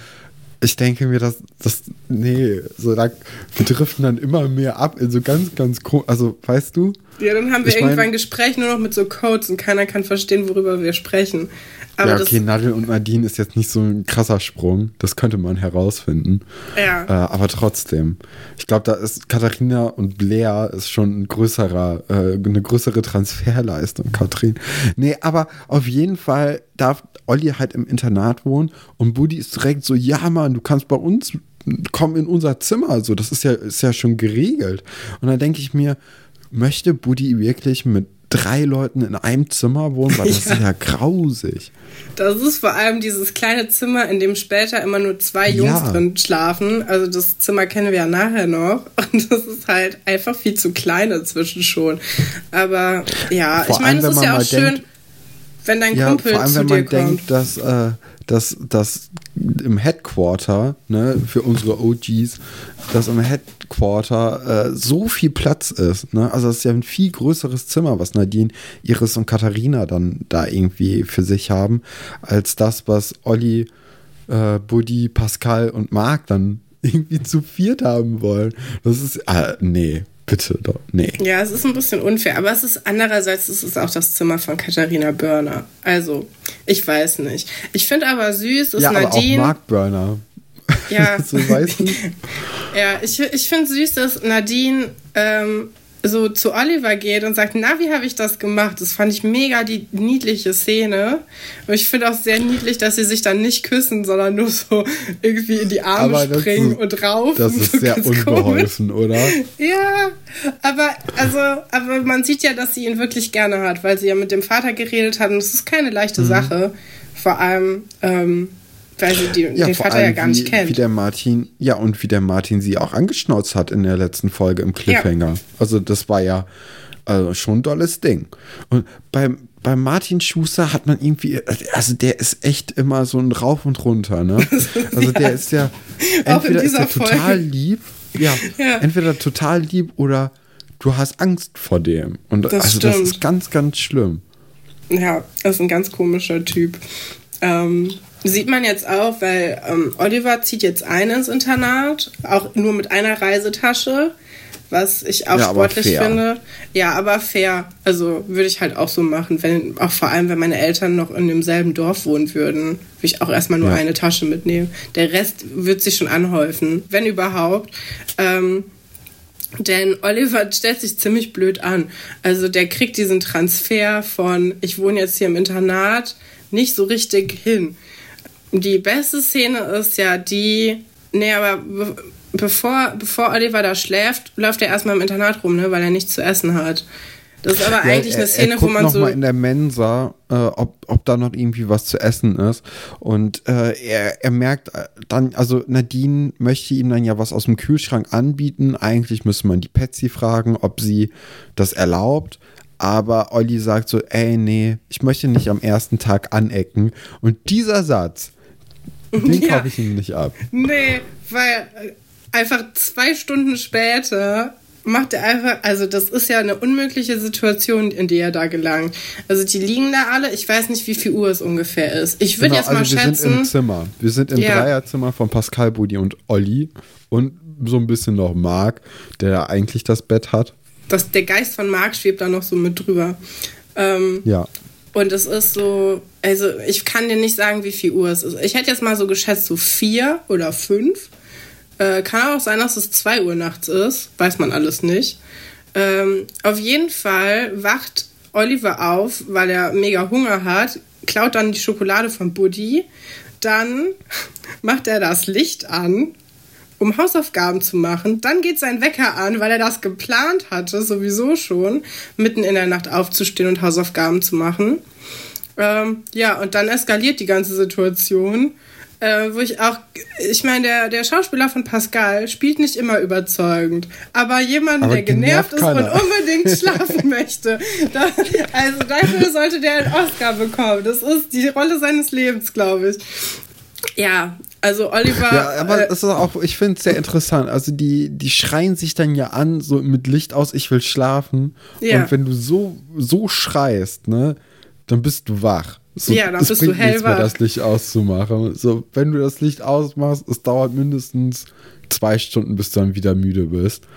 ich 0.64 0.76
denke 0.76 1.08
mir, 1.08 1.20
dass 1.20 1.38
das, 1.60 1.84
nee, 2.08 2.62
so 2.78 2.94
da, 2.96 3.10
wir 3.56 3.66
driften 3.66 4.04
dann 4.04 4.18
immer 4.18 4.48
mehr 4.48 4.78
ab 4.78 5.00
in 5.00 5.10
so 5.10 5.22
ganz, 5.22 5.56
ganz, 5.56 5.80
also 6.08 6.38
weißt 6.44 6.78
du? 6.78 6.94
Ja, 7.20 7.34
dann 7.34 7.52
haben 7.52 7.66
wir 7.66 7.74
irgendwann 7.74 7.96
mein, 7.96 8.06
ein 8.08 8.12
Gespräch 8.12 8.58
nur 8.58 8.70
noch 8.70 8.80
mit 8.80 8.94
so 8.94 9.06
Codes 9.06 9.50
und 9.50 9.58
keiner 9.58 9.86
kann 9.86 10.04
verstehen, 10.04 10.48
worüber 10.50 10.82
wir 10.82 10.94
sprechen. 10.94 11.50
Aber 11.98 12.12
ja, 12.12 12.22
okay, 12.22 12.40
Nadel 12.40 12.74
und 12.74 12.88
Nadine 12.88 13.26
ist 13.26 13.38
jetzt 13.38 13.56
nicht 13.56 13.70
so 13.70 13.82
ein 13.82 14.06
krasser 14.06 14.40
Sprung. 14.40 14.92
Das 14.98 15.16
könnte 15.16 15.38
man 15.38 15.58
herausfinden. 15.58 16.42
Ja. 16.78 17.04
Äh, 17.06 17.32
aber 17.32 17.48
trotzdem. 17.48 18.18
Ich 18.58 18.66
glaube, 18.66 18.84
da 18.86 18.94
ist 18.94 19.30
Katharina 19.30 19.86
und 19.86 20.18
Blair 20.18 20.72
ist 20.74 20.90
schon 20.90 21.22
ein 21.22 21.28
größerer, 21.28 22.04
äh, 22.08 22.14
eine 22.34 22.62
größere 22.62 23.02
Transferleistung, 23.02 24.12
Katrin. 24.12 24.56
Nee, 24.96 25.18
aber 25.22 25.48
auf 25.68 25.88
jeden 25.88 26.18
Fall 26.18 26.62
darf 26.82 27.04
Olli 27.28 27.54
halt 27.58 27.74
im 27.74 27.86
Internat 27.86 28.46
wohnen 28.46 28.72
und 28.98 29.14
Buddy 29.14 29.38
ist 29.38 29.56
direkt 29.56 29.86
so, 29.86 29.94
ja 29.94 30.30
Mann, 30.30 30.54
du 30.54 30.62
kannst 30.62 30.88
bei 30.88 30.96
uns 30.96 31.34
komm 31.92 32.16
in 32.16 32.26
unser 32.26 32.60
Zimmer. 32.60 33.04
So, 33.04 33.16
das 33.16 33.32
ist 33.32 33.44
ja, 33.44 33.52
ist 33.52 33.82
ja 33.82 33.94
schon 33.94 34.18
geregelt. 34.18 34.84
Und 35.22 35.28
dann 35.28 35.40
denke 35.40 35.60
ich 35.60 35.74
mir, 35.74 35.98
möchte 36.50 36.94
Buddy 36.94 37.40
wirklich 37.40 37.86
mit 37.86 38.08
drei 38.30 38.64
Leuten 38.64 39.02
in 39.02 39.16
einem 39.16 39.50
Zimmer 39.50 39.94
wohnen, 39.94 40.18
weil 40.18 40.28
das 40.28 40.46
ja. 40.46 40.54
ist 40.54 40.62
ja 40.62 40.72
grausig. 40.72 41.72
Das 42.16 42.42
ist 42.42 42.60
vor 42.60 42.74
allem 42.74 43.02
dieses 43.02 43.34
kleine 43.34 43.68
Zimmer, 43.68 44.08
in 44.08 44.20
dem 44.20 44.36
später 44.36 44.82
immer 44.82 45.00
nur 45.00 45.20
zwei 45.20 45.50
Jungs 45.50 45.82
ja. 45.82 45.92
drin 45.92 46.16
schlafen. 46.16 46.84
Also 46.84 47.08
das 47.08 47.40
Zimmer 47.40 47.68
kennen 47.68 47.92
wir 47.92 47.98
ja 47.98 48.06
nachher 48.06 48.48
noch. 48.48 48.86
Und 49.12 49.32
das 49.32 49.44
ist 49.46 49.68
halt 49.68 49.98
einfach 50.06 50.36
viel 50.36 50.54
zu 50.54 50.72
klein 50.72 51.12
inzwischen 51.12 51.62
schon. 51.62 52.00
Aber 52.52 53.04
ja, 53.30 53.64
vor 53.64 53.76
ich 53.76 53.82
meine, 53.82 54.00
es 54.00 54.16
ist 54.16 54.24
ja 54.24 54.38
auch 54.38 54.44
schön, 54.44 54.76
denkt, 54.76 54.84
wenn 55.66 55.80
dein 55.80 55.96
ja, 55.96 56.10
Kumpel 56.10 56.34
vor 56.34 56.42
allem, 56.42 56.52
zu 56.52 56.60
wenn 56.60 56.68
dir 56.68 56.74
man 56.76 56.86
kommt. 56.86 56.92
denkt, 56.94 57.32
dass, 57.32 57.58
äh, 57.58 57.92
dass, 58.28 58.58
dass 58.70 59.10
im 59.36 59.78
Headquarter, 59.78 60.76
ne, 60.88 61.20
für 61.26 61.42
unsere 61.42 61.80
OGs, 61.80 62.40
dass 62.94 63.08
im 63.08 63.20
Headquarter 63.20 64.68
äh, 64.68 64.76
so 64.76 65.08
viel 65.08 65.30
Platz 65.30 65.72
ist. 65.72 66.14
Ne? 66.14 66.32
Also 66.34 66.50
es 66.50 66.58
ist 66.58 66.64
ja 66.64 66.72
ein 66.72 66.84
viel 66.84 67.12
größeres 67.12 67.68
Zimmer, 67.68 68.00
was 68.00 68.14
Nadine, 68.14 68.50
Iris 68.84 69.18
und 69.18 69.26
Katharina 69.26 69.86
dann 69.86 70.22
da 70.30 70.48
irgendwie 70.48 71.04
für 71.04 71.24
sich 71.24 71.52
haben, 71.52 71.82
als 72.22 72.56
das, 72.56 72.88
was 72.88 73.14
Olli, 73.24 73.68
äh, 74.28 74.60
Buddy, 74.60 75.10
Pascal 75.10 75.70
und 75.70 75.92
Marc 75.92 76.28
dann 76.28 76.62
irgendwie 76.82 77.22
zu 77.22 77.42
viert 77.42 77.82
haben 77.84 78.22
wollen. 78.22 78.54
Das 78.84 79.02
ist, 79.02 79.28
ah, 79.28 79.56
nee, 79.60 80.04
bitte 80.32 80.58
doch, 80.64 80.80
nee. 80.94 81.12
Ja, 81.20 81.42
es 81.42 81.52
ist 81.52 81.66
ein 81.66 81.74
bisschen 81.74 82.02
unfair, 82.02 82.38
aber 82.38 82.54
es 82.54 82.64
ist 82.64 82.88
andererseits, 82.88 83.50
es 83.50 83.64
ist 83.64 83.78
auch 83.78 83.90
das 83.90 84.14
Zimmer 84.14 84.40
von 84.40 84.56
Katharina 84.56 85.12
Börner. 85.12 85.66
Also, 85.84 86.26
ich 86.66 86.88
weiß 86.88 87.20
nicht. 87.20 87.50
Ich 87.74 87.86
finde 87.86 88.08
aber 88.08 88.32
süß, 88.32 88.70
dass 88.70 88.82
ja, 88.82 88.94
Nadine. 88.94 89.34
Aber 89.34 89.44
auch 89.44 89.48
Mark 89.48 89.68
Börner. 89.68 90.20
Ja. 90.90 91.22
so 91.26 91.38
weißt 91.38 91.82
du? 91.82 91.86
ja, 92.78 93.02
ich, 93.02 93.20
ich 93.20 93.50
finde 93.50 93.68
süß, 93.68 93.96
dass 93.96 94.24
Nadine 94.24 94.92
ähm, 95.16 95.72
so 96.04 96.30
zu 96.30 96.54
Oliver 96.54 96.96
geht 96.96 97.24
und 97.24 97.36
sagt, 97.36 97.54
na, 97.56 97.80
wie 97.80 97.92
habe 97.92 98.06
ich 98.06 98.16
das 98.16 98.40
gemacht? 98.40 98.82
Das 98.82 98.94
fand 98.94 99.12
ich 99.14 99.24
mega 99.24 99.64
die 99.64 99.88
niedliche 99.92 100.54
Szene. 100.54 101.20
Und 101.68 101.74
ich 101.74 101.88
finde 101.88 102.10
auch 102.10 102.14
sehr 102.14 102.40
niedlich, 102.40 102.78
dass 102.78 102.96
sie 102.96 103.04
sich 103.04 103.22
dann 103.22 103.42
nicht 103.42 103.64
küssen, 103.64 104.04
sondern 104.04 104.36
nur 104.36 104.50
so 104.50 104.84
irgendwie 105.22 105.58
in 105.58 105.70
die 105.70 105.82
Arme 105.82 106.18
aber 106.18 106.40
springen 106.40 106.72
ist, 106.72 106.82
und 106.82 107.04
rauf. 107.04 107.36
Das 107.38 107.56
ist 107.56 107.74
so 107.74 107.80
sehr 107.80 107.98
unbeholfen, 107.98 108.90
komisch. 108.90 109.06
oder? 109.06 109.20
Ja, 109.58 110.12
aber 110.62 110.90
also, 111.18 111.38
aber 111.38 112.02
man 112.04 112.24
sieht 112.24 112.44
ja, 112.44 112.54
dass 112.54 112.76
sie 112.76 112.86
ihn 112.86 112.98
wirklich 112.98 113.32
gerne 113.32 113.60
hat, 113.62 113.84
weil 113.84 113.98
sie 113.98 114.08
ja 114.08 114.16
mit 114.16 114.32
dem 114.32 114.42
Vater 114.42 114.74
geredet 114.74 115.20
hat 115.20 115.30
und 115.30 115.38
es 115.38 115.54
ist 115.54 115.66
keine 115.66 115.90
leichte 115.90 116.22
mhm. 116.22 116.28
Sache. 116.28 116.74
Vor 117.14 117.40
allem, 117.40 117.84
ähm, 118.02 118.50
weil 119.02 119.16
sie 119.16 119.28
die, 119.28 119.42
ja, 119.42 119.66
den 119.66 119.76
Vater 119.76 120.02
ja 120.02 120.12
gar 120.12 120.28
nicht 120.28 120.46
kennt. 120.48 120.70
Wie 120.70 120.74
der 120.74 120.90
Martin, 120.90 121.50
ja, 121.58 121.76
und 121.76 122.02
wie 122.04 122.08
der 122.08 122.22
Martin 122.22 122.62
sie 122.62 122.78
auch 122.78 122.94
angeschnauzt 122.94 123.56
hat 123.56 123.72
in 123.72 123.84
der 123.84 123.98
letzten 123.98 124.30
Folge 124.30 124.62
im 124.62 124.74
Cliffhanger. 124.74 125.34
Ja. 125.34 125.40
Also, 125.60 125.80
das 125.80 126.10
war 126.10 126.22
ja 126.22 126.46
also 127.06 127.34
schon 127.34 127.60
ein 127.60 127.64
tolles 127.64 128.00
Ding. 128.00 128.28
Und 128.70 128.86
beim, 129.12 129.50
beim 129.64 129.82
Martin 129.82 130.22
Schuster 130.22 130.74
hat 130.74 130.88
man 130.88 131.00
irgendwie, 131.02 131.42
also 131.74 131.94
der 131.94 132.20
ist 132.20 132.44
echt 132.46 132.72
immer 132.72 133.06
so 133.06 133.20
ein 133.20 133.32
Rauf 133.32 133.66
und 133.66 133.84
runter, 133.84 134.24
ne? 134.24 134.38
Also 134.96 135.12
der 135.12 135.32
ist 135.34 135.52
ja, 135.52 135.70
entweder 136.26 136.64
ist 136.64 136.76
er 136.76 136.90
total 136.90 137.38
lieb, 137.40 137.82
ja, 138.18 138.34
ja, 138.58 138.78
entweder 138.78 139.18
total 139.18 139.62
lieb 139.62 139.94
oder 139.96 140.32
du 140.80 140.98
hast 140.98 141.20
Angst 141.20 141.58
vor 141.58 141.80
dem. 141.80 142.18
Und 142.30 142.44
das 142.44 142.54
also 142.54 142.80
stimmt. 142.80 142.84
das 142.94 143.02
ist 143.02 143.22
ganz, 143.22 143.50
ganz 143.50 143.78
schlimm. 143.78 144.22
Ja, 144.90 145.24
das 145.44 145.56
ist 145.56 145.62
ein 145.62 145.68
ganz 145.68 145.92
komischer 145.92 146.44
Typ. 146.44 146.78
Ähm, 147.42 147.92
Sieht 148.24 148.48
man 148.48 148.64
jetzt 148.64 148.88
auch, 148.88 149.20
weil 149.22 149.62
ähm, 149.68 149.96
Oliver 149.98 150.42
zieht 150.42 150.62
jetzt 150.62 150.84
ein 150.84 151.10
ins 151.10 151.28
Internat, 151.28 152.12
auch 152.24 152.54
nur 152.54 152.74
mit 152.74 152.92
einer 152.92 153.20
Reisetasche, 153.20 154.12
was 154.70 155.02
ich 155.04 155.28
auch 155.28 155.40
ja, 155.40 155.50
sportlich 155.50 155.98
finde. 155.98 156.40
Ja, 156.74 156.92
aber 156.94 157.20
fair. 157.20 157.68
Also 157.84 158.24
würde 158.28 158.46
ich 158.46 158.62
halt 158.62 158.78
auch 158.78 158.90
so 158.90 159.02
machen, 159.02 159.42
wenn, 159.42 159.78
auch 159.80 159.92
vor 159.92 160.10
allem, 160.10 160.30
wenn 160.30 160.38
meine 160.38 160.60
Eltern 160.60 160.96
noch 160.96 161.12
in 161.12 161.28
demselben 161.28 161.74
Dorf 161.74 162.06
wohnen 162.06 162.34
würden, 162.34 162.64
würde 162.68 162.80
ich 163.02 163.22
auch 163.22 163.30
erstmal 163.30 163.60
nur 163.60 163.70
ja. 163.70 163.76
eine 163.76 163.94
Tasche 163.94 164.26
mitnehmen. 164.26 164.72
Der 164.96 165.12
Rest 165.12 165.44
wird 165.54 165.82
sich 165.82 165.98
schon 165.98 166.08
anhäufen, 166.08 166.84
wenn 166.90 167.06
überhaupt. 167.08 167.74
Ähm, 168.18 168.66
denn 169.58 169.98
Oliver 170.02 170.50
stellt 170.52 170.80
sich 170.80 170.98
ziemlich 170.98 171.34
blöd 171.34 171.62
an. 171.62 171.90
Also 172.24 172.48
der 172.48 172.68
kriegt 172.68 172.98
diesen 172.98 173.20
Transfer 173.20 174.04
von, 174.04 174.56
ich 174.62 174.78
wohne 174.78 175.00
jetzt 175.00 175.18
hier 175.18 175.28
im 175.28 175.36
Internat, 175.36 176.16
nicht 176.52 176.76
so 176.76 176.86
richtig 176.86 177.38
hin. 177.44 177.76
Die 178.52 178.80
beste 178.80 179.22
Szene 179.22 179.60
ist 179.60 179.98
ja 179.98 180.18
die, 180.18 180.84
nee, 181.12 181.34
aber 181.34 181.64
bevor, 182.34 182.94
bevor 182.98 183.30
Oliver 183.30 183.64
da 183.64 183.76
schläft, 183.76 184.34
läuft 184.36 184.62
er 184.62 184.70
erstmal 184.70 184.96
im 184.96 185.02
Internat 185.02 185.44
rum, 185.44 185.56
ne, 185.56 185.72
weil 185.72 185.84
er 185.84 185.90
nichts 185.90 186.14
zu 186.14 186.22
essen 186.22 186.54
hat. 186.54 186.86
Das 187.44 187.54
ist 187.54 187.66
aber 187.66 187.78
ja, 187.78 187.94
eigentlich 187.94 188.16
eine 188.16 188.28
Szene, 188.28 188.54
er 188.54 188.62
wo 188.62 188.68
man 188.68 188.84
noch 188.84 188.92
so. 188.92 189.00
mal 189.00 189.12
in 189.12 189.22
der 189.22 189.34
Mensa, 189.34 190.14
äh, 190.30 190.36
ob, 190.36 190.78
ob 190.88 191.06
da 191.06 191.18
noch 191.18 191.34
irgendwie 191.34 191.70
was 191.70 191.86
zu 191.86 192.00
essen 192.00 192.38
ist. 192.38 192.64
Und 193.00 193.48
äh, 193.48 193.74
er, 193.84 194.24
er 194.24 194.32
merkt 194.32 194.76
äh, 194.76 194.84
dann, 195.08 195.34
also 195.34 195.64
Nadine 195.68 196.34
möchte 196.38 196.76
ihm 196.76 196.90
dann 196.90 197.04
ja 197.04 197.18
was 197.18 197.34
aus 197.34 197.46
dem 197.46 197.58
Kühlschrank 197.58 198.14
anbieten. 198.14 198.76
Eigentlich 198.76 199.26
müsste 199.26 199.48
man 199.48 199.60
die 199.60 199.70
Patsy 199.70 200.10
fragen, 200.10 200.56
ob 200.56 200.82
sie 200.82 201.12
das 201.56 201.74
erlaubt. 201.74 202.40
Aber 202.78 203.32
Olli 203.32 203.60
sagt 203.60 203.90
so, 203.90 204.00
ey, 204.10 204.38
nee, 204.38 204.78
ich 204.90 205.02
möchte 205.02 205.28
nicht 205.28 205.50
am 205.50 205.62
ersten 205.62 206.00
Tag 206.00 206.34
anecken. 206.34 206.92
Und 207.22 207.50
dieser 207.50 207.84
Satz, 207.84 208.34
den 209.12 209.42
ja. 209.42 209.58
kaufe 209.58 209.68
ich 209.68 209.80
ihm 209.80 209.96
nicht 209.96 210.14
ab. 210.14 210.34
Nee, 210.52 211.02
weil 211.30 211.68
äh, 211.76 211.92
einfach 212.32 212.64
zwei 212.74 213.16
Stunden 213.16 213.58
später 213.58 214.56
macht 214.84 215.14
er 215.14 215.24
einfach, 215.24 215.58
also 215.64 215.86
das 215.86 216.06
ist 216.06 216.30
ja 216.30 216.40
eine 216.40 216.56
unmögliche 216.56 217.20
Situation, 217.20 217.92
in 217.92 218.08
die 218.08 218.18
er 218.18 218.32
da 218.32 218.48
gelangt. 218.48 218.96
Also 219.28 219.44
die 219.44 219.60
liegen 219.60 219.92
da 219.92 220.08
alle, 220.12 220.34
ich 220.34 220.48
weiß 220.48 220.70
nicht, 220.70 220.88
wie 220.88 220.96
viel 220.96 221.12
Uhr 221.12 221.30
es 221.30 221.42
ungefähr 221.42 221.94
ist. 221.94 222.22
Ich 222.22 222.40
würde 222.40 222.50
genau, 222.50 222.58
jetzt 222.58 222.72
mal 222.72 222.78
also 222.78 222.92
wir 222.92 223.00
schätzen. 223.00 223.24
Wir 223.24 223.30
sind 223.30 223.40
im 223.40 223.46
Zimmer. 223.46 223.88
Wir 224.00 224.10
sind 224.10 224.32
im 224.32 224.38
ja. 224.40 224.62
Dreierzimmer 224.62 225.12
von 225.12 225.30
Pascal, 225.30 225.72
Budi 225.72 225.98
und 225.98 226.18
Olli 226.28 226.70
und 227.10 227.34
so 227.66 227.78
ein 227.78 227.88
bisschen 227.88 228.16
noch 228.16 228.34
Marc, 228.34 228.82
der 229.20 229.50
eigentlich 229.50 229.84
das 229.84 230.02
Bett 230.02 230.32
hat. 230.32 230.54
Das, 230.88 231.12
der 231.12 231.24
Geist 231.24 231.56
von 231.56 231.70
Marc 231.70 231.96
schwebt 231.96 232.22
da 232.22 232.28
noch 232.28 232.44
so 232.44 232.56
mit 232.56 232.86
drüber. 232.86 233.16
Ähm, 233.76 234.22
ja. 234.26 234.48
Und 234.94 235.12
es 235.12 235.26
ist 235.26 235.54
so, 235.54 236.02
also 236.22 236.60
ich 236.60 236.84
kann 236.86 237.08
dir 237.08 237.16
nicht 237.16 237.36
sagen, 237.36 237.64
wie 237.64 237.72
viel 237.72 237.92
Uhr 237.92 238.10
es 238.10 238.24
ist. 238.24 238.38
Ich 238.42 238.56
hätte 238.56 238.70
jetzt 238.70 238.82
mal 238.82 238.98
so 238.98 239.08
geschätzt, 239.08 239.46
so 239.46 239.56
vier 239.56 240.20
oder 240.28 240.52
fünf. 240.52 241.10
Äh, 241.78 242.02
kann 242.04 242.36
auch 242.36 242.42
sein, 242.42 242.60
dass 242.60 242.78
es 242.78 242.92
zwei 242.92 243.24
Uhr 243.24 243.36
nachts 243.36 243.68
ist. 243.70 244.10
Weiß 244.18 244.38
man 244.38 244.52
alles 244.52 244.84
nicht. 244.84 245.20
Ähm, 245.74 246.28
auf 246.44 246.60
jeden 246.60 246.90
Fall 246.90 247.64
wacht 247.64 248.08
Oliver 248.34 248.92
auf, 248.92 249.24
weil 249.28 249.50
er 249.50 249.74
mega 249.74 250.10
Hunger 250.10 250.44
hat, 250.44 250.80
klaut 251.06 251.36
dann 251.36 251.52
die 251.52 251.60
Schokolade 251.60 252.10
von 252.10 252.34
Buddy. 252.34 252.86
Dann 253.40 253.88
macht 254.62 254.88
er 254.88 255.00
das 255.00 255.28
Licht 255.28 255.66
an 255.66 256.14
um 256.82 256.98
Hausaufgaben 256.98 257.62
zu 257.62 257.78
machen. 257.78 258.22
Dann 258.22 258.42
geht 258.42 258.60
sein 258.60 258.82
Wecker 258.82 259.16
an, 259.16 259.40
weil 259.40 259.52
er 259.52 259.60
das 259.60 259.82
geplant 259.82 260.48
hatte, 260.50 260.82
sowieso 260.82 261.36
schon, 261.36 261.84
mitten 262.18 262.44
in 262.44 262.56
der 262.56 262.66
Nacht 262.66 262.92
aufzustehen 262.92 263.48
und 263.48 263.62
Hausaufgaben 263.62 264.24
zu 264.24 264.36
machen. 264.36 264.80
Ähm, 265.58 266.04
ja, 266.14 266.42
und 266.42 266.56
dann 266.56 266.68
eskaliert 266.68 267.20
die 267.20 267.28
ganze 267.28 267.56
Situation. 267.56 268.54
Äh, 269.00 269.34
wo 269.34 269.40
ich 269.40 269.60
auch, 269.60 269.78
ich 270.30 270.44
meine, 270.44 270.68
der, 270.68 270.90
der 270.90 271.04
Schauspieler 271.04 271.50
von 271.50 271.64
Pascal 271.64 272.28
spielt 272.28 272.60
nicht 272.60 272.76
immer 272.76 273.00
überzeugend, 273.00 273.88
aber 274.14 274.42
jemand, 274.42 274.84
aber 274.84 274.94
der 274.94 275.02
genervt 275.02 275.54
ist 275.54 275.64
und 275.64 275.90
unbedingt 275.90 276.50
schlafen 276.60 277.10
möchte, 277.10 277.58
da, 277.94 278.06
also 278.54 278.78
dafür 278.88 279.32
sollte 279.32 279.60
der 279.60 279.78
einen 279.78 279.94
Oscar 279.94 280.34
bekommen. 280.34 280.84
Das 280.84 280.98
ist 280.98 281.34
die 281.34 281.48
Rolle 281.48 281.80
seines 281.80 282.12
Lebens, 282.12 282.54
glaube 282.54 282.90
ich. 282.90 282.98
Ja, 283.96 284.38
also 284.62 284.94
Oliver. 284.94 285.34
Ja, 285.34 285.62
aber 285.62 285.84
äh, 285.84 285.88
das 285.90 286.04
ist 286.04 286.10
auch, 286.10 286.42
ich 286.42 286.56
finde 286.56 286.78
es 286.78 286.84
sehr 286.84 286.96
interessant. 286.96 287.50
Also 287.50 287.72
die, 287.72 288.10
die 288.10 288.30
schreien 288.30 288.76
sich 288.76 288.94
dann 288.94 289.16
ja 289.16 289.28
an, 289.28 289.60
so 289.60 289.82
mit 289.82 290.08
Licht 290.08 290.34
aus, 290.34 290.54
ich 290.54 290.70
will 290.70 290.82
schlafen. 290.82 291.56
Ja. 291.82 292.04
Und 292.04 292.12
wenn 292.12 292.26
du 292.26 292.32
so, 292.32 292.78
so 292.96 293.28
schreist, 293.28 294.08
ne, 294.08 294.36
dann 294.88 295.02
bist 295.02 295.30
du 295.30 295.42
wach. 295.42 295.80
So, 295.96 296.14
ja, 296.14 296.32
dann 296.32 296.46
bist 296.46 296.62
du 296.62 296.74
hellwach. 296.74 297.18
das 297.18 297.40
Licht 297.40 297.60
auszumachen. 297.60 298.56
So, 298.56 298.88
wenn 298.94 299.12
du 299.12 299.20
das 299.20 299.42
Licht 299.42 299.62
ausmachst, 299.62 300.28
es 300.30 300.42
dauert 300.42 300.74
mindestens 300.74 301.46
zwei 301.90 302.18
Stunden, 302.18 302.56
bis 302.56 302.72
du 302.72 302.80
dann 302.80 302.96
wieder 302.96 303.16
müde 303.16 303.48
bist. 303.48 303.88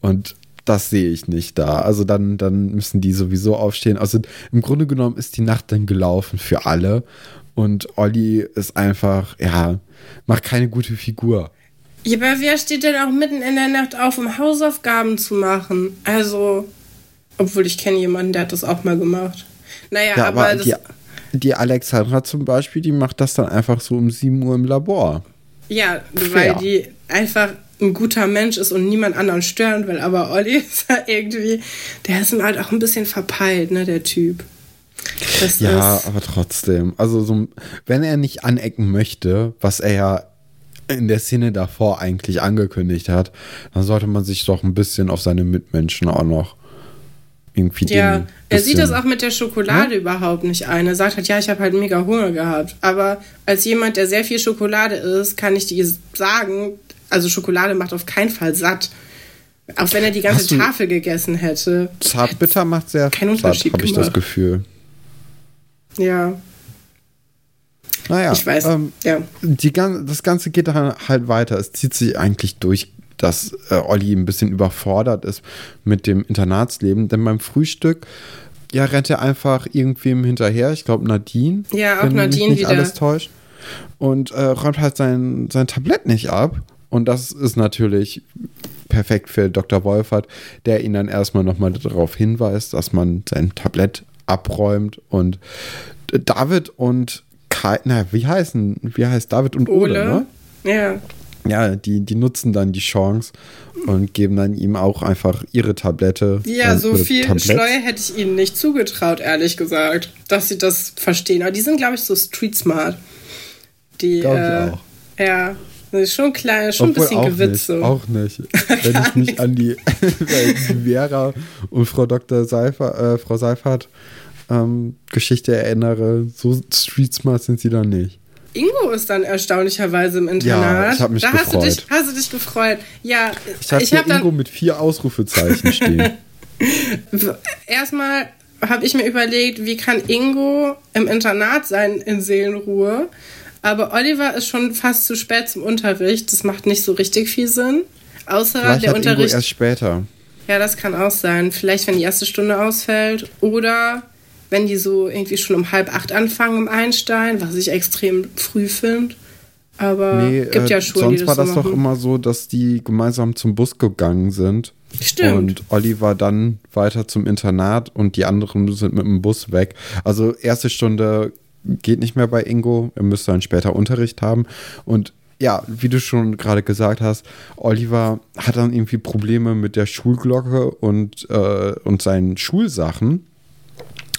Und 0.00 0.34
das 0.64 0.90
sehe 0.90 1.10
ich 1.10 1.28
nicht 1.28 1.58
da. 1.58 1.80
Also 1.80 2.04
dann, 2.04 2.36
dann 2.36 2.72
müssen 2.72 3.00
die 3.00 3.12
sowieso 3.12 3.56
aufstehen. 3.56 3.96
Also 3.96 4.18
im 4.52 4.60
Grunde 4.60 4.86
genommen 4.86 5.16
ist 5.16 5.36
die 5.36 5.42
Nacht 5.42 5.72
dann 5.72 5.86
gelaufen 5.86 6.38
für 6.38 6.66
alle. 6.66 7.04
Und 7.54 7.96
Olli 7.96 8.46
ist 8.54 8.76
einfach, 8.76 9.38
ja, 9.40 9.80
macht 10.26 10.44
keine 10.44 10.68
gute 10.68 10.94
Figur. 10.94 11.50
Ja, 12.04 12.16
aber 12.16 12.40
wer 12.40 12.56
steht 12.58 12.84
denn 12.84 12.96
auch 12.96 13.10
mitten 13.10 13.42
in 13.42 13.56
der 13.56 13.68
Nacht 13.68 13.98
auf, 13.98 14.18
um 14.18 14.38
Hausaufgaben 14.38 15.18
zu 15.18 15.34
machen? 15.34 15.96
Also, 16.04 16.68
obwohl 17.36 17.66
ich 17.66 17.78
kenne 17.78 17.98
jemanden, 17.98 18.32
der 18.32 18.42
hat 18.42 18.52
das 18.52 18.64
auch 18.64 18.84
mal 18.84 18.98
gemacht. 18.98 19.44
Naja, 19.90 20.16
ja, 20.16 20.26
aber, 20.26 20.48
aber 20.48 20.62
die, 20.62 20.74
die 21.32 21.54
Alexandra 21.54 22.22
zum 22.22 22.44
Beispiel, 22.44 22.82
die 22.82 22.92
macht 22.92 23.20
das 23.20 23.34
dann 23.34 23.48
einfach 23.48 23.80
so 23.80 23.96
um 23.96 24.10
7 24.10 24.42
Uhr 24.42 24.54
im 24.54 24.64
Labor. 24.64 25.24
Ja, 25.68 26.00
Fair. 26.14 26.32
weil 26.32 26.54
die 26.62 26.88
einfach 27.08 27.50
ein 27.80 27.94
guter 27.94 28.26
Mensch 28.26 28.56
ist 28.56 28.72
und 28.72 28.88
niemand 28.88 29.16
anderen 29.16 29.42
stören 29.42 29.86
will. 29.86 30.00
Aber 30.00 30.30
Olli 30.30 30.56
ist 30.56 30.86
ja 30.88 30.98
irgendwie, 31.06 31.60
der 32.06 32.20
ist 32.20 32.32
halt 32.32 32.58
auch 32.58 32.72
ein 32.72 32.78
bisschen 32.78 33.06
verpeilt, 33.06 33.70
ne, 33.70 33.84
der 33.84 34.02
Typ. 34.02 34.44
Das 35.40 35.60
ja, 35.60 36.00
aber 36.06 36.20
trotzdem. 36.20 36.94
Also, 36.96 37.22
so, 37.22 37.48
wenn 37.86 38.02
er 38.02 38.16
nicht 38.16 38.44
anecken 38.44 38.90
möchte, 38.90 39.54
was 39.60 39.80
er 39.80 39.92
ja 39.92 40.24
in 40.88 41.08
der 41.08 41.18
Szene 41.18 41.52
davor 41.52 42.00
eigentlich 42.00 42.40
angekündigt 42.40 43.08
hat, 43.08 43.32
dann 43.74 43.82
sollte 43.82 44.06
man 44.06 44.24
sich 44.24 44.44
doch 44.44 44.62
ein 44.62 44.74
bisschen 44.74 45.10
auf 45.10 45.20
seine 45.20 45.44
Mitmenschen 45.44 46.08
auch 46.08 46.24
noch 46.24 46.56
irgendwie. 47.54 47.86
Ja, 47.92 48.26
er 48.48 48.60
sieht 48.60 48.78
das 48.78 48.92
auch 48.92 49.04
mit 49.04 49.20
der 49.20 49.30
Schokolade 49.30 49.94
ja? 49.94 50.00
überhaupt 50.00 50.44
nicht 50.44 50.68
ein. 50.68 50.86
Er 50.86 50.94
sagt 50.94 51.16
halt, 51.16 51.28
ja, 51.28 51.38
ich 51.38 51.48
habe 51.48 51.60
halt 51.60 51.74
mega 51.74 52.04
Hunger 52.04 52.30
gehabt. 52.30 52.76
Aber 52.80 53.20
als 53.46 53.64
jemand, 53.64 53.96
der 53.96 54.06
sehr 54.06 54.24
viel 54.24 54.38
Schokolade 54.38 54.94
isst, 54.94 55.36
kann 55.36 55.56
ich 55.56 55.66
dir 55.66 55.86
sagen, 56.14 56.78
also 57.10 57.28
Schokolade 57.28 57.74
macht 57.74 57.92
auf 57.92 58.06
keinen 58.06 58.30
Fall 58.30 58.54
satt. 58.54 58.90
Auch 59.76 59.92
wenn 59.92 60.02
er 60.02 60.10
die 60.10 60.22
ganze 60.22 60.56
Tafel 60.56 60.86
gegessen 60.86 61.34
hätte. 61.34 61.90
Zartbitter 62.00 62.64
macht 62.64 62.88
sehr 62.88 63.10
keinen 63.10 63.30
Unterschied, 63.30 63.72
habe 63.74 63.84
ich 63.84 63.92
das 63.92 64.12
Gefühl. 64.12 64.64
Ja. 65.96 66.34
Naja, 68.08 68.32
Ich 68.32 68.46
weiß, 68.46 68.66
ähm, 68.66 68.92
ja. 69.04 69.20
Die, 69.42 69.72
das 69.72 70.22
Ganze 70.22 70.50
geht 70.50 70.68
dann 70.68 70.94
halt 71.08 71.28
weiter. 71.28 71.58
Es 71.58 71.72
zieht 71.72 71.94
sich 71.94 72.18
eigentlich 72.18 72.56
durch, 72.56 72.92
dass 73.16 73.56
äh, 73.70 73.74
Olli 73.74 74.12
ein 74.12 74.24
bisschen 74.24 74.50
überfordert 74.50 75.24
ist 75.24 75.42
mit 75.84 76.06
dem 76.06 76.24
Internatsleben. 76.24 77.08
Denn 77.08 77.24
beim 77.24 77.40
Frühstück, 77.40 78.06
ja, 78.72 78.84
rennt 78.84 79.10
er 79.10 79.20
einfach 79.20 79.66
irgendwem 79.72 80.24
hinterher. 80.24 80.72
Ich 80.72 80.84
glaube, 80.84 81.06
Nadine. 81.06 81.64
Ja, 81.72 81.98
auch 81.98 82.04
wenn 82.04 82.14
mich 82.14 82.16
Nadine 82.16 82.48
nicht 82.50 82.60
wieder. 82.60 82.70
alles 82.70 82.94
täuscht. 82.94 83.30
Und 83.98 84.30
äh, 84.30 84.42
räumt 84.42 84.78
halt 84.78 84.96
sein, 84.96 85.48
sein 85.52 85.66
Tablett 85.66 86.06
nicht 86.06 86.30
ab. 86.30 86.56
Und 86.90 87.06
das 87.06 87.32
ist 87.32 87.56
natürlich 87.56 88.22
perfekt 88.88 89.28
für 89.28 89.50
Dr. 89.50 89.84
Wolfert, 89.84 90.26
der 90.64 90.82
ihn 90.82 90.94
dann 90.94 91.08
erstmal 91.08 91.44
nochmal 91.44 91.72
darauf 91.72 92.16
hinweist, 92.16 92.72
dass 92.72 92.92
man 92.94 93.22
sein 93.28 93.52
Tablett 93.54 94.04
abräumt. 94.28 95.00
Und 95.08 95.38
David 96.12 96.70
und 96.70 97.24
Kai, 97.48 97.80
na, 97.84 98.06
wie 98.12 98.26
heißen, 98.26 98.76
wie 98.82 99.06
heißt 99.06 99.32
David 99.32 99.56
und 99.56 99.68
Ole, 99.68 100.00
Ole. 100.00 100.04
ne? 100.04 100.26
Ja. 100.64 101.00
Ja, 101.46 101.76
die, 101.76 102.00
die 102.00 102.14
nutzen 102.14 102.52
dann 102.52 102.72
die 102.72 102.80
Chance 102.80 103.32
und 103.86 104.12
geben 104.12 104.36
dann 104.36 104.54
ihm 104.54 104.76
auch 104.76 105.02
einfach 105.02 105.44
ihre 105.52 105.74
Tablette. 105.74 106.42
Ja, 106.44 106.74
äh, 106.74 106.78
so 106.78 106.94
viel 106.94 107.24
Tablett. 107.24 107.44
Schleuer 107.44 107.80
hätte 107.82 108.00
ich 108.00 108.18
ihnen 108.18 108.34
nicht 108.34 108.56
zugetraut, 108.56 109.20
ehrlich 109.20 109.56
gesagt, 109.56 110.10
dass 110.28 110.48
sie 110.48 110.58
das 110.58 110.92
verstehen. 110.96 111.42
Aber 111.42 111.50
die 111.50 111.62
sind, 111.62 111.78
glaube 111.78 111.94
ich, 111.94 112.02
so 112.02 112.14
street 112.14 112.54
smart. 112.54 112.98
Die, 114.00 114.20
äh, 114.20 114.70
auch. 114.72 114.80
Ja, 115.18 115.56
das 115.90 116.02
ist 116.02 116.14
schon 116.14 116.32
klein, 116.32 116.72
schon 116.72 116.90
Obwohl 116.90 117.04
ein 117.04 117.08
bisschen 117.08 117.18
auch 117.18 117.28
Gewitz 117.28 117.68
nicht. 117.68 117.82
Auch 117.82 118.08
nicht. 118.08 118.38
Wenn 118.84 119.02
ich 119.02 119.14
mich 119.14 119.40
an 119.40 119.54
die, 119.54 119.76
die 120.02 120.90
Vera 120.90 121.32
und 121.70 121.86
Frau 121.86 122.04
Dr. 122.04 122.44
Seifer, 122.44 123.14
äh, 123.14 123.18
Frau 123.18 123.36
Seifert 123.36 123.88
ähm, 124.50 124.96
Geschichte 125.10 125.54
erinnere, 125.56 126.26
so 126.34 126.60
street 126.72 127.14
smart 127.14 127.42
sind 127.42 127.60
sie 127.60 127.70
dann 127.70 127.88
nicht. 127.88 128.18
Ingo 128.54 128.90
ist 128.90 129.10
dann 129.10 129.22
erstaunlicherweise 129.22 130.18
im 130.18 130.28
Internat. 130.28 130.86
Ja, 130.88 130.92
ich 130.94 131.00
hab 131.00 131.10
mich 131.10 131.22
da 131.22 131.32
hast 131.32 131.52
du, 131.52 131.58
gefreut. 131.58 131.66
dich, 131.66 131.86
hast 131.90 132.10
du 132.10 132.14
dich 132.14 132.30
gefreut. 132.30 132.78
Ja, 133.02 133.32
Ich 133.60 133.72
habe 133.72 133.82
ich 133.82 133.90
dann 133.90 134.10
Ingo 134.10 134.30
mit 134.32 134.48
vier 134.48 134.80
Ausrufezeichen 134.80 135.72
stehen. 135.72 136.10
erstmal 137.66 138.28
habe 138.66 138.84
ich 138.84 138.94
mir 138.94 139.06
überlegt, 139.06 139.64
wie 139.64 139.76
kann 139.76 140.02
Ingo 140.08 140.76
im 140.94 141.06
Internat 141.06 141.66
sein 141.66 141.98
in 141.98 142.20
Seelenruhe. 142.20 143.08
Aber 143.62 143.92
Oliver 143.92 144.34
ist 144.34 144.46
schon 144.48 144.74
fast 144.74 145.06
zu 145.06 145.14
spät 145.14 145.48
zum 145.48 145.62
Unterricht. 145.62 146.32
Das 146.32 146.42
macht 146.44 146.66
nicht 146.66 146.82
so 146.82 146.92
richtig 146.92 147.28
viel 147.28 147.48
Sinn. 147.48 147.82
Außer 148.26 148.60
Vielleicht 148.60 148.82
der 148.84 148.90
hat 148.90 148.96
Ingo 148.98 149.10
Unterricht. 149.10 149.34
erst 149.34 149.48
später. 149.48 150.04
Ja, 150.48 150.58
das 150.58 150.76
kann 150.76 150.94
auch 150.94 151.10
sein. 151.10 151.52
Vielleicht, 151.52 151.86
wenn 151.86 151.96
die 151.96 152.02
erste 152.02 152.24
Stunde 152.26 152.60
ausfällt. 152.60 153.28
Oder 153.40 154.02
wenn 154.50 154.66
die 154.66 154.76
so 154.76 155.08
irgendwie 155.08 155.36
schon 155.36 155.56
um 155.56 155.72
halb 155.72 155.94
acht 155.94 156.12
anfangen 156.12 156.58
im 156.58 156.68
Einstein, 156.68 157.40
was 157.40 157.54
ich 157.54 157.70
extrem 157.70 158.26
früh 158.36 158.68
finde. 158.68 159.14
Aber 159.76 160.22
Nee, 160.22 160.40
gibt 160.40 160.56
äh, 160.56 160.66
ja 160.66 160.80
schon, 160.80 161.02
sonst 161.02 161.20
die 161.20 161.26
war 161.26 161.36
das 161.36 161.46
das 161.46 161.54
so 161.54 161.54
doch 161.62 161.64
machen. 161.64 161.74
immer 161.78 161.96
so, 161.96 162.18
dass 162.18 162.48
die 162.48 162.82
gemeinsam 162.82 163.36
zum 163.36 163.54
Bus 163.54 163.78
gegangen 163.78 164.30
sind. 164.32 164.72
Stimmt. 165.00 165.36
Und 165.36 165.62
Olli 165.68 166.00
war 166.00 166.14
dann 166.14 166.58
weiter 166.72 167.06
zum 167.06 167.26
Internat 167.26 167.94
und 167.94 168.16
die 168.16 168.24
anderen 168.24 168.72
sind 168.72 168.94
mit 168.94 169.04
dem 169.04 169.22
Bus 169.22 169.52
weg. 169.52 169.74
Also 170.02 170.34
erste 170.34 170.68
Stunde 170.70 171.32
geht 171.82 172.00
nicht 172.00 172.16
mehr 172.16 172.26
bei 172.26 172.42
Ingo. 172.42 172.90
Er 172.94 173.02
müsste 173.02 173.30
dann 173.32 173.42
später 173.42 173.76
Unterricht 173.76 174.22
haben. 174.22 174.46
Und 174.84 175.12
ja, 175.40 175.62
wie 175.68 175.88
du 175.88 176.00
schon 176.00 176.36
gerade 176.38 176.62
gesagt 176.64 177.00
hast, 177.00 177.24
Oliver 177.56 178.18
hat 178.36 178.56
dann 178.56 178.72
irgendwie 178.72 178.98
Probleme 178.98 179.54
mit 179.54 179.76
der 179.76 179.86
Schulglocke 179.86 180.70
und, 180.70 181.28
äh, 181.30 181.74
und 181.84 182.02
seinen 182.02 182.36
Schulsachen 182.36 183.26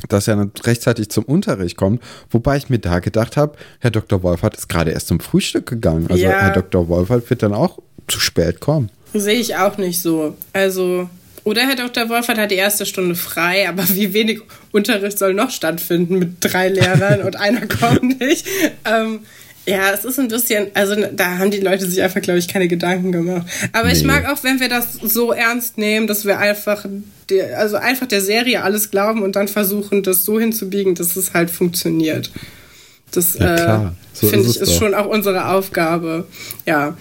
dass 0.08 0.28
er 0.28 0.36
dann 0.38 0.52
rechtzeitig 0.64 1.10
zum 1.10 1.26
Unterricht 1.26 1.78
kommt. 1.78 2.02
Wobei 2.30 2.58
ich 2.58 2.70
mir 2.70 2.80
da 2.80 3.00
gedacht 3.00 3.38
habe, 3.38 3.58
Herr 3.80 3.92
Dr. 3.92 4.24
Wolfert 4.24 4.56
ist 4.56 4.70
gerade 4.70 4.92
erst 4.92 5.08
zum 5.08 5.20
Frühstück 5.20 5.66
gegangen. 5.66 6.08
Also 6.10 6.24
Ja. 6.24 6.32
Herr 6.40 6.54
Dr. 6.54 6.88
Wolfert 6.88 7.30
wird 7.30 7.44
dann 7.44 7.54
auch 7.54 7.80
zu 8.08 8.20
spät 8.20 8.60
kommen. 8.60 8.90
Sehe 9.14 9.40
ich 9.40 9.56
auch 9.56 9.78
nicht 9.78 10.02
so. 10.02 10.36
Also, 10.54 11.10
oder 11.44 11.68
Herr 11.68 11.76
Dr. 11.76 12.10
Wolfert 12.10 12.38
hat 12.38 12.52
die 12.52 12.56
erste 12.56 12.86
Stunde 12.86 13.16
frei, 13.16 13.68
aber 13.68 13.88
wie 13.90 14.14
wenig 14.14 14.42
Unterricht 14.72 15.18
soll 15.18 15.34
noch 15.34 15.50
stattfinden 15.50 16.20
mit 16.20 16.36
drei 16.40 16.70
Lehrern 16.70 17.22
und 17.22 17.36
einer 17.36 17.66
kommt 17.68 18.20
nicht? 18.20 18.46
Ähm, 18.86 19.20
ja, 19.70 19.92
es 19.94 20.06
ist 20.06 20.20
ein 20.20 20.28
bisschen, 20.28 20.68
also 20.74 20.96
da 21.14 21.38
haben 21.38 21.52
die 21.52 21.60
Leute 21.60 21.86
sich 21.90 22.02
einfach, 22.02 22.22
glaube 22.22 22.40
ich, 22.40 22.48
keine 22.48 22.68
Gedanken 22.68 23.12
gemacht. 23.12 23.46
Aber 23.74 23.92
ich 23.92 24.02
Nee. 24.02 24.08
mag 24.08 24.28
auch, 24.30 24.44
wenn 24.44 24.60
wir 24.60 24.70
das 24.70 24.94
so 24.94 25.32
ernst 25.32 25.78
nehmen, 25.78 26.08
dass 26.08 26.26
wir 26.26 26.38
einfach, 26.40 26.86
der, 27.30 27.58
also 27.60 27.76
einfach 27.78 28.08
der 28.08 28.22
Serie 28.22 28.64
alles 28.64 28.92
glauben 28.92 29.22
und 29.24 29.36
dann 29.36 29.48
versuchen, 29.48 30.04
das 30.04 30.26
so 30.26 30.40
hinzubiegen, 30.40 30.96
dass 30.96 31.16
es 31.16 31.34
halt 31.34 31.50
funktioniert. 31.50 32.32
Das 33.12 33.36
Ja, 33.36 33.56
klar. 33.56 33.96
So 34.14 34.28
äh, 34.28 34.30
finde 34.32 34.50
ich 34.50 34.58
ist 34.58 34.72
doch. 34.74 34.80
schon 34.80 34.94
auch 34.94 35.08
unsere 35.08 35.48
Aufgabe. 35.50 36.28
Ja. 36.66 36.98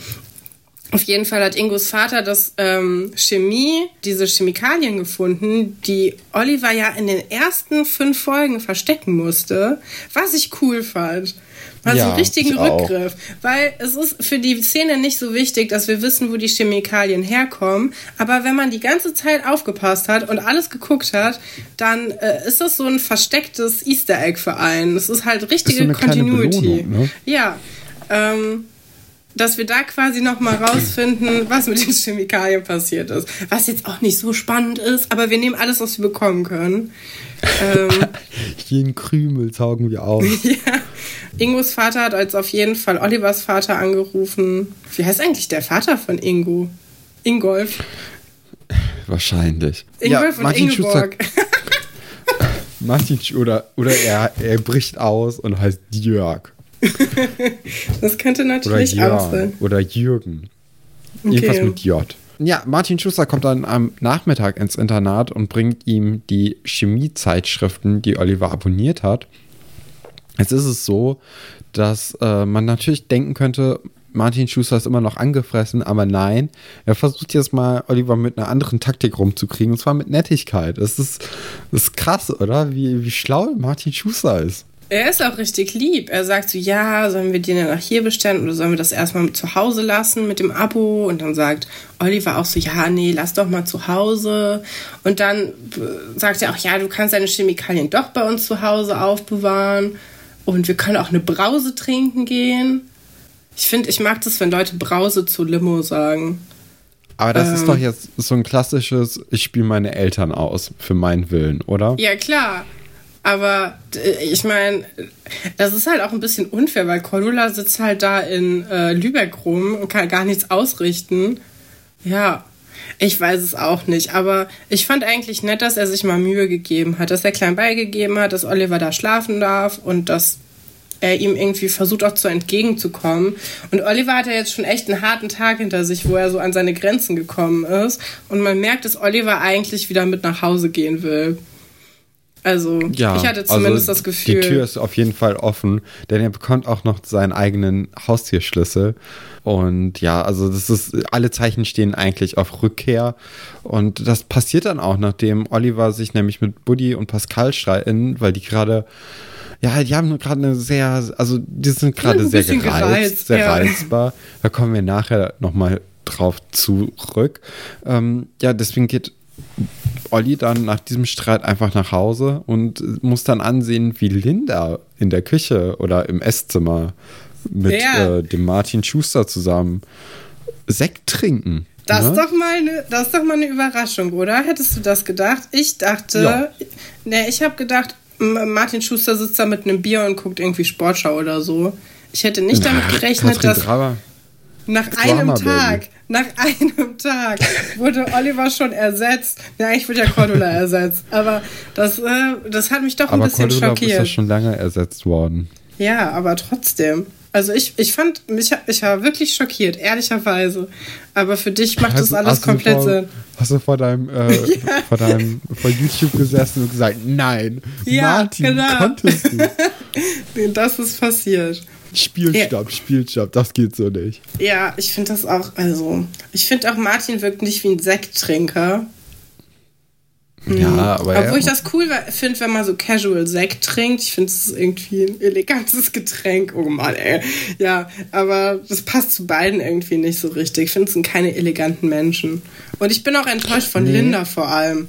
Auf 0.91 1.03
jeden 1.03 1.27
Fall 1.27 1.45
hat 1.45 1.55
Ingos 1.55 1.91
Vater 1.91 2.23
das 2.23 2.55
ähm, 2.57 3.13
Chemie, 3.15 3.89
diese 4.05 4.27
Chemikalien 4.27 4.97
gefunden, 4.97 5.77
die 5.87 6.15
Oliver 6.33 6.73
ja 6.73 6.89
in 6.97 7.07
den 7.07 7.31
ersten 7.31 7.85
fünf 7.85 8.19
Folgen 8.19 8.59
verstecken 8.59 9.15
musste, 9.15 9.83
was 10.15 10.33
ich 10.33 10.51
cool 10.63 10.83
fand. 10.83 11.35
So 11.93 11.97
Ja, 11.97 12.07
einen 12.09 12.17
richtigen. 12.17 12.59
Rückgriff. 12.59 13.15
Weil 13.43 13.75
es 13.79 13.95
ist 13.95 14.23
für 14.25 14.39
die 14.39 14.61
Szene 14.63 14.99
nicht 14.99 15.19
so 15.19 15.35
wichtig, 15.35 15.69
dass 15.69 15.89
wir 15.89 16.03
wissen, 16.03 16.33
wo 16.33 16.37
die 16.37 16.49
Chemikalien 16.49 17.23
herkommen. 17.23 17.95
Aber 18.19 18.45
wenn 18.45 18.57
man 18.57 18.71
die 18.71 18.81
ganze 18.81 19.15
Zeit 19.15 19.47
aufgepasst 19.47 20.09
hat 20.09 20.29
und 20.29 20.39
alles 20.39 20.71
geguckt 20.71 21.13
hat, 21.13 21.41
dann 21.77 22.11
äh, 22.11 22.47
ist 22.47 22.61
das 22.61 22.77
so 22.77 22.87
ein 22.87 22.99
verstecktes 22.99 23.87
Easter 23.87 24.21
Egg 24.23 24.39
für 24.39 24.57
einen. 24.57 24.97
Es 24.97 25.09
ist 25.09 25.25
halt 25.25 25.51
richtige 25.51 25.83
eine 25.83 25.93
kleine 25.93 26.23
Continuity. 26.23 26.61
Belohnung, 26.83 26.91
ne? 26.91 27.11
Ja. 27.25 27.57
Ähm, 28.11 28.65
dass 29.37 29.57
wir 29.57 29.67
da 29.67 29.83
quasi 29.83 30.21
nochmal 30.21 30.57
rausfinden, 30.57 31.49
was 31.49 31.67
mit 31.69 31.81
den 31.87 31.93
Chemikalien 31.93 32.65
passiert 32.65 33.11
ist. 33.11 33.29
Was 33.51 33.67
jetzt 33.69 33.87
auch 33.87 34.01
nicht 34.01 34.19
so 34.19 34.33
spannend 34.33 34.79
ist, 34.79 35.13
aber 35.13 35.31
wir 35.31 35.39
nehmen 35.39 35.55
alles, 35.55 35.81
was 35.81 35.99
wir 35.99 36.09
bekommen 36.09 36.45
können. 36.45 36.93
Ähm, 37.63 37.89
Jeden 38.67 38.97
Krümel 38.97 39.55
saugen 39.55 39.93
wir 39.93 40.03
auf. 40.03 40.25
ja. 40.43 40.57
Ingos 41.39 41.73
Vater 41.73 42.05
hat 42.05 42.15
als 42.15 42.35
auf 42.35 42.49
jeden 42.49 42.75
Fall 42.75 42.99
Olivers 42.99 43.43
Vater 43.43 43.79
angerufen. 43.79 44.75
Wie 44.97 45.05
heißt 45.05 45.21
eigentlich 45.21 45.49
der 45.49 45.63
Vater 45.63 45.97
von 45.97 46.19
Ingo? 46.19 46.69
Ingolf. 47.23 47.83
Wahrscheinlich. 49.07 49.87
Ingolf 50.01 50.39
und 50.39 50.45
Martin 50.45 50.71
Schuster, 50.71 51.05
Ingeborg. 51.05 51.17
Martin 52.81 53.19
oder, 53.37 53.69
oder 53.77 53.93
er, 53.93 54.33
er 54.41 54.59
bricht 54.59 54.99
aus 54.99 55.39
und 55.39 55.59
heißt 55.59 55.81
Jörg. 55.93 56.53
Das 58.01 58.19
könnte 58.19 58.43
Oder 58.43 58.55
natürlich 58.55 59.03
auch 59.03 59.33
sein. 59.33 59.55
Oder 59.61 59.81
Jürgen. 59.81 60.49
Irgendwas 61.25 61.57
Okay. 61.57 61.65
mit 61.65 61.81
J. 61.81 62.17
Ja, 62.39 62.63
Martin 62.67 63.01
Schuster 63.01 63.27
kommt 63.27 63.45
dann 63.45 63.65
am 63.65 63.93
Nachmittag 64.01 64.59
ins 64.59 64.77
Internat 64.77 65.33
und 65.33 65.49
bringt 65.49 65.89
ihm 65.89 66.23
die 66.31 66.57
Chemiezeitschriften, 66.65 68.01
die 68.01 68.17
Oliver 68.17 68.53
abonniert 68.53 69.03
hat. 69.03 69.27
Jetzt 70.39 70.53
ist 70.53 70.65
es 70.65 70.85
so, 70.85 71.21
dass 71.73 72.17
äh, 72.21 72.47
man 72.47 72.65
natürlich 72.65 73.09
denken 73.09 73.35
könnte, 73.35 73.81
Martin 74.13 74.49
Schuster 74.49 74.77
ist 74.77 74.87
immer 74.87 75.01
noch 75.01 75.17
angefressen, 75.17 75.83
aber 75.83 76.07
nein, 76.07 76.49
er 76.87 76.95
versucht 76.95 77.35
jetzt 77.35 77.53
mal 77.53 77.85
Oliver 77.89 78.17
mit 78.17 78.39
einer 78.39 78.49
anderen 78.49 78.81
Taktik 78.81 79.19
rumzukriegen, 79.19 79.73
und 79.73 79.79
zwar 79.79 79.95
mit 79.95 80.09
Nettigkeit. 80.09 80.79
Das 80.79 80.99
ist, 80.99 81.29
das 81.71 81.83
ist 81.83 81.97
krass, 81.97 82.31
oder? 82.31 82.73
Wie, 82.73 83.05
wie 83.05 83.11
schlau 83.11 83.51
Martin 83.57 83.93
Schuster 83.93 84.43
ist. 84.43 84.65
Er 84.91 85.11
ist 85.11 85.23
auch 85.23 85.37
richtig 85.37 85.75
lieb. 85.75 86.09
Er 86.09 86.25
sagt 86.25 86.49
so, 86.49 86.57
ja, 86.57 87.11
sollen 87.11 87.35
wir 87.35 87.41
den 87.41 87.67
nach 87.67 87.79
hier 87.79 88.03
bestellen 88.03 88.43
oder 88.43 88.55
sollen 88.55 88.71
wir 88.71 88.79
das 88.79 88.91
erstmal 88.91 89.31
zu 89.35 89.55
Hause 89.55 89.83
lassen 89.83 90.27
mit 90.27 90.41
dem 90.41 90.51
Abo? 90.51 91.07
Und 91.07 91.21
dann 91.21 91.35
sagt 91.35 91.69
Oliver 91.99 92.39
auch 92.39 92.47
so, 92.47 92.59
ja, 92.59 92.89
nee, 92.89 93.13
lass 93.13 93.35
doch 93.35 93.47
mal 93.47 93.67
zu 93.67 93.87
Hause. 93.87 94.63
Und 95.05 95.21
dann 95.21 95.49
äh, 95.49 95.53
sagt 96.17 96.41
er 96.41 96.51
auch, 96.51 96.57
ja, 96.57 96.79
du 96.79 96.89
kannst 96.89 97.13
deine 97.13 97.27
Chemikalien 97.27 97.91
doch 97.91 98.09
bei 98.09 98.27
uns 98.27 98.47
zu 98.47 98.63
Hause 98.63 98.99
aufbewahren. 98.99 99.99
Und 100.49 100.67
wir 100.67 100.77
können 100.77 100.97
auch 100.97 101.11
eine 101.11 101.21
Brause 101.21 101.75
trinken 101.75 102.25
gehen. 102.25 102.89
Ich 103.55 103.67
finde, 103.67 103.91
ich 103.91 104.01
mag 104.01 104.23
das, 104.23 104.41
wenn 104.41 104.51
Leute 104.51 104.77
Brause 104.77 105.27
zu 105.27 105.45
Limo 105.45 105.83
sagen. 105.83 106.41
Aber 107.19 107.35
das 107.35 107.49
ist 107.51 107.61
Ähm. 107.61 107.67
doch 107.67 107.77
jetzt 107.77 108.09
so 108.17 108.35
ein 108.35 108.45
klassisches, 108.45 109.21
ich 109.31 109.43
spiele 109.43 109.67
meine 109.67 109.95
Eltern 109.95 110.33
aus 110.33 110.71
für 110.79 110.95
meinen 110.95 111.31
Willen, 111.31 111.61
oder? 111.67 111.97
Ja, 111.99 112.17
klar. 112.17 112.65
Aber 113.23 113.77
äh, 113.95 114.25
ich 114.25 114.43
meine, 114.45 114.87
das 115.59 115.75
ist 115.75 115.87
halt 115.87 116.01
auch 116.01 116.13
ein 116.13 116.21
bisschen 116.21 116.47
unfair, 116.47 116.87
weil 116.87 117.03
Cordula 117.03 117.51
sitzt 117.51 117.79
halt 117.79 118.03
da 118.03 118.21
in 118.21 118.65
äh, 118.71 118.95
Lübeck 118.95 119.45
rum 119.45 119.75
und 119.75 119.89
kann 119.89 120.09
gar 120.09 120.25
nichts 120.25 120.51
ausrichten. 120.51 121.41
Ja, 122.05 122.47
ich 122.99 123.21
weiß 123.21 123.41
es 123.41 123.55
auch 123.55 123.87
nicht. 123.87 124.15
Aber 124.15 124.49
ich 124.69 124.87
fand 124.87 125.05
eigentlich 125.05 125.43
nett, 125.43 125.63
dass 125.63 125.77
er 125.77 125.87
sich 125.87 126.05
mal 126.05 126.19
Mühe 126.19 126.49
gegeben 126.49 126.99
hat, 126.99 127.11
dass 127.11 127.25
er 127.25 127.33
klein 127.33 127.57
beigegeben 127.57 128.19
hat, 128.19 128.33
dass 128.33 128.45
Oliver 128.45 128.79
da 128.79 128.93
schlafen 128.93 129.41
darf 129.41 129.79
und 129.79 130.09
dass 130.09 130.39
er 131.01 131.21
ihm 131.21 131.37
irgendwie 131.37 131.69
versucht 131.69 132.03
auch 132.05 132.15
zu 132.15 132.29
entgegenzukommen. 132.29 133.37
Und 133.71 133.83
Oliver 133.83 134.15
hat 134.15 134.27
ja 134.27 134.33
jetzt 134.33 134.53
schon 134.53 134.65
echt 134.65 134.91
einen 134.91 135.01
harten 135.01 135.29
Tag 135.29 135.59
hinter 135.59 135.85
sich, 135.85 136.09
wo 136.09 136.17
er 136.17 136.31
so 136.31 136.39
an 136.39 136.53
seine 136.53 136.75
Grenzen 136.75 137.15
gekommen 137.15 137.65
ist. 137.65 138.01
Und 138.29 138.41
man 138.41 138.59
merkt, 138.59 138.85
dass 138.85 139.01
Oliver 139.01 139.41
eigentlich 139.41 139.91
wieder 139.91 140.07
mit 140.07 140.23
nach 140.23 140.43
Hause 140.43 140.71
gehen 140.71 141.03
will. 141.03 141.39
Also, 142.43 142.81
Ja, 142.93 143.17
ich 143.17 143.27
hatte 143.27 143.45
zumindest 143.45 143.89
also 143.89 143.93
das 143.93 144.05
Gefühl. 144.05 144.41
Die 144.41 144.49
Tür 144.49 144.65
ist 144.65 144.77
auf 144.77 144.97
jeden 144.97 145.13
Fall 145.13 145.37
offen, 145.37 145.81
denn 146.11 146.21
er 146.21 146.31
bekommt 146.31 146.67
auch 146.67 146.85
noch 146.85 147.01
seinen 147.05 147.33
eigenen 147.33 147.89
Haustierschlüssel. 148.07 148.95
Und 149.45 150.01
ja, 150.01 150.23
also 150.23 150.49
das 150.49 150.69
ist, 150.69 151.13
alle 151.13 151.31
Zeichen 151.31 151.65
stehen 151.65 151.95
eigentlich 151.95 152.37
auf 152.37 152.63
Rückkehr. 152.63 153.15
Und 153.63 154.07
das 154.07 154.25
passiert 154.25 154.67
dann 154.67 154.81
auch, 154.81 154.99
nachdem 154.99 155.47
Oliver 155.51 155.93
sich 155.93 156.15
nämlich 156.15 156.41
mit 156.41 156.65
Buddy 156.65 156.95
und 156.95 157.07
Pascal 157.07 157.53
streiten, 157.53 158.21
weil 158.21 158.33
die 158.33 158.43
gerade, 158.43 158.85
ja, 159.63 159.83
die 159.83 159.95
haben 159.95 160.19
gerade 160.19 160.43
eine 160.43 160.55
sehr, 160.55 161.15
also 161.17 161.39
die 161.41 161.71
sind 161.71 161.97
gerade 161.97 162.27
sehr 162.27 162.43
gereizt, 162.43 162.63
gereizt, 162.63 163.27
sehr 163.29 163.39
ja. 163.39 163.53
reizbar. 163.53 164.13
Da 164.43 164.49
kommen 164.49 164.75
wir 164.75 164.83
nachher 164.83 165.35
nochmal 165.41 165.81
drauf 166.05 166.37
zurück. 166.51 167.41
Ähm, 167.85 168.29
ja, 168.41 168.53
deswegen 168.53 168.87
geht 168.87 169.13
Olli 170.11 170.37
dann 170.37 170.65
nach 170.65 170.81
diesem 170.81 171.05
Streit 171.05 171.45
einfach 171.45 171.75
nach 171.75 171.93
Hause 171.93 172.43
und 172.47 173.03
muss 173.03 173.25
dann 173.25 173.41
ansehen, 173.41 173.95
wie 173.99 174.09
Linda 174.09 174.79
in 174.99 175.11
der 175.11 175.23
Küche 175.23 175.77
oder 175.79 176.09
im 176.09 176.23
Esszimmer 176.23 176.95
mit 177.51 177.81
Ja. 177.81 178.19
äh, 178.19 178.23
dem 178.23 178.45
Martin 178.45 178.83
Schuster 178.83 179.27
zusammen 179.27 179.83
Sekt 180.67 181.07
trinken. 181.07 181.67
Das, 181.87 182.05
ne? 182.05 182.11
ist 182.11 182.17
doch 182.19 182.31
mal 182.33 182.57
eine, 182.57 182.85
das 182.91 183.07
ist 183.07 183.15
doch 183.15 183.23
mal 183.23 183.35
eine 183.35 183.47
Überraschung, 183.49 184.13
oder? 184.13 184.37
Hättest 184.43 184.77
du 184.77 184.81
das 184.81 185.05
gedacht? 185.05 185.43
Ich 185.53 185.79
dachte, 185.79 186.23
Ja. 186.23 186.49
ne, 187.05 187.29
ich 187.29 187.43
habe 187.43 187.55
gedacht, 187.57 187.95
Martin 188.19 188.83
Schuster 188.83 189.17
sitzt 189.17 189.39
da 189.39 189.47
mit 189.47 189.65
einem 189.65 189.81
Bier 189.81 190.05
und 190.05 190.17
guckt 190.17 190.41
irgendwie 190.41 190.65
Sportschau 190.65 191.17
oder 191.17 191.41
so. 191.41 191.73
Ich 192.13 192.25
hätte 192.25 192.43
nicht 192.43 192.65
damit 192.65 192.83
Na, 192.87 192.93
gerechnet, 192.97 193.35
Katrin 193.35 193.51
dass 193.51 193.61
Graber. 193.65 193.97
nach 194.67 194.89
Drama, 194.89 195.33
einem 195.33 195.35
Baby. 195.79 195.87
Nach 196.09 196.25
einem 196.37 196.97
Tag 196.99 197.39
wurde 197.77 198.07
Oliver 198.17 198.51
schon 198.51 198.73
ersetzt. 198.73 199.39
Ja, 199.59 199.69
eigentlich 199.69 199.89
wurde 199.89 200.01
ja 200.01 200.11
Cordula 200.11 200.47
ersetzt, 200.51 201.05
aber 201.11 201.43
das, 201.75 201.99
äh, 201.99 202.05
das 202.51 202.71
hat 202.71 202.83
mich 202.83 202.97
doch 202.97 203.07
ein 203.09 203.21
Aber 203.21 203.25
bisschen 203.25 203.49
Cordula 203.49 203.73
ist 203.75 203.81
ja 203.83 203.87
schockiert. 203.89 204.09
schon 204.09 204.27
lange 204.29 204.57
ersetzt 204.57 205.05
worden. 205.05 205.49
Ja, 205.79 206.11
aber 206.13 206.35
trotzdem. 206.37 207.07
Also 207.31 207.53
ich, 207.53 207.75
ich 207.77 207.93
fand, 207.93 208.29
mich, 208.31 208.51
ich 208.67 208.83
war 208.83 209.03
wirklich 209.03 209.35
schockiert, 209.35 209.77
ehrlicherweise. 209.77 210.69
Aber 211.13 211.37
für 211.37 211.51
dich 211.53 211.79
macht 211.81 211.99
das 211.99 212.13
alles 212.15 212.41
komplett 212.41 212.75
vor, 212.77 212.85
Sinn. 212.85 213.09
Hast 213.39 213.51
du 213.51 213.59
vor 213.59 213.77
deinem, 213.77 214.09
äh, 214.09 214.33
vor 214.89 214.97
deinem, 214.97 215.41
vor 215.55 215.71
YouTube 215.71 216.13
gesessen 216.13 216.63
und 216.63 216.71
gesagt, 216.71 216.97
nein, 217.05 217.61
Ja, 217.85 218.03
Martin, 218.03 218.47
genau. 218.47 218.77
konntest 218.79 219.27
du. 219.33 219.51
Das 220.55 220.79
ist 220.79 221.01
passiert. 221.01 221.63
Spielstopp, 221.95 222.71
Spielstopp, 222.71 223.33
das 223.33 223.53
geht 223.53 223.75
so 223.77 223.89
nicht. 223.89 224.21
Ja, 224.39 224.75
ich 224.77 224.93
finde 224.93 225.13
das 225.13 225.25
auch, 225.25 225.53
also, 225.57 226.05
ich 226.33 226.47
finde 226.47 226.71
auch 226.73 226.77
Martin 226.77 227.23
wirkt 227.23 227.43
nicht 227.43 227.65
wie 227.65 227.69
ein 227.69 227.79
Sekttrinker. 227.79 228.87
Ja, 230.47 230.97
aber 230.97 231.19
Obwohl 231.19 231.35
er, 231.35 231.37
ich 231.39 231.45
das 231.45 231.63
cool 231.73 231.89
finde, 232.09 232.41
wenn 232.41 232.51
man 232.51 232.65
so 232.65 232.75
casual 232.75 233.27
Sekt 233.27 233.65
trinkt. 233.65 234.03
Ich 234.03 234.13
finde, 234.13 234.31
es 234.31 234.47
ist 234.47 234.57
irgendwie 234.59 235.05
ein 235.05 235.21
elegantes 235.21 235.93
Getränk. 235.93 236.55
Oh 236.57 236.69
Mann, 236.69 236.95
ey. 236.95 237.21
Ja, 237.59 237.91
aber 238.13 238.61
das 238.69 238.83
passt 238.83 239.13
zu 239.13 239.27
beiden 239.27 239.61
irgendwie 239.61 239.99
nicht 239.99 240.19
so 240.19 240.29
richtig. 240.29 240.65
Ich 240.67 240.71
finde, 240.71 240.89
es 240.89 240.95
sind 240.95 241.07
keine 241.07 241.35
eleganten 241.35 241.89
Menschen. 241.89 242.43
Und 242.79 242.93
ich 242.93 243.03
bin 243.03 243.17
auch 243.17 243.27
enttäuscht 243.27 243.69
von 243.69 243.85
Nee. 243.85 243.93
Linda 243.93 244.25
vor 244.25 244.49
allem. 244.49 244.89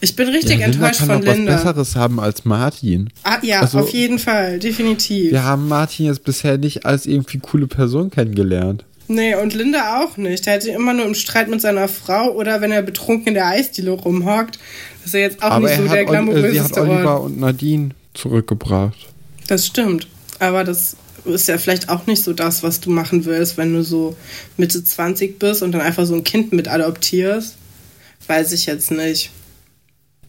Ich 0.00 0.14
bin 0.16 0.28
richtig 0.28 0.58
ja, 0.60 0.66
Linda 0.66 0.78
enttäuscht 0.86 0.98
kann 1.00 1.08
von 1.08 1.20
doch 1.22 1.28
was 1.28 1.36
Linda. 1.36 1.54
Besseres 1.56 1.96
haben 1.96 2.20
als 2.20 2.44
Martin. 2.44 3.10
Ah, 3.24 3.38
ja, 3.42 3.60
Also- 3.60 3.80
auf 3.80 3.90
jeden 3.92 4.18
Fall, 4.18 4.58
definitiv. 4.58 5.30
Wir 5.32 5.44
haben 5.44 5.68
Martin 5.68 6.06
jetzt 6.06 6.24
bisher 6.24 6.58
nicht 6.58 6.86
als 6.86 7.06
irgendwie 7.06 7.38
coole 7.38 7.66
Person 7.66 8.10
kennengelernt. 8.10 8.84
Nee, 9.10 9.34
und 9.36 9.54
Linda 9.54 10.02
auch 10.02 10.18
nicht. 10.18 10.44
Der 10.46 10.54
hat 10.54 10.62
sich 10.62 10.74
immer 10.74 10.92
nur 10.92 11.06
im 11.06 11.14
Streit 11.14 11.48
mit 11.48 11.60
seiner 11.62 11.88
Frau 11.88 12.30
oder 12.32 12.60
wenn 12.60 12.70
er 12.72 12.82
betrunken 12.82 13.28
in 13.28 13.34
der 13.34 13.46
Eisdiele 13.46 13.90
rumhockt. 13.92 14.58
Das 14.98 15.06
ist 15.06 15.14
ja 15.14 15.20
jetzt 15.20 15.42
auch 15.42 15.50
Aber 15.50 15.66
nicht 15.68 15.78
so 15.78 15.82
der 15.84 15.92
äh, 15.92 15.94
sie 15.94 15.98
hat 16.00 16.06
glamouröseste 16.08 16.80
Oliver 16.82 17.14
Ort. 17.20 17.24
und 17.24 17.40
Nadine 17.40 17.90
zurückgebracht. 18.12 18.98
Das 19.46 19.66
stimmt. 19.66 20.06
Aber 20.40 20.62
das 20.62 20.96
ist 21.24 21.48
ja 21.48 21.56
vielleicht 21.56 21.88
auch 21.88 22.06
nicht 22.06 22.22
so 22.22 22.34
das, 22.34 22.62
was 22.62 22.80
du 22.80 22.90
machen 22.90 23.24
willst, 23.24 23.56
wenn 23.56 23.72
du 23.72 23.82
so 23.82 24.14
Mitte 24.58 24.84
20 24.84 25.38
bist 25.38 25.62
und 25.62 25.72
dann 25.72 25.80
einfach 25.80 26.04
so 26.04 26.14
ein 26.14 26.22
Kind 26.24 26.52
mit 26.52 26.68
adoptierst. 26.68 27.56
Weiß 28.26 28.52
ich 28.52 28.66
jetzt 28.66 28.90
nicht. 28.90 29.30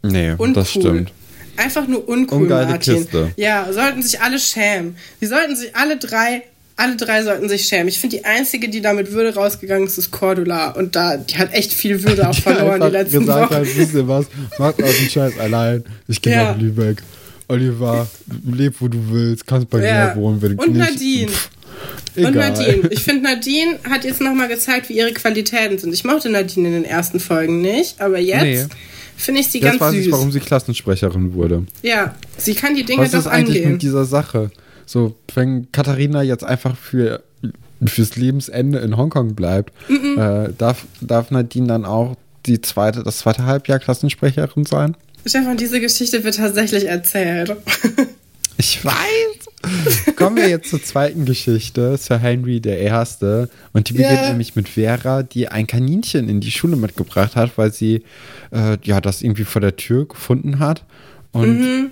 Nee, 0.03 0.31
Uncool. 0.31 0.53
das 0.53 0.69
stimmt. 0.71 1.11
Einfach 1.57 1.87
nur 1.87 2.07
uncool, 2.07 2.43
Ungeile 2.43 2.67
Martin. 2.67 2.95
Kiste. 2.95 3.31
Ja, 3.35 3.67
sollten 3.71 4.01
sich 4.01 4.21
alle 4.21 4.39
schämen. 4.39 4.95
Die 5.19 5.25
sollten 5.25 5.55
sich 5.57 5.75
alle 5.75 5.97
drei, 5.97 6.43
alle 6.77 6.95
drei 6.95 7.21
sollten 7.23 7.49
sich 7.49 7.65
schämen. 7.65 7.89
Ich 7.89 7.99
finde, 7.99 8.15
die 8.17 8.23
einzige, 8.25 8.69
die 8.69 8.79
da 8.79 8.93
mit 8.93 9.11
Würde 9.11 9.33
rausgegangen 9.35 9.85
ist, 9.85 9.97
ist 9.97 10.11
Cordula. 10.11 10.69
Und 10.71 10.95
da, 10.95 11.17
die 11.17 11.37
hat 11.37 11.53
echt 11.53 11.73
viel 11.73 12.01
Würde 12.03 12.29
auch 12.29 12.33
verloren 12.39 12.79
die 12.79 12.85
einfach 12.85 12.91
letzten 12.91 13.19
gesagt 13.19 13.51
Wochen. 13.51 13.59
hat, 13.59 13.75
wisst 13.75 13.93
ihr 13.93 14.07
was, 14.07 14.25
macht 14.57 14.81
euren 14.81 14.93
Scheiß 15.09 15.37
allein. 15.37 15.83
Ich 16.07 16.21
gehe 16.21 16.31
Ja. 16.33 16.51
nach 16.53 16.57
Lübeck. 16.57 17.03
Oliver, 17.49 18.07
leb 18.49 18.75
wo 18.79 18.87
du 18.87 18.99
willst, 19.09 19.45
kannst 19.47 19.69
bei 19.69 19.83
Ja. 19.83 20.13
mir 20.15 20.21
wohnen, 20.21 20.41
wenn 20.41 20.55
du 20.55 20.63
Und 20.63 20.73
nicht. 20.77 20.91
Nadine. 20.91 21.27
Pff, 21.31 21.49
Und 22.15 22.25
egal. 22.27 22.51
Nadine. 22.51 22.87
Ich 22.91 22.99
finde, 23.03 23.23
Nadine 23.29 23.79
hat 23.89 24.05
jetzt 24.05 24.21
nochmal 24.21 24.47
gezeigt, 24.47 24.87
wie 24.87 24.93
ihre 24.93 25.11
Qualitäten 25.11 25.77
sind. 25.77 25.91
Ich 25.93 26.05
mochte 26.05 26.29
Nadine 26.29 26.67
in 26.69 26.73
den 26.75 26.85
ersten 26.85 27.19
Folgen 27.19 27.59
nicht, 27.59 27.99
aber 27.99 28.19
jetzt 28.19 28.43
Nee. 28.43 28.65
Finde 29.25 29.41
ich 29.41 29.47
sie 29.47 29.59
Jetzt 29.59 29.71
ganz 29.71 29.81
weiß 29.81 29.93
süß. 29.93 30.05
ich, 30.07 30.11
warum 30.11 30.31
sie 30.31 30.39
Klassensprecherin 30.39 31.33
wurde. 31.33 31.65
Ja, 31.81 32.15
sie 32.37 32.55
kann 32.55 32.75
die 32.75 32.83
Dinge 32.83 33.01
Was 33.03 33.13
ist 33.13 33.25
doch 33.25 33.31
eigentlich 33.31 33.57
angehen. 33.57 33.71
mit 33.73 33.81
dieser 33.81 34.05
Sache? 34.05 34.51
So, 34.85 35.15
wenn 35.35 35.71
Katharina 35.71 36.21
jetzt 36.23 36.43
einfach 36.43 36.75
für 36.75 37.23
fürs 37.85 38.15
Lebensende 38.17 38.79
in 38.79 38.97
Hongkong 38.97 39.35
bleibt, 39.35 39.71
äh, 39.89 40.49
darf, 40.57 40.85
darf 40.99 41.31
Nadine 41.31 41.67
dann 41.67 41.85
auch 41.85 42.15
die 42.45 42.59
zweite, 42.61 43.03
das 43.03 43.19
zweite 43.19 43.45
Halbjahr 43.45 43.79
Klassensprecherin 43.79 44.65
sein? 44.65 44.97
Stefan, 45.25 45.55
diese 45.57 45.79
Geschichte 45.79 46.23
wird 46.23 46.35
tatsächlich 46.35 46.85
erzählt. 46.85 47.55
Ich 48.57 48.83
weiß. 48.83 48.93
Kommen 50.15 50.37
wir 50.37 50.47
jetzt 50.49 50.69
zur 50.69 50.81
zweiten 50.81 51.25
Geschichte, 51.25 51.97
Sir 51.97 52.17
Henry 52.19 52.59
der 52.61 52.79
Erste. 52.79 53.49
Und 53.73 53.89
die 53.89 53.93
beginnt 53.93 54.13
Ja. 54.21 54.29
nämlich 54.29 54.55
mit 54.55 54.69
Vera, 54.69 55.23
die 55.23 55.47
ein 55.49 55.67
Kaninchen 55.67 56.29
in 56.29 56.39
die 56.39 56.51
Schule 56.51 56.75
mitgebracht 56.75 57.35
hat, 57.35 57.57
weil 57.57 57.73
sie 57.73 58.03
äh, 58.51 58.77
ja 58.83 59.01
das 59.01 59.21
irgendwie 59.21 59.43
vor 59.43 59.61
der 59.61 59.75
Tür 59.75 60.07
gefunden 60.07 60.59
hat. 60.59 60.83
Und 61.31 61.59
Mhm. 61.59 61.89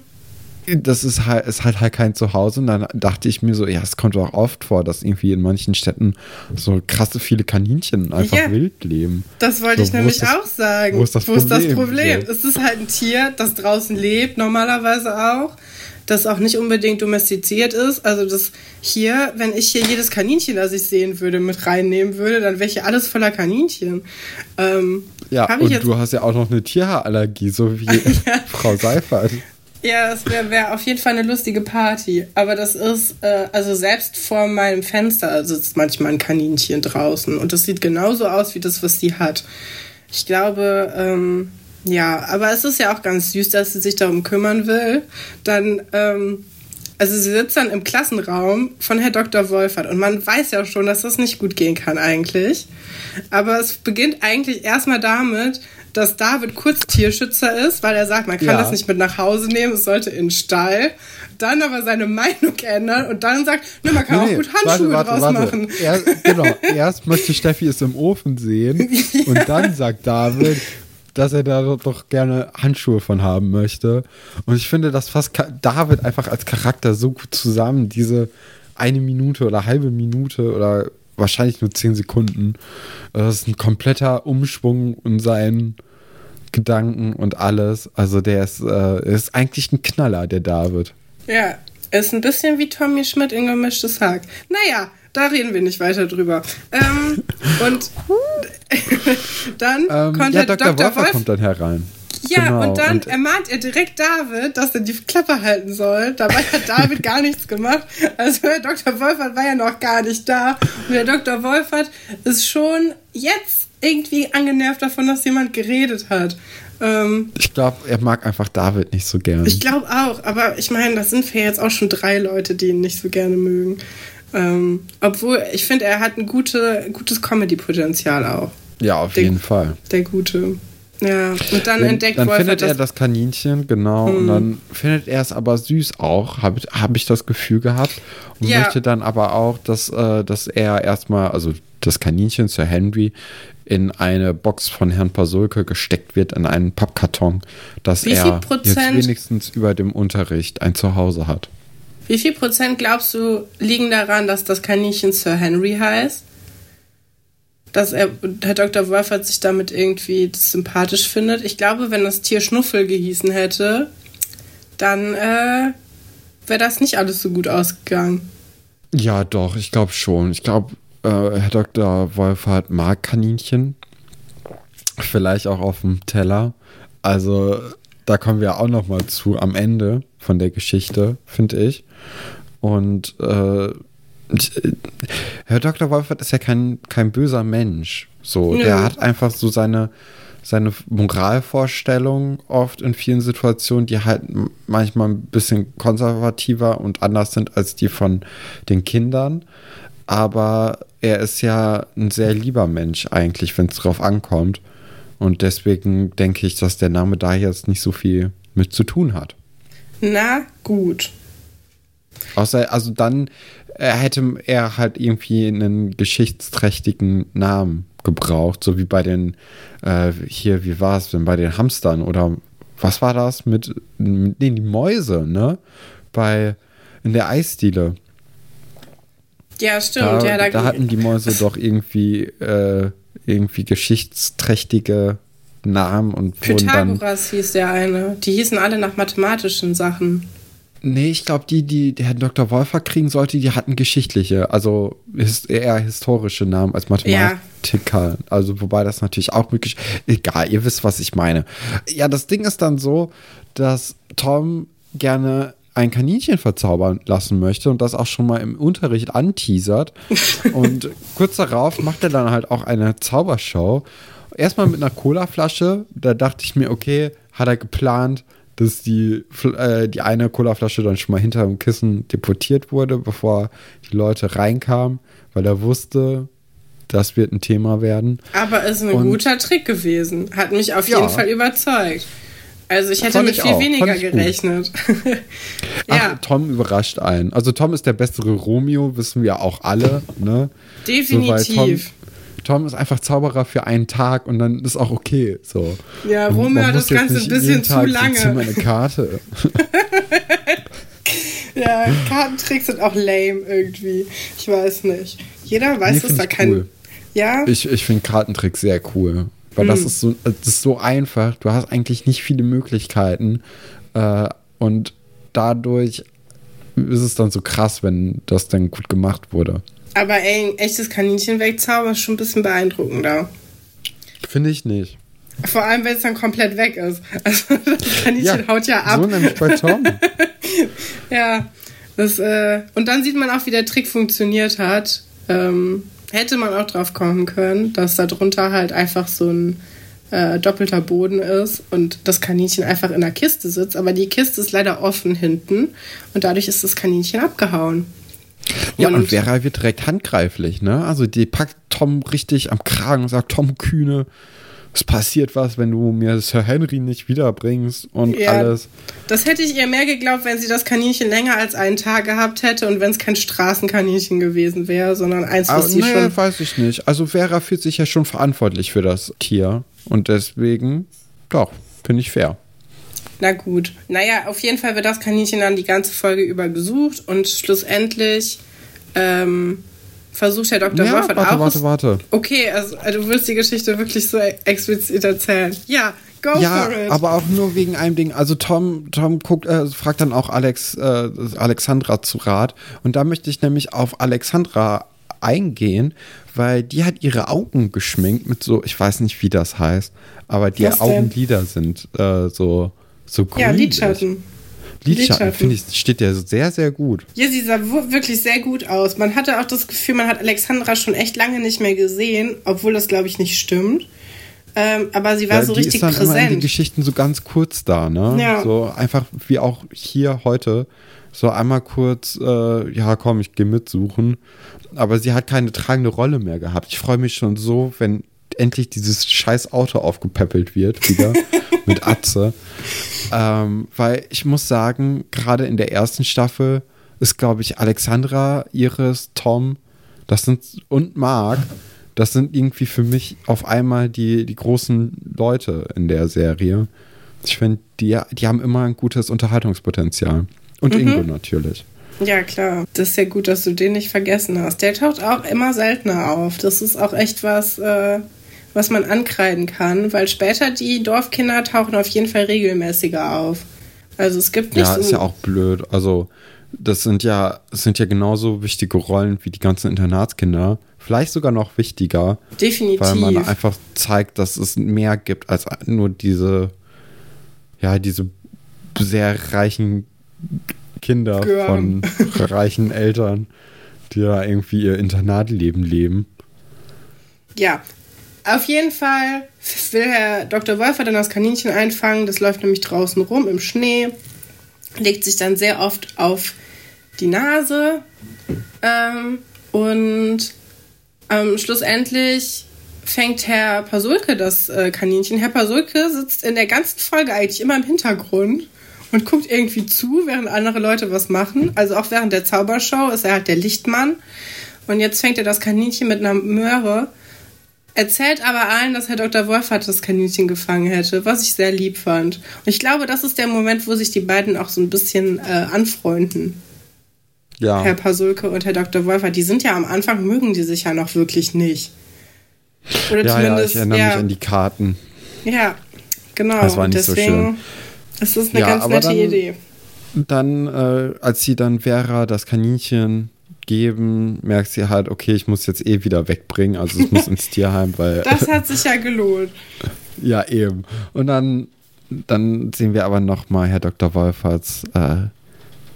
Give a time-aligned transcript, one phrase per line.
[0.84, 2.62] das ist halt, ist halt halt kein Zuhause.
[2.62, 5.42] Und dann dachte ich mir so, ja, es kommt auch oft vor, dass irgendwie in
[5.42, 6.16] manchen Städten
[6.56, 8.52] so krasse viele Kaninchen einfach Ja.
[8.52, 9.24] wild leben.
[9.40, 10.98] Das wollte So, ich wo nämlich ist das- auch sagen.
[10.98, 11.76] wo ist das Problem?
[11.76, 12.22] Problem?
[12.26, 12.32] So.
[12.32, 15.56] Es ist halt ein Tier, das draußen lebt, normalerweise auch,
[16.08, 18.06] das auch nicht unbedingt domestiziert ist.
[18.06, 22.42] Also das hier, wenn ich hier jedes Kaninchen, das ich sehen würde, mit reinnehmen würde,
[22.42, 24.02] dann wäre hier alles voller Kaninchen.
[24.58, 27.86] Ähm, Ja, und du hast ja auch noch eine Tierhaarallergie, so wie
[28.48, 29.32] Frau Seifert.
[29.84, 32.26] Ja, das wäre wär auf jeden Fall eine lustige Party.
[32.34, 37.38] Aber das ist, äh, also selbst vor meinem Fenster sitzt manchmal ein Kaninchen draußen.
[37.38, 39.44] Und das sieht genauso aus wie das, was sie hat.
[40.12, 41.52] Ich glaube, ähm,
[41.92, 45.04] ja, aber es ist ja auch ganz süß, dass sie sich darum kümmern will.
[45.44, 46.46] Dann, ähm,
[46.98, 49.50] also sie sitzt dann im Klassenraum von Herr Dr.
[49.50, 52.68] Wolfert und man weiß ja schon, dass das nicht gut gehen kann eigentlich.
[53.30, 55.60] Aber es beginnt eigentlich erstmal damit,
[55.94, 58.58] dass David kurz Tierschützer ist, weil er sagt, man kann Ja.
[58.62, 60.92] das nicht mit nach Hause nehmen, es sollte in den Stall.
[61.40, 65.22] Dann aber seine Meinung ändern und dann sagt, ne, man kann auch gut Handschuhe draus
[65.34, 65.70] machen.
[65.82, 66.46] Er, genau,
[66.76, 68.90] erst möchte Steffi es im Ofen sehen
[69.26, 70.58] und dann sagt David,
[71.18, 74.04] dass er da doch gerne Handschuhe von haben möchte.
[74.46, 78.30] Und ich finde, das fasst David einfach als Charakter so gut zusammen, diese
[78.76, 82.54] eine Minute oder halbe Minute oder wahrscheinlich nur zehn Sekunden.
[83.14, 85.76] Das ist ein kompletter Umschwung in seinen
[86.52, 87.90] Gedanken und alles.
[87.96, 90.94] Also der ist, äh, ist eigentlich ein Knaller, der David.
[91.26, 91.58] Ja,
[91.92, 94.22] ist ein bisschen wie Tommy Schmidt in gemischtes Hack.
[94.50, 96.42] Naja, da reden wir nicht weiter drüber.
[96.72, 97.24] Ähm,
[97.66, 97.90] und
[99.58, 100.74] dann Ähm, konnte ja, Dr.
[100.74, 100.96] Dr.
[100.96, 101.84] Wolf kommt dann herein.
[102.30, 106.14] Ja, Genau, und dann und- ermahnt er direkt David, dass er die Klappe halten soll.
[106.14, 107.84] Dabei hat David gar nichts gemacht.
[108.18, 109.00] Also der Dr.
[109.00, 110.58] Wolfert war ja noch gar nicht da.
[110.88, 111.44] Und der Dr.
[111.44, 111.90] Wolfert
[112.24, 116.36] ist schon jetzt irgendwie angenervt davon, dass jemand geredet hat.
[116.82, 119.46] Ähm, Ich glaube, er mag einfach David nicht so gern.
[119.46, 122.68] ich glaube auch, aber ich meine, das sind wir jetzt auch schon drei Leute, die
[122.70, 123.78] ihn nicht so gerne mögen.
[124.34, 128.52] Ähm, obwohl, ich finde, er hat ein gute, gutes Comedy-Potenzial auch.
[128.82, 129.78] ja, auf Der- jeden Fall.
[129.92, 130.58] Der Gute.
[131.00, 132.78] Ja, und dann Wenn, entdeckt dann Wolfert findet er das.
[132.78, 137.28] das Kaninchen, genau, und dann findet er es aber süß auch, habe hab ich das
[137.28, 138.02] Gefühl gehabt.
[138.40, 138.62] Und Ja.
[138.62, 143.14] möchte dann aber auch, dass, äh, dass er erstmal, also das Kaninchen, Sir Henry,
[143.64, 147.42] in eine Box von Herrn Pasulke gesteckt wird, in einen Pappkarton,
[147.84, 151.48] dass er jetzt wenigstens über dem Unterricht ein Zuhause hat.
[152.08, 156.24] Wie viel Prozent glaubst du liegen daran, dass das Kaninchen Sir Henry heißt?
[157.74, 158.10] Dass er,
[158.42, 158.88] Herr Dr.
[158.88, 161.44] Wolfert sich damit irgendwie sympathisch findet?
[161.44, 163.92] Ich glaube, wenn das Tier Schnuffel gehießen hätte,
[164.78, 165.74] dann äh,
[166.48, 168.30] wäre das nicht alles so gut ausgegangen.
[168.96, 170.32] Ja, doch, ich glaube schon.
[170.32, 172.16] Ich glaube, äh, Herr Dr.
[172.16, 173.76] Wolfert mag Kaninchen.
[174.98, 176.54] Vielleicht auch auf dem Teller.
[177.02, 177.60] Also,
[178.08, 181.84] da kommen wir auch noch mal zu am Ende von der Geschichte, finde ich.
[182.62, 183.70] Und äh,
[185.46, 185.90] Herr Dr.
[185.90, 188.10] Wolfert ist ja kein, kein böser Mensch.
[188.22, 188.64] So, Nö.
[188.64, 189.90] der hat einfach so seine,
[190.42, 194.22] seine Moralvorstellungen oft in vielen Situationen, die halt
[194.68, 198.22] manchmal ein bisschen konservativer und anders sind als die von
[198.70, 199.44] den Kindern.
[200.06, 204.62] Aber er ist ja ein sehr lieber Mensch eigentlich, wenn es drauf ankommt.
[205.20, 209.14] Und deswegen denke ich, dass der Name da jetzt nicht so viel mit zu tun
[209.14, 209.36] hat.
[210.02, 211.12] Na gut.
[212.36, 213.30] Außer, also dann
[213.76, 219.36] äh, hätte er halt irgendwie einen geschichtsträchtigen Namen gebraucht, so wie bei den,
[219.82, 222.36] äh, hier, wie war es denn, bei den Hamstern oder
[222.80, 225.58] was war das mit, nee, die Mäuse, ne?
[226.12, 226.56] Bei,
[227.04, 227.96] in der Eisdiele.
[229.60, 230.24] Ja, stimmt.
[230.24, 232.92] Da, ja, da, da hatten die Mäuse doch irgendwie, äh,
[233.28, 235.18] irgendwie geschichtsträchtige
[235.64, 236.40] Namen und.
[236.40, 238.18] Pythagoras hieß der eine.
[238.24, 240.28] Die hießen alle nach mathematischen Sachen.
[240.82, 242.52] Nee, ich glaube, die, die der Herr Dr.
[242.52, 244.96] Wolfer kriegen sollte, die hatten geschichtliche, also
[245.48, 248.18] eher historische Namen als Mathematiker.
[248.30, 249.76] Also, wobei das natürlich auch möglich
[250.06, 251.46] Egal, ihr wisst, was ich meine.
[251.90, 253.12] Ja, das Ding ist dann so,
[253.56, 259.16] dass Tom gerne ein Kaninchen verzaubern lassen möchte und das auch schon mal im Unterricht
[259.16, 259.94] anteasert.
[260.54, 263.84] und kurz darauf macht er dann halt auch eine Zaubershow.
[264.36, 265.86] Erstmal mit einer Colaflasche.
[265.96, 268.24] Da dachte ich mir, okay, hat er geplant,
[268.58, 269.24] dass die,
[269.58, 273.50] äh, die eine Colaflasche dann schon mal hinter dem Kissen deportiert wurde, bevor
[273.92, 275.00] die Leute reinkamen,
[275.34, 276.28] weil er wusste,
[276.88, 278.20] das wird ein Thema werden.
[278.34, 280.30] Aber ist ein Und- guter Trick gewesen.
[280.36, 280.98] Hat mich auf Ja.
[281.00, 282.06] jeden Fall überzeugt.
[282.70, 283.60] Also ich hätte mit ich viel auch.
[283.60, 284.72] weniger gerechnet.
[285.88, 287.32] Ach, ja, Tom überrascht einen.
[287.34, 290.02] Also Tom ist der bessere Romeo, wissen wir auch alle.
[290.18, 290.50] Ne?
[290.88, 291.48] definitiv.
[291.48, 291.80] So, Tom,
[292.44, 295.38] Tom ist einfach Zauberer für einen Tag und dann ist auch okay.
[295.44, 295.78] So.
[296.10, 298.16] Ja, Romeo hat das Ganze ein bisschen zu lange.
[298.16, 299.20] So, zieh mal eine Karte.
[301.56, 304.06] ja, Kartentricks sind auch lame irgendwie.
[304.38, 305.20] Ich weiß nicht.
[305.46, 306.50] Jeder weiß, Nee, dass da kein.
[306.50, 306.68] cool.
[307.14, 309.28] Ja, Ich, ich finde Kartentricks sehr cool.
[309.58, 309.76] Weil Hm.
[309.76, 311.36] das ist so, das ist so einfach.
[311.36, 313.42] Du hast eigentlich nicht viele Möglichkeiten.
[313.94, 314.30] Äh,
[314.60, 314.94] und
[315.34, 316.04] dadurch
[316.76, 319.62] ist es dann so krass, wenn das dann gut gemacht wurde.
[319.96, 323.30] aber ey, ein echtes Kaninchen wegzaubern ist schon ein bisschen beeindruckender.
[324.30, 324.98] Finde ich nicht.
[325.46, 327.02] Vor allem, wenn es dann komplett weg ist.
[327.24, 329.02] Also das Kaninchen haut ja ab.
[329.02, 329.84] So nämlich bei Tom.
[331.10, 331.48] Ja,
[331.96, 335.04] das, äh, und dann sieht man auch, wie der Trick funktioniert hat.
[335.30, 339.60] Ähm, hätte man auch drauf kommen können, dass da drunter halt einfach so ein
[340.12, 343.76] äh, doppelter Boden ist und das Kaninchen einfach in der Kiste sitzt.
[343.76, 345.70] Aber die Kiste ist leider offen hinten
[346.14, 347.86] und dadurch ist das Kaninchen abgehauen.
[348.78, 350.86] Ja, und Vera wird direkt handgreiflich, ne?
[350.86, 354.06] Also die packt Tom richtig am Kragen und sagt, Tom Kühne,
[354.78, 358.68] es passiert was, wenn du mir Sir Henry nicht wiederbringst und Ja, alles.
[359.08, 362.44] Das hätte ich ihr mehr geglaubt, wenn sie das Kaninchen länger als einen Tag gehabt
[362.44, 366.16] hätte und wenn es kein Straßenkaninchen gewesen wäre, sondern eins, Aber was sie nee, schon.
[366.16, 366.88] weiß ich nicht.
[366.88, 370.86] Also Vera fühlt sich ja schon verantwortlich für das Tier und deswegen,
[371.30, 371.52] doch,
[371.84, 372.38] finde ich fair.
[373.20, 373.74] Na gut.
[373.88, 378.38] Naja, auf jeden Fall wird das Kaninchen dann die ganze Folge über gesucht und schlussendlich
[378.94, 379.64] ähm,
[380.18, 380.84] versucht Herr Dr.
[380.86, 381.40] Ja, Wolfert warte, auch.
[381.40, 382.00] warte, warte.
[382.10, 385.56] Okay, also äh, du willst die Geschichte wirklich so explizit erzählen.
[385.68, 385.94] Ja,
[386.24, 386.92] go Ja, for it.
[386.92, 388.12] aber auch nur wegen einem Ding.
[388.12, 392.56] Also Tom, Tom guckt, äh, fragt dann auch Alex, äh, Alexandra zu Rat.
[392.84, 394.86] Und da möchte ich nämlich auf Alexandra
[395.22, 395.94] eingehen,
[396.36, 399.94] weil die hat ihre Augen geschminkt mit so, ich weiß nicht, wie das heißt,
[400.28, 402.72] aber die Augenlider sind äh, so,
[403.06, 403.42] so grün.
[403.42, 404.24] Ja, Lidschatten.
[404.84, 407.06] Lidschatten, finde ich, steht ja sehr, sehr gut.
[407.16, 407.60] Ja, sie sah
[407.90, 408.98] wirklich sehr gut aus.
[408.98, 412.74] Man hatte auch das Gefühl, man hat Alexandra schon echt lange nicht mehr gesehen, obwohl
[412.74, 413.88] das, glaube ich, nicht stimmt.
[414.56, 415.92] Ähm, aber sie war ja, so richtig präsent.
[415.92, 416.26] die ist dann präsent.
[416.26, 418.18] Immer in die Geschichten so ganz kurz da, ne?
[418.20, 418.42] Ja.
[418.42, 420.66] So einfach wie auch hier heute.
[421.12, 424.18] So einmal kurz, äh, ja komm, ich gehe mitsuchen.
[424.76, 426.68] Aber sie hat keine tragende Rolle mehr gehabt.
[426.70, 428.04] Ich freue mich schon so, wenn
[428.38, 431.14] endlich dieses scheiß Auto aufgepäppelt wird wieder
[431.68, 432.34] mit Atze.
[433.12, 436.64] Ähm, weil ich muss sagen, gerade in der ersten Staffel
[437.00, 439.58] ist, glaube ich, Alexandra, Iris, Tom,
[440.08, 441.40] das sind und Marc,
[441.96, 446.68] das sind irgendwie für mich auf einmal die, die großen Leute in der Serie.
[447.24, 450.26] Ich finde, die, die haben immer ein gutes Unterhaltungspotenzial.
[450.62, 450.80] Und mhm.
[450.80, 451.66] Ingo natürlich.
[452.00, 452.66] Ja, klar.
[452.74, 454.62] Das ist ja gut, dass du den nicht vergessen hast.
[454.62, 456.38] Der taucht auch immer seltener auf.
[456.38, 458.00] Das ist auch echt was, äh,
[458.58, 463.46] was man ankreiden kann, weil später die Dorfkinder tauchen auf jeden Fall regelmäßiger auf.
[463.98, 465.62] Also es gibt nicht Ja, so ist ja auch blöd.
[465.72, 466.10] Also
[466.52, 470.58] das sind ja, das sind ja genauso wichtige Rollen wie die ganzen Internatskinder.
[470.80, 472.18] Vielleicht sogar noch wichtiger.
[472.42, 472.82] Definitiv.
[472.82, 476.50] Weil man einfach zeigt, dass es mehr gibt als nur diese,
[477.62, 478.10] ja, diese
[478.80, 479.86] sehr reichen
[480.82, 481.46] Kinder Girl.
[481.46, 481.82] von
[482.16, 483.28] reichen Eltern,
[483.94, 486.08] die da irgendwie ihr Internatleben leben.
[487.38, 487.62] Ja,
[488.28, 489.28] auf jeden Fall
[489.72, 490.60] will Herr Dr.
[490.60, 492.06] Wolfer dann das Kaninchen einfangen.
[492.06, 493.90] Das läuft nämlich draußen rum im Schnee,
[494.78, 496.34] legt sich dann sehr oft auf
[497.00, 497.84] die Nase
[498.62, 499.20] ähm,
[499.52, 500.34] und
[501.10, 502.46] ähm, schlussendlich
[502.84, 505.18] fängt Herr Pasulke das äh, Kaninchen.
[505.18, 508.48] Herr Pasulke sitzt in der ganzen Folge eigentlich immer im Hintergrund
[508.92, 511.52] und guckt irgendwie zu, während andere Leute was machen.
[511.56, 513.98] Also auch während der Zaubershow ist er halt der Lichtmann.
[514.68, 516.90] Und jetzt fängt er das Kaninchen mit einer Möhre
[517.78, 519.28] erzählt aber allen, dass Herr Dr.
[519.28, 522.18] Wolfert das Kaninchen gefangen hätte, was ich sehr lieb fand.
[522.18, 525.20] Und ich glaube, das ist der Moment, wo sich die beiden auch so ein bisschen
[525.20, 526.42] äh, anfreunden.
[527.40, 527.62] Ja.
[527.62, 528.86] Herr Pasulke und Herr Dr.
[528.86, 531.72] Wolfert, die sind ja am Anfang, mögen die sich ja noch wirklich nicht.
[532.92, 533.40] Oder ja, zumindest.
[533.40, 534.78] Ja, ich erinnere ja, mich an die Karten.
[535.24, 535.56] Ja,
[536.16, 536.42] genau.
[536.42, 537.38] Das war nicht deswegen, so schön.
[538.00, 539.36] Das ist eine ja, ganz nette dann, Idee.
[539.94, 543.12] Dann, äh, als sie dann Vera das Kaninchen
[543.48, 547.32] geben, merkt sie halt, okay, ich muss jetzt eh wieder wegbringen, also es muss ins
[547.32, 548.04] Tierheim, weil.
[548.04, 549.32] Das hat sich ja gelohnt.
[550.00, 550.64] ja, eben.
[550.94, 551.48] Und dann,
[551.90, 553.96] dann sehen wir aber nochmal Herr Dr.
[553.96, 555.08] Wolferts äh,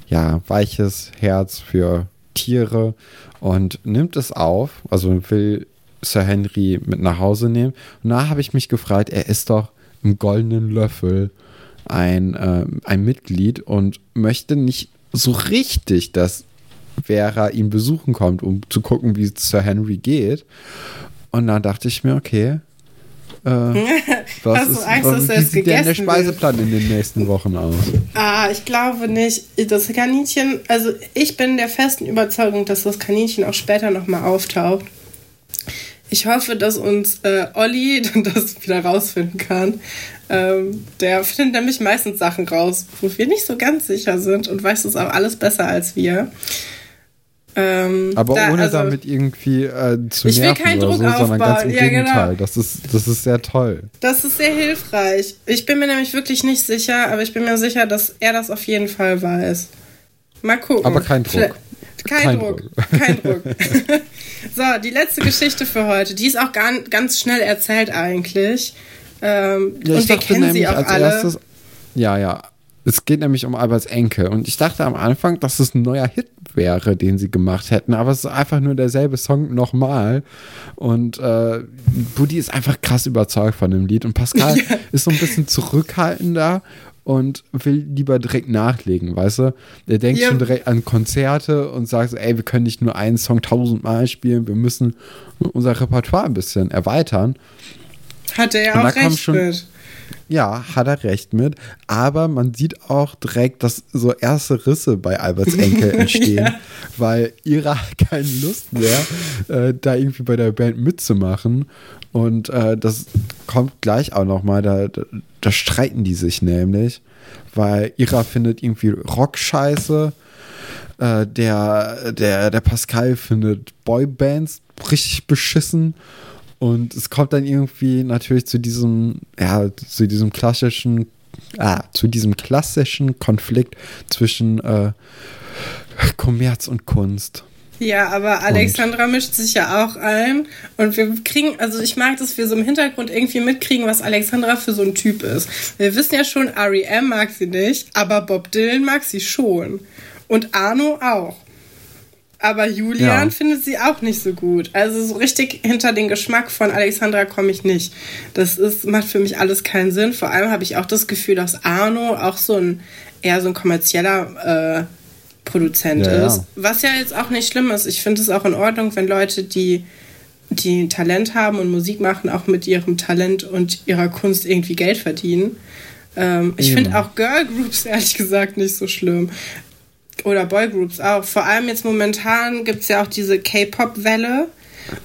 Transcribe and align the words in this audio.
ja, 0.07 0.41
weiches 0.47 1.11
Herz 1.19 1.59
für 1.59 2.07
Tiere 2.35 2.93
und 3.39 3.79
nimmt 3.83 4.15
es 4.15 4.31
auf, 4.31 4.81
also 4.89 5.21
will 5.31 5.65
Sir 6.03 6.23
Henry 6.23 6.79
mit 6.85 6.99
nach 6.99 7.19
Hause 7.19 7.49
nehmen. 7.49 7.73
Und 8.03 8.09
da 8.09 8.27
habe 8.27 8.41
ich 8.41 8.53
mich 8.53 8.69
gefragt, 8.69 9.09
er 9.09 9.27
ist 9.27 9.49
doch 9.49 9.71
im 10.03 10.17
goldenen 10.19 10.71
Löffel 10.71 11.31
ein, 11.85 12.33
äh, 12.33 12.65
ein 12.83 13.03
Mitglied 13.03 13.61
und 13.61 13.99
möchte 14.13 14.55
nicht 14.55 14.89
so 15.13 15.31
richtig, 15.31 16.11
dass 16.11 16.45
Vera 17.03 17.49
ihn 17.49 17.69
besuchen 17.69 18.13
kommt, 18.13 18.43
um 18.43 18.61
zu 18.69 18.81
gucken, 18.81 19.15
wie 19.15 19.23
es 19.23 19.33
Sir 19.37 19.61
Henry 19.61 19.97
geht. 19.97 20.45
Und 21.31 21.47
dann 21.47 21.61
dachte 21.61 21.87
ich 21.87 22.03
mir, 22.03 22.15
okay, 22.15 22.59
äh, 23.43 23.49
was 24.43 24.59
Hast 24.59 24.69
ist, 24.69 24.83
Angst, 24.83 25.29
was, 25.29 25.29
wie 25.29 25.41
sieht 25.43 25.67
denn 25.67 25.85
der 25.85 25.95
Speiseplan 25.95 26.57
will? 26.57 26.65
in 26.65 26.71
den 26.71 26.87
nächsten 26.89 27.27
Wochen 27.27 27.55
aus? 27.55 27.75
Ah, 28.13 28.49
ich 28.51 28.65
glaube 28.65 29.07
nicht. 29.07 29.45
Das 29.69 29.87
Kaninchen, 29.87 30.59
also 30.67 30.91
ich 31.13 31.37
bin 31.37 31.57
der 31.57 31.69
festen 31.69 32.05
Überzeugung, 32.05 32.65
dass 32.65 32.83
das 32.83 32.99
Kaninchen 32.99 33.43
auch 33.43 33.53
später 33.53 33.89
nochmal 33.89 34.23
auftaucht. 34.23 34.85
Ich 36.09 36.25
hoffe, 36.25 36.57
dass 36.57 36.77
uns 36.77 37.19
äh, 37.23 37.47
Olli 37.53 38.01
das 38.23 38.61
wieder 38.61 38.83
rausfinden 38.83 39.37
kann. 39.39 39.79
Ähm, 40.29 40.85
der 40.99 41.23
findet 41.23 41.55
nämlich 41.55 41.79
meistens 41.79 42.19
Sachen 42.19 42.47
raus, 42.47 42.85
wo 43.01 43.09
wir 43.17 43.27
nicht 43.27 43.45
so 43.45 43.57
ganz 43.57 43.87
sicher 43.87 44.19
sind 44.19 44.47
und 44.47 44.61
weiß 44.61 44.85
es 44.85 44.95
auch 44.95 45.09
alles 45.09 45.35
besser 45.35 45.67
als 45.67 45.95
wir. 45.95 46.31
Ähm, 47.55 48.13
Aber 48.15 48.35
da, 48.35 48.51
ohne 48.51 48.63
also, 48.63 48.77
damit 48.77 49.05
irgendwie 49.05 49.65
äh, 49.65 49.97
zu 50.09 50.29
ich 50.29 50.39
nerven 50.39 50.57
will 50.57 50.63
keinen 50.63 50.79
Druck 50.79 50.97
so, 50.97 51.05
aufbauen. 51.05 51.27
sondern 51.27 51.39
ganz 51.39 51.63
im 51.63 51.69
ja. 51.71 51.79
Gegenteil. 51.81 52.27
Genau. 52.27 52.39
Das, 52.39 52.57
ist, 52.57 52.93
das 52.93 53.07
ist 53.07 53.23
sehr 53.23 53.41
toll. 53.41 53.83
Das 53.99 54.23
ist 54.23 54.37
sehr 54.37 54.53
hilfreich. 54.53 55.35
Ich 55.45 55.65
bin 55.65 55.79
mir 55.79 55.87
nämlich 55.87 56.13
wirklich 56.13 56.43
nicht 56.43 56.65
sicher, 56.65 57.11
aber 57.11 57.21
ich 57.23 57.33
bin 57.33 57.43
mir 57.43 57.57
sicher, 57.57 57.85
dass 57.85 58.15
er 58.19 58.31
das 58.31 58.49
auf 58.49 58.63
jeden 58.67 58.87
Fall 58.87 59.21
weiß. 59.21 59.67
Mal 60.43 60.57
gucken. 60.57 60.85
Aber 60.85 61.01
kein 61.01 61.23
Druck. 61.23 61.55
Kein, 62.05 62.23
kein 62.23 62.39
Druck. 62.39 62.61
Druck. 62.61 62.71
Kein 62.99 63.21
Druck. 63.21 63.43
so, 64.55 64.63
die 64.83 64.89
letzte 64.89 65.21
Geschichte 65.21 65.65
für 65.65 65.87
heute. 65.87 66.15
Die 66.15 66.27
ist 66.27 66.39
auch 66.39 66.51
ganz, 66.51 66.89
ganz 66.89 67.19
schnell 67.19 67.41
erzählt 67.41 67.91
eigentlich. 67.91 68.73
Ähm, 69.21 69.75
ja, 69.85 69.95
und 69.95 70.09
wir 70.09 70.17
kennen 70.17 70.53
sie 70.53 70.67
auch 70.67 70.75
alle. 70.87 71.05
Erstes, 71.05 71.39
ja, 71.95 72.17
ja. 72.17 72.41
Es 72.83 73.05
geht 73.05 73.19
nämlich 73.19 73.45
um 73.45 73.53
Alberts 73.53 73.85
Enkel. 73.85 74.27
Und 74.27 74.47
ich 74.47 74.57
dachte 74.57 74.83
am 74.83 74.95
Anfang, 74.95 75.39
dass 75.39 75.59
es 75.59 75.75
ein 75.75 75.83
neuer 75.83 76.07
Hit 76.07 76.29
wäre, 76.55 76.95
den 76.95 77.17
sie 77.17 77.31
gemacht 77.31 77.71
hätten. 77.71 77.93
Aber 77.93 78.11
es 78.11 78.19
ist 78.19 78.25
einfach 78.25 78.59
nur 78.59 78.75
derselbe 78.75 79.17
Song 79.17 79.53
nochmal. 79.53 80.23
Und 80.75 81.19
äh, 81.19 81.61
Buddy 82.15 82.37
ist 82.37 82.53
einfach 82.53 82.79
krass 82.81 83.05
überzeugt 83.05 83.55
von 83.55 83.71
dem 83.71 83.85
Lied. 83.85 84.05
Und 84.05 84.13
Pascal 84.13 84.57
ja. 84.69 84.77
ist 84.91 85.05
so 85.05 85.11
ein 85.11 85.17
bisschen 85.17 85.47
zurückhaltender 85.47 86.61
und 87.03 87.43
will 87.51 87.87
lieber 87.93 88.19
direkt 88.19 88.49
nachlegen, 88.49 89.15
weißt 89.15 89.39
du? 89.39 89.53
Der 89.87 89.97
denkt 89.97 90.21
ja. 90.21 90.29
schon 90.29 90.39
direkt 90.39 90.67
an 90.67 90.85
Konzerte 90.85 91.69
und 91.69 91.87
sagt 91.87 92.11
so, 92.11 92.17
ey, 92.17 92.35
wir 92.37 92.43
können 92.43 92.63
nicht 92.63 92.81
nur 92.81 92.95
einen 92.95 93.17
Song 93.17 93.41
tausendmal 93.41 94.07
spielen, 94.07 94.47
wir 94.47 94.55
müssen 94.55 94.95
unser 95.39 95.79
Repertoire 95.79 96.25
ein 96.25 96.33
bisschen 96.33 96.69
erweitern. 96.69 97.35
Hat 98.37 98.55
er 98.55 98.63
ja 98.63 98.79
auch 98.79 98.95
recht 98.95 99.19
schon, 99.19 99.35
mit. 99.35 99.65
Ja, 100.29 100.63
hat 100.75 100.87
er 100.87 101.03
recht 101.03 101.33
mit. 101.33 101.55
Aber 101.87 102.27
man 102.27 102.53
sieht 102.53 102.89
auch 102.89 103.15
direkt, 103.15 103.63
dass 103.63 103.83
so 103.91 104.13
erste 104.13 104.65
Risse 104.65 104.97
bei 104.97 105.19
Alberts 105.19 105.55
Enkel 105.55 105.91
entstehen, 105.99 106.45
ja. 106.45 106.53
weil 106.97 107.33
Ira 107.43 107.77
keine 108.09 108.27
Lust 108.41 108.71
mehr, 108.73 108.99
äh, 109.49 109.73
da 109.79 109.95
irgendwie 109.95 110.23
bei 110.23 110.35
der 110.35 110.51
Band 110.51 110.77
mitzumachen. 110.77 111.65
Und 112.11 112.49
äh, 112.49 112.77
das 112.77 113.05
kommt 113.47 113.73
gleich 113.81 114.13
auch 114.13 114.25
nochmal, 114.25 114.61
da, 114.61 114.87
da, 114.87 115.03
da 115.41 115.51
streiten 115.51 116.03
die 116.03 116.15
sich 116.15 116.41
nämlich, 116.41 117.01
weil 117.53 117.93
Ira 117.97 118.23
findet 118.23 118.63
irgendwie 118.63 118.89
Rock 118.89 119.37
scheiße. 119.37 120.13
Äh, 120.97 121.25
der, 121.27 122.11
der, 122.11 122.51
der 122.51 122.61
Pascal 122.61 123.15
findet 123.15 123.73
Boybands 123.85 124.61
richtig 124.89 125.27
beschissen. 125.27 125.93
Und 126.61 126.93
es 126.93 127.09
kommt 127.09 127.33
dann 127.33 127.43
irgendwie 127.43 128.03
natürlich 128.03 128.45
zu 128.45 128.59
diesem, 128.59 129.21
ja, 129.39 129.75
zu 129.75 130.07
diesem 130.07 130.31
klassischen, 130.31 131.07
ah, 131.57 131.85
zu 131.91 132.07
diesem 132.07 132.37
klassischen 132.37 133.17
Konflikt 133.17 133.75
zwischen 134.11 134.59
äh, 134.59 134.91
Kommerz 136.17 136.67
und 136.67 136.85
Kunst. 136.85 137.45
Ja, 137.79 138.09
aber 138.09 138.43
Alexandra 138.43 139.05
und 139.05 139.13
mischt 139.13 139.33
sich 139.33 139.55
ja 139.55 139.83
auch 139.83 139.95
ein. 139.95 140.45
Und 140.77 140.97
wir 140.97 141.15
kriegen, 141.23 141.59
also 141.59 141.79
ich 141.79 141.97
mag, 141.97 142.17
dass 142.17 142.37
wir 142.37 142.47
so 142.47 142.55
im 142.55 142.63
Hintergrund 142.63 143.09
irgendwie 143.09 143.39
mitkriegen, 143.39 143.87
was 143.87 144.03
Alexandra 144.03 144.55
für 144.55 144.73
so 144.73 144.83
ein 144.83 144.93
Typ 144.93 145.23
ist. 145.23 145.49
Wir 145.79 145.95
wissen 145.95 146.13
ja 146.13 146.23
schon, 146.23 146.47
R.E.M. 146.47 147.09
mag 147.09 147.31
sie 147.31 147.47
nicht, 147.47 147.87
aber 147.95 148.21
Bob 148.21 148.51
Dylan 148.51 148.85
mag 148.85 149.03
sie 149.03 149.19
schon. 149.19 149.79
Und 150.27 150.53
Arno 150.53 150.99
auch. 151.01 151.37
Aber 152.41 152.67
Julian 152.67 153.27
ja. 153.27 153.29
findet 153.29 153.63
sie 153.63 153.77
auch 153.77 154.01
nicht 154.01 154.21
so 154.21 154.33
gut. 154.33 154.71
Also 154.73 155.05
so 155.05 155.15
richtig 155.15 155.59
hinter 155.63 155.93
den 155.93 156.07
Geschmack 156.07 156.49
von 156.49 156.71
Alexandra 156.71 157.25
komme 157.25 157.51
ich 157.51 157.63
nicht. 157.63 157.93
Das 158.33 158.57
ist, 158.57 158.85
macht 158.85 159.07
für 159.07 159.19
mich 159.19 159.37
alles 159.37 159.63
keinen 159.63 159.91
Sinn. 159.91 160.11
Vor 160.11 160.31
allem 160.31 160.49
habe 160.49 160.63
ich 160.63 160.75
auch 160.75 160.87
das 160.87 161.05
Gefühl, 161.05 161.35
dass 161.35 161.63
Arno 161.63 162.15
auch 162.15 162.37
so 162.37 162.55
ein 162.57 162.81
eher 163.21 163.41
so 163.41 163.49
ein 163.49 163.53
kommerzieller 163.53 164.79
äh, 164.79 164.83
Produzent 165.45 166.07
ja, 166.07 166.25
ist. 166.25 166.37
Ja. 166.37 166.45
Was 166.55 166.81
ja 166.81 166.89
jetzt 166.97 167.15
auch 167.15 167.29
nicht 167.29 167.51
schlimm 167.51 167.69
ist. 167.69 167.85
Ich 167.85 168.01
finde 168.01 168.21
es 168.21 168.29
auch 168.29 168.45
in 168.45 168.55
Ordnung, 168.55 168.95
wenn 168.95 169.07
Leute, 169.07 169.43
die, 169.43 169.83
die 170.49 170.89
Talent 170.89 171.35
haben 171.35 171.59
und 171.59 171.69
Musik 171.69 171.99
machen, 171.99 172.29
auch 172.29 172.47
mit 172.47 172.65
ihrem 172.65 172.97
Talent 172.97 173.43
und 173.43 173.83
ihrer 173.85 174.07
Kunst 174.09 174.45
irgendwie 174.45 174.75
Geld 174.75 174.97
verdienen. 174.97 175.57
Ähm, 176.15 176.55
ich 176.57 176.73
finde 176.73 176.97
auch 176.97 177.15
Girlgroups 177.15 177.85
ehrlich 177.85 178.15
gesagt 178.15 178.57
nicht 178.57 178.75
so 178.75 178.87
schlimm. 178.87 179.29
Oder 180.23 180.45
Boygroups 180.45 180.99
auch. 180.99 181.23
Vor 181.23 181.45
allem 181.45 181.67
jetzt 181.67 181.85
momentan 181.85 182.63
gibt 182.63 182.81
es 182.81 182.87
ja 182.87 183.01
auch 183.01 183.07
diese 183.07 183.39
K-Pop-Welle. 183.39 184.47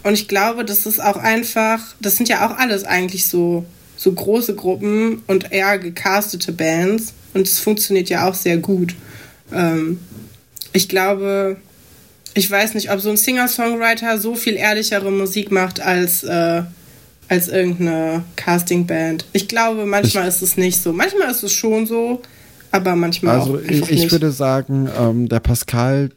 Und 0.03 0.15
ich 0.15 0.29
glaube, 0.29 0.65
das 0.65 0.87
ist 0.87 1.01
auch 1.01 1.17
einfach, 1.17 1.81
das 2.01 2.17
sind 2.17 2.29
ja 2.29 2.47
auch 2.47 2.59
alles 2.59 2.85
eigentlich 2.85 3.27
so, 3.27 3.65
so 3.97 4.13
große 4.13 4.55
Gruppen 4.55 5.23
und 5.27 5.53
eher 5.53 5.79
gecastete 5.79 6.53
Bands. 6.53 7.15
Und 7.35 7.47
es 7.47 7.61
funktioniert 7.61 8.09
ja 8.09 8.29
auch 8.29 8.35
sehr 8.35 8.59
gut. 8.59 8.95
Ähm, 9.53 10.01
ich 10.73 10.89
glaube, 10.89 11.57
ich 12.35 12.51
weiß 12.51 12.75
nicht, 12.75 12.91
ob 12.91 13.01
so 13.01 13.11
ein 13.11 13.17
Singer-Songwriter 13.17 14.19
so 14.19 14.35
viel 14.35 14.57
ehrlichere 14.57 15.11
Musik 15.11 15.51
macht 15.51 15.81
als, 15.81 16.23
äh, 16.23 16.63
als 17.29 17.49
irgendeine 17.49 18.25
Casting-Band. 18.37 19.25
Ich 19.33 19.49
glaube, 19.49 19.87
manchmal 19.87 20.25
ich, 20.25 20.35
ist 20.35 20.43
es 20.43 20.57
nicht 20.57 20.83
so. 20.83 20.93
Manchmal 20.93 21.31
ist 21.31 21.43
es 21.43 21.53
schon 21.53 21.87
so, 21.87 22.21
aber 22.77 22.97
manchmal 22.97 23.41
also 23.41 23.55
auch. 23.55 23.59
Also 23.59 23.69
ich, 23.69 23.91
ich 23.91 24.13
würde 24.13 24.31
sagen, 24.31 24.89
ähm, 24.99 25.29
der 25.29 25.41
Pascal 25.41 26.11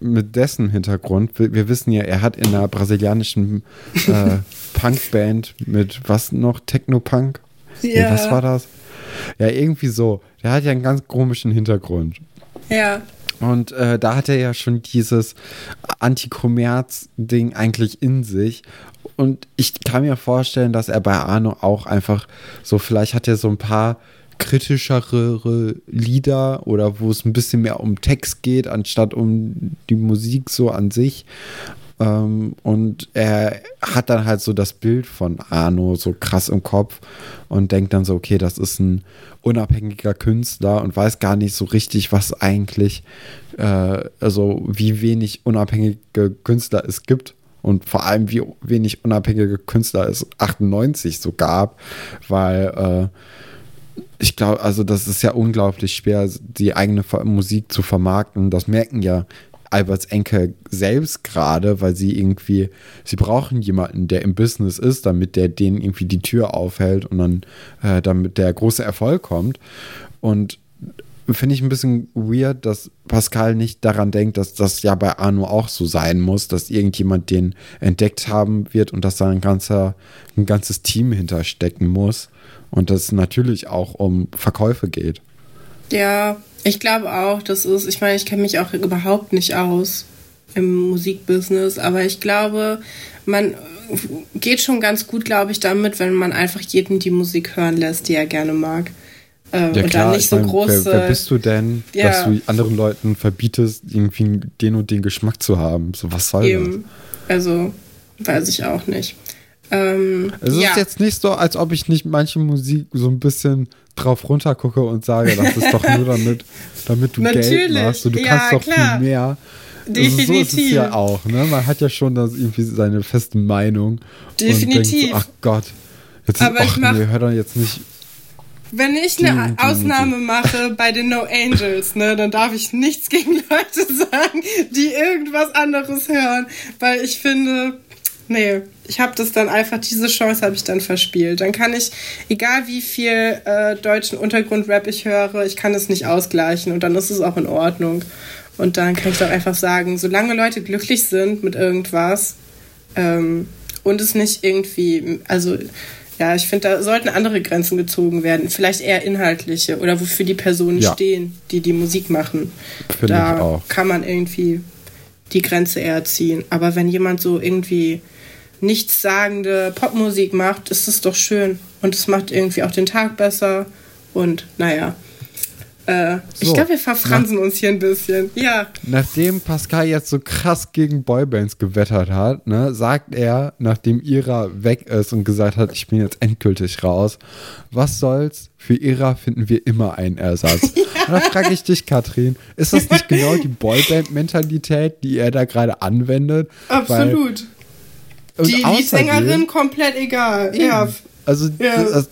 mit 0.00 0.36
dessen 0.36 0.70
Hintergrund, 0.70 1.38
wir, 1.38 1.52
wir, 1.54 1.68
wissen 1.68 1.92
ja, 1.92 2.02
er 2.02 2.22
hat 2.22 2.36
in 2.36 2.48
einer 2.48 2.68
brasilianischen 2.68 3.62
äh, 4.06 4.38
Punk-Band 4.74 5.54
mit 5.66 6.00
was 6.06 6.32
noch? 6.32 6.60
Techno-Punk? 6.60 7.40
Ja. 7.82 8.10
Nee, 8.10 8.14
was 8.14 8.30
war 8.30 8.42
das? 8.42 8.66
Ja, 9.38 9.48
irgendwie 9.48 9.88
so. 9.88 10.22
Der 10.42 10.52
hat 10.52 10.64
ja 10.64 10.72
einen 10.72 10.82
ganz 10.82 11.06
komischen 11.06 11.52
Hintergrund. 11.52 12.16
Ja. 12.68 13.02
Und 13.40 13.72
äh, 13.72 13.98
da 13.98 14.16
hat 14.16 14.28
er 14.28 14.36
ja 14.36 14.54
schon 14.54 14.82
dieses 14.82 15.34
Anti-Kommerz-Ding 15.98 17.54
eigentlich 17.54 18.02
in 18.02 18.24
sich. 18.24 18.62
Und 19.16 19.46
ich 19.56 19.74
kann 19.84 20.02
mir 20.02 20.16
vorstellen, 20.16 20.72
dass 20.72 20.88
er 20.88 21.00
bei 21.00 21.14
Arno 21.14 21.56
auch 21.60 21.86
einfach 21.86 22.26
so, 22.62 22.78
vielleicht 22.78 23.14
hat 23.14 23.28
er 23.28 23.36
so 23.36 23.48
ein 23.48 23.58
paar 23.58 23.98
kritischere 24.38 25.76
Lieder 25.86 26.66
oder 26.66 27.00
wo 27.00 27.10
es 27.10 27.24
ein 27.24 27.32
bisschen 27.32 27.62
mehr 27.62 27.80
um 27.80 28.00
Text 28.00 28.42
geht, 28.42 28.66
anstatt 28.66 29.14
um 29.14 29.76
die 29.88 29.96
Musik 29.96 30.50
so 30.50 30.70
an 30.70 30.90
sich. 30.90 31.24
Ähm, 32.00 32.56
und 32.62 33.08
er 33.14 33.60
hat 33.80 34.10
dann 34.10 34.24
halt 34.24 34.40
so 34.40 34.52
das 34.52 34.72
Bild 34.72 35.06
von 35.06 35.38
Arno 35.50 35.94
so 35.94 36.14
krass 36.18 36.48
im 36.48 36.62
Kopf 36.62 37.00
und 37.48 37.70
denkt 37.70 37.92
dann 37.92 38.04
so, 38.04 38.14
okay, 38.14 38.38
das 38.38 38.58
ist 38.58 38.80
ein 38.80 39.04
unabhängiger 39.42 40.14
Künstler 40.14 40.82
und 40.82 40.96
weiß 40.96 41.20
gar 41.20 41.36
nicht 41.36 41.54
so 41.54 41.66
richtig, 41.66 42.10
was 42.10 42.32
eigentlich, 42.40 43.04
äh, 43.58 44.08
also 44.18 44.64
wie 44.66 45.02
wenig 45.02 45.42
unabhängige 45.44 46.30
Künstler 46.42 46.84
es 46.86 47.02
gibt 47.04 47.34
und 47.62 47.88
vor 47.88 48.04
allem 48.04 48.30
wie 48.30 48.42
wenig 48.62 49.04
unabhängige 49.04 49.58
Künstler 49.58 50.08
es 50.08 50.26
98 50.38 51.20
so 51.20 51.32
gab, 51.32 51.78
weil 52.28 53.10
äh, 53.12 53.18
ich 54.18 54.36
glaube, 54.36 54.60
also 54.60 54.84
das 54.84 55.08
ist 55.08 55.22
ja 55.22 55.32
unglaublich 55.32 55.94
schwer, 55.94 56.28
die 56.40 56.74
eigene 56.74 57.04
Musik 57.24 57.72
zu 57.72 57.82
vermarkten. 57.82 58.50
Das 58.50 58.68
merken 58.68 59.02
ja 59.02 59.26
Alberts 59.70 60.04
Enkel 60.06 60.54
selbst 60.70 61.24
gerade, 61.24 61.80
weil 61.80 61.96
sie 61.96 62.16
irgendwie, 62.16 62.70
sie 63.04 63.16
brauchen 63.16 63.60
jemanden, 63.60 64.06
der 64.06 64.22
im 64.22 64.34
Business 64.34 64.78
ist, 64.78 65.04
damit 65.04 65.34
der 65.34 65.48
denen 65.48 65.80
irgendwie 65.80 66.04
die 66.04 66.20
Tür 66.22 66.54
aufhält 66.54 67.06
und 67.06 67.18
dann, 67.18 67.40
äh, 67.82 68.00
damit 68.00 68.38
der 68.38 68.52
große 68.52 68.84
Erfolg 68.84 69.22
kommt. 69.22 69.58
Und 70.20 70.58
finde 71.28 71.54
ich 71.54 71.62
ein 71.62 71.68
bisschen 71.68 72.08
weird, 72.14 72.66
dass 72.66 72.90
Pascal 73.08 73.56
nicht 73.56 73.84
daran 73.84 74.12
denkt, 74.12 74.36
dass 74.36 74.54
das 74.54 74.82
ja 74.82 74.94
bei 74.94 75.18
Arno 75.18 75.44
auch 75.44 75.68
so 75.68 75.86
sein 75.86 76.20
muss, 76.20 76.46
dass 76.46 76.70
irgendjemand 76.70 77.30
den 77.30 77.56
entdeckt 77.80 78.28
haben 78.28 78.66
wird 78.72 78.92
und 78.92 79.04
dass 79.04 79.16
da 79.16 79.28
ein 79.28 79.40
ganzer, 79.40 79.96
ein 80.36 80.46
ganzes 80.46 80.82
Team 80.82 81.10
hinterstecken 81.10 81.88
muss 81.88 82.28
und 82.74 82.90
dass 82.90 83.02
es 83.02 83.12
natürlich 83.12 83.68
auch 83.68 83.94
um 83.94 84.28
Verkäufe 84.36 84.88
geht. 84.88 85.20
Ja, 85.92 86.36
ich 86.64 86.80
glaube 86.80 87.12
auch, 87.12 87.42
das 87.42 87.64
ist, 87.64 87.86
ich 87.86 88.00
meine, 88.00 88.16
ich 88.16 88.26
kenne 88.26 88.42
mich 88.42 88.58
auch 88.58 88.72
überhaupt 88.72 89.32
nicht 89.32 89.54
aus 89.54 90.06
im 90.54 90.74
Musikbusiness, 90.74 91.78
aber 91.78 92.04
ich 92.04 92.20
glaube, 92.20 92.80
man 93.26 93.54
geht 94.34 94.60
schon 94.60 94.80
ganz 94.80 95.06
gut, 95.06 95.24
glaube 95.24 95.52
ich, 95.52 95.60
damit, 95.60 95.98
wenn 96.00 96.14
man 96.14 96.32
einfach 96.32 96.60
jeden 96.60 96.98
die 96.98 97.10
Musik 97.10 97.56
hören 97.56 97.76
lässt, 97.76 98.08
die 98.08 98.14
er 98.14 98.26
gerne 98.26 98.54
mag. 98.54 98.90
Äh, 99.52 99.58
ja, 99.58 99.66
und 99.66 99.90
klar, 99.90 100.04
dann 100.06 100.16
nicht 100.16 100.28
so 100.28 100.36
mein, 100.36 100.46
große. 100.46 100.84
Wer, 100.86 100.92
wer, 100.92 101.08
bist 101.08 101.30
du 101.30 101.38
denn, 101.38 101.84
ja. 101.92 102.08
dass 102.08 102.24
du 102.24 102.40
anderen 102.46 102.76
Leuten 102.76 103.14
verbietest, 103.14 103.84
irgendwie 103.90 104.40
den 104.60 104.74
und 104.74 104.90
den 104.90 105.02
Geschmack 105.02 105.42
zu 105.42 105.58
haben? 105.58 105.92
So, 105.94 106.10
was 106.10 106.30
soll 106.30 106.44
Eben. 106.44 106.84
das? 107.28 107.36
Also, 107.36 107.74
weiß 108.18 108.48
ich 108.48 108.64
auch 108.64 108.86
nicht. 108.86 109.16
Ähm, 109.74 110.32
es 110.40 110.56
ja. 110.56 110.70
ist 110.70 110.76
jetzt 110.76 111.00
nicht 111.00 111.20
so, 111.20 111.32
als 111.32 111.56
ob 111.56 111.72
ich 111.72 111.88
nicht 111.88 112.04
manche 112.04 112.38
Musik 112.38 112.86
so 112.92 113.08
ein 113.08 113.18
bisschen 113.18 113.68
drauf 113.96 114.28
runter 114.28 114.54
gucke 114.54 114.80
und 114.80 115.04
sage, 115.04 115.36
das 115.36 115.56
ist 115.56 115.72
doch 115.72 115.82
nur 115.96 116.06
damit, 116.06 116.44
damit 116.86 117.16
du 117.16 117.22
Geld 117.22 117.72
machst. 117.72 118.06
Und 118.06 118.16
du 118.16 118.20
ja, 118.20 118.26
kannst 118.26 118.52
doch 118.52 118.62
klar. 118.62 118.98
viel 118.98 119.08
mehr. 119.08 119.36
Definitiv. 119.86 120.18
Also 120.18 120.32
so 120.32 120.40
ist 120.40 120.52
es 120.54 120.70
ja 120.70 120.92
auch. 120.92 121.24
Ne? 121.26 121.44
Man 121.44 121.66
hat 121.66 121.80
ja 121.80 121.88
schon 121.88 122.14
das 122.14 122.32
irgendwie 122.32 122.62
seine 122.62 123.02
feste 123.02 123.38
Meinung. 123.38 124.00
Definitiv. 124.40 124.64
Und 124.64 124.90
denkt 124.92 125.10
so, 125.10 125.16
ach 125.16 125.26
Gott, 125.40 125.64
jetzt 126.26 126.42
Aber 126.42 126.60
ach, 126.60 126.64
ich 126.64 126.76
mach, 126.78 126.92
nee, 126.92 127.06
hör 127.06 127.18
doch 127.18 127.30
jetzt 127.30 127.56
nicht. 127.56 127.80
Wenn 128.76 128.96
ich 128.96 129.24
eine 129.24 129.56
Ausnahme 129.58 130.16
mache 130.16 130.70
bei 130.70 130.90
den 130.90 131.08
No 131.08 131.26
Angels, 131.30 131.94
ne, 131.94 132.16
dann 132.16 132.32
darf 132.32 132.52
ich 132.52 132.72
nichts 132.72 133.08
gegen 133.08 133.34
Leute 133.34 133.94
sagen, 133.94 134.42
die 134.72 134.88
irgendwas 134.88 135.54
anderes 135.54 136.08
hören, 136.08 136.46
weil 136.80 137.04
ich 137.04 137.20
finde, 137.20 137.78
nee, 138.28 138.62
ich 138.86 139.00
habe 139.00 139.12
das 139.16 139.32
dann 139.32 139.48
einfach, 139.48 139.78
diese 139.78 140.06
Chance 140.06 140.42
habe 140.42 140.54
ich 140.54 140.64
dann 140.64 140.80
verspielt. 140.80 141.40
Dann 141.40 141.52
kann 141.52 141.72
ich, 141.72 141.90
egal 142.28 142.66
wie 142.66 142.80
viel 142.80 143.40
äh, 143.44 143.76
deutschen 143.76 144.18
Untergrundrap 144.18 144.86
ich 144.86 145.04
höre, 145.04 145.44
ich 145.44 145.56
kann 145.56 145.74
es 145.74 145.88
nicht 145.88 146.06
ausgleichen 146.06 146.72
und 146.72 146.82
dann 146.82 146.94
ist 146.94 147.10
es 147.10 147.20
auch 147.20 147.36
in 147.36 147.46
Ordnung. 147.46 148.04
Und 148.56 148.76
dann 148.76 148.94
kann 148.94 149.12
ich 149.12 149.18
doch 149.18 149.30
einfach 149.30 149.54
sagen, 149.54 149.98
solange 149.98 150.34
Leute 150.34 150.62
glücklich 150.62 151.04
sind 151.04 151.42
mit 151.42 151.56
irgendwas 151.56 152.36
ähm, 152.94 153.48
und 153.82 154.00
es 154.00 154.14
nicht 154.14 154.44
irgendwie, 154.44 155.20
also 155.26 155.56
ja, 156.18 156.34
ich 156.36 156.46
finde, 156.46 156.68
da 156.68 156.82
sollten 156.82 157.08
andere 157.08 157.42
Grenzen 157.42 157.76
gezogen 157.76 158.22
werden. 158.22 158.48
Vielleicht 158.48 158.80
eher 158.80 159.02
inhaltliche 159.02 159.78
oder 159.78 160.00
wofür 160.00 160.24
die 160.24 160.34
Personen 160.34 160.78
ja. 160.78 160.92
stehen, 160.92 161.36
die 161.50 161.60
die 161.60 161.72
Musik 161.72 162.08
machen. 162.08 162.52
Finde 162.88 163.14
da 163.14 163.34
ich 163.34 163.40
auch. 163.42 163.62
kann 163.68 163.88
man 163.88 164.04
irgendwie 164.04 164.60
die 165.32 165.42
Grenze 165.42 165.80
eher 165.80 166.04
ziehen. 166.04 166.44
Aber 166.50 166.74
wenn 166.74 166.88
jemand 166.88 167.20
so 167.20 167.40
irgendwie 167.40 168.00
nichtssagende 168.60 169.72
Popmusik 169.74 170.32
macht, 170.32 170.70
ist 170.70 170.88
es 170.88 171.00
doch 171.00 171.14
schön. 171.14 171.58
Und 171.82 171.94
es 171.94 172.06
macht 172.06 172.30
irgendwie 172.30 172.62
auch 172.62 172.70
den 172.70 172.86
Tag 172.86 173.16
besser. 173.16 173.66
Und 174.12 174.46
naja. 174.58 174.94
Äh, 175.86 176.18
so, 176.32 176.46
ich 176.46 176.54
glaube, 176.54 176.70
wir 176.70 176.78
verfransen 176.78 177.36
nach, 177.36 177.44
uns 177.44 177.56
hier 177.56 177.68
ein 177.68 177.78
bisschen. 177.78 178.30
Ja. 178.34 178.68
Nachdem 178.84 179.40
Pascal 179.40 179.86
jetzt 179.86 180.08
so 180.08 180.18
krass 180.18 180.72
gegen 180.72 181.04
Boybands 181.04 181.58
gewettert 181.58 182.10
hat, 182.10 182.46
ne, 182.46 182.74
sagt 182.74 183.14
er, 183.14 183.54
nachdem 183.58 184.00
Ira 184.00 184.50
weg 184.54 184.88
ist 184.88 185.12
und 185.12 185.24
gesagt 185.24 185.56
hat, 185.56 185.72
ich 185.72 185.86
bin 185.88 186.00
jetzt 186.00 186.16
endgültig 186.20 186.82
raus, 186.82 187.18
was 187.70 187.98
soll's? 187.98 188.50
Für 188.56 188.74
Ira 188.74 189.14
finden 189.14 189.48
wir 189.48 189.66
immer 189.66 189.98
einen 189.98 190.16
Ersatz. 190.16 190.72
ja. 190.74 190.84
Und 191.06 191.12
da 191.12 191.20
frage 191.20 191.52
ich 191.52 191.62
dich, 191.62 191.84
Katrin, 191.84 192.36
ist 192.56 192.72
das 192.72 192.88
nicht 192.88 193.08
genau 193.08 193.36
die 193.36 193.48
Boyband-Mentalität, 193.48 195.02
die 195.02 195.18
er 195.18 195.30
da 195.30 195.44
gerade 195.44 195.82
anwendet? 195.82 196.48
Absolut. 196.68 197.44
Weil 198.36 198.46
die 198.46 198.82
Sängerin 198.82 199.46
komplett 199.46 199.96
egal. 199.96 200.58
Ja. 200.58 200.88
Also, 201.26 201.50
ja. 201.58 201.74
also, 201.74 202.08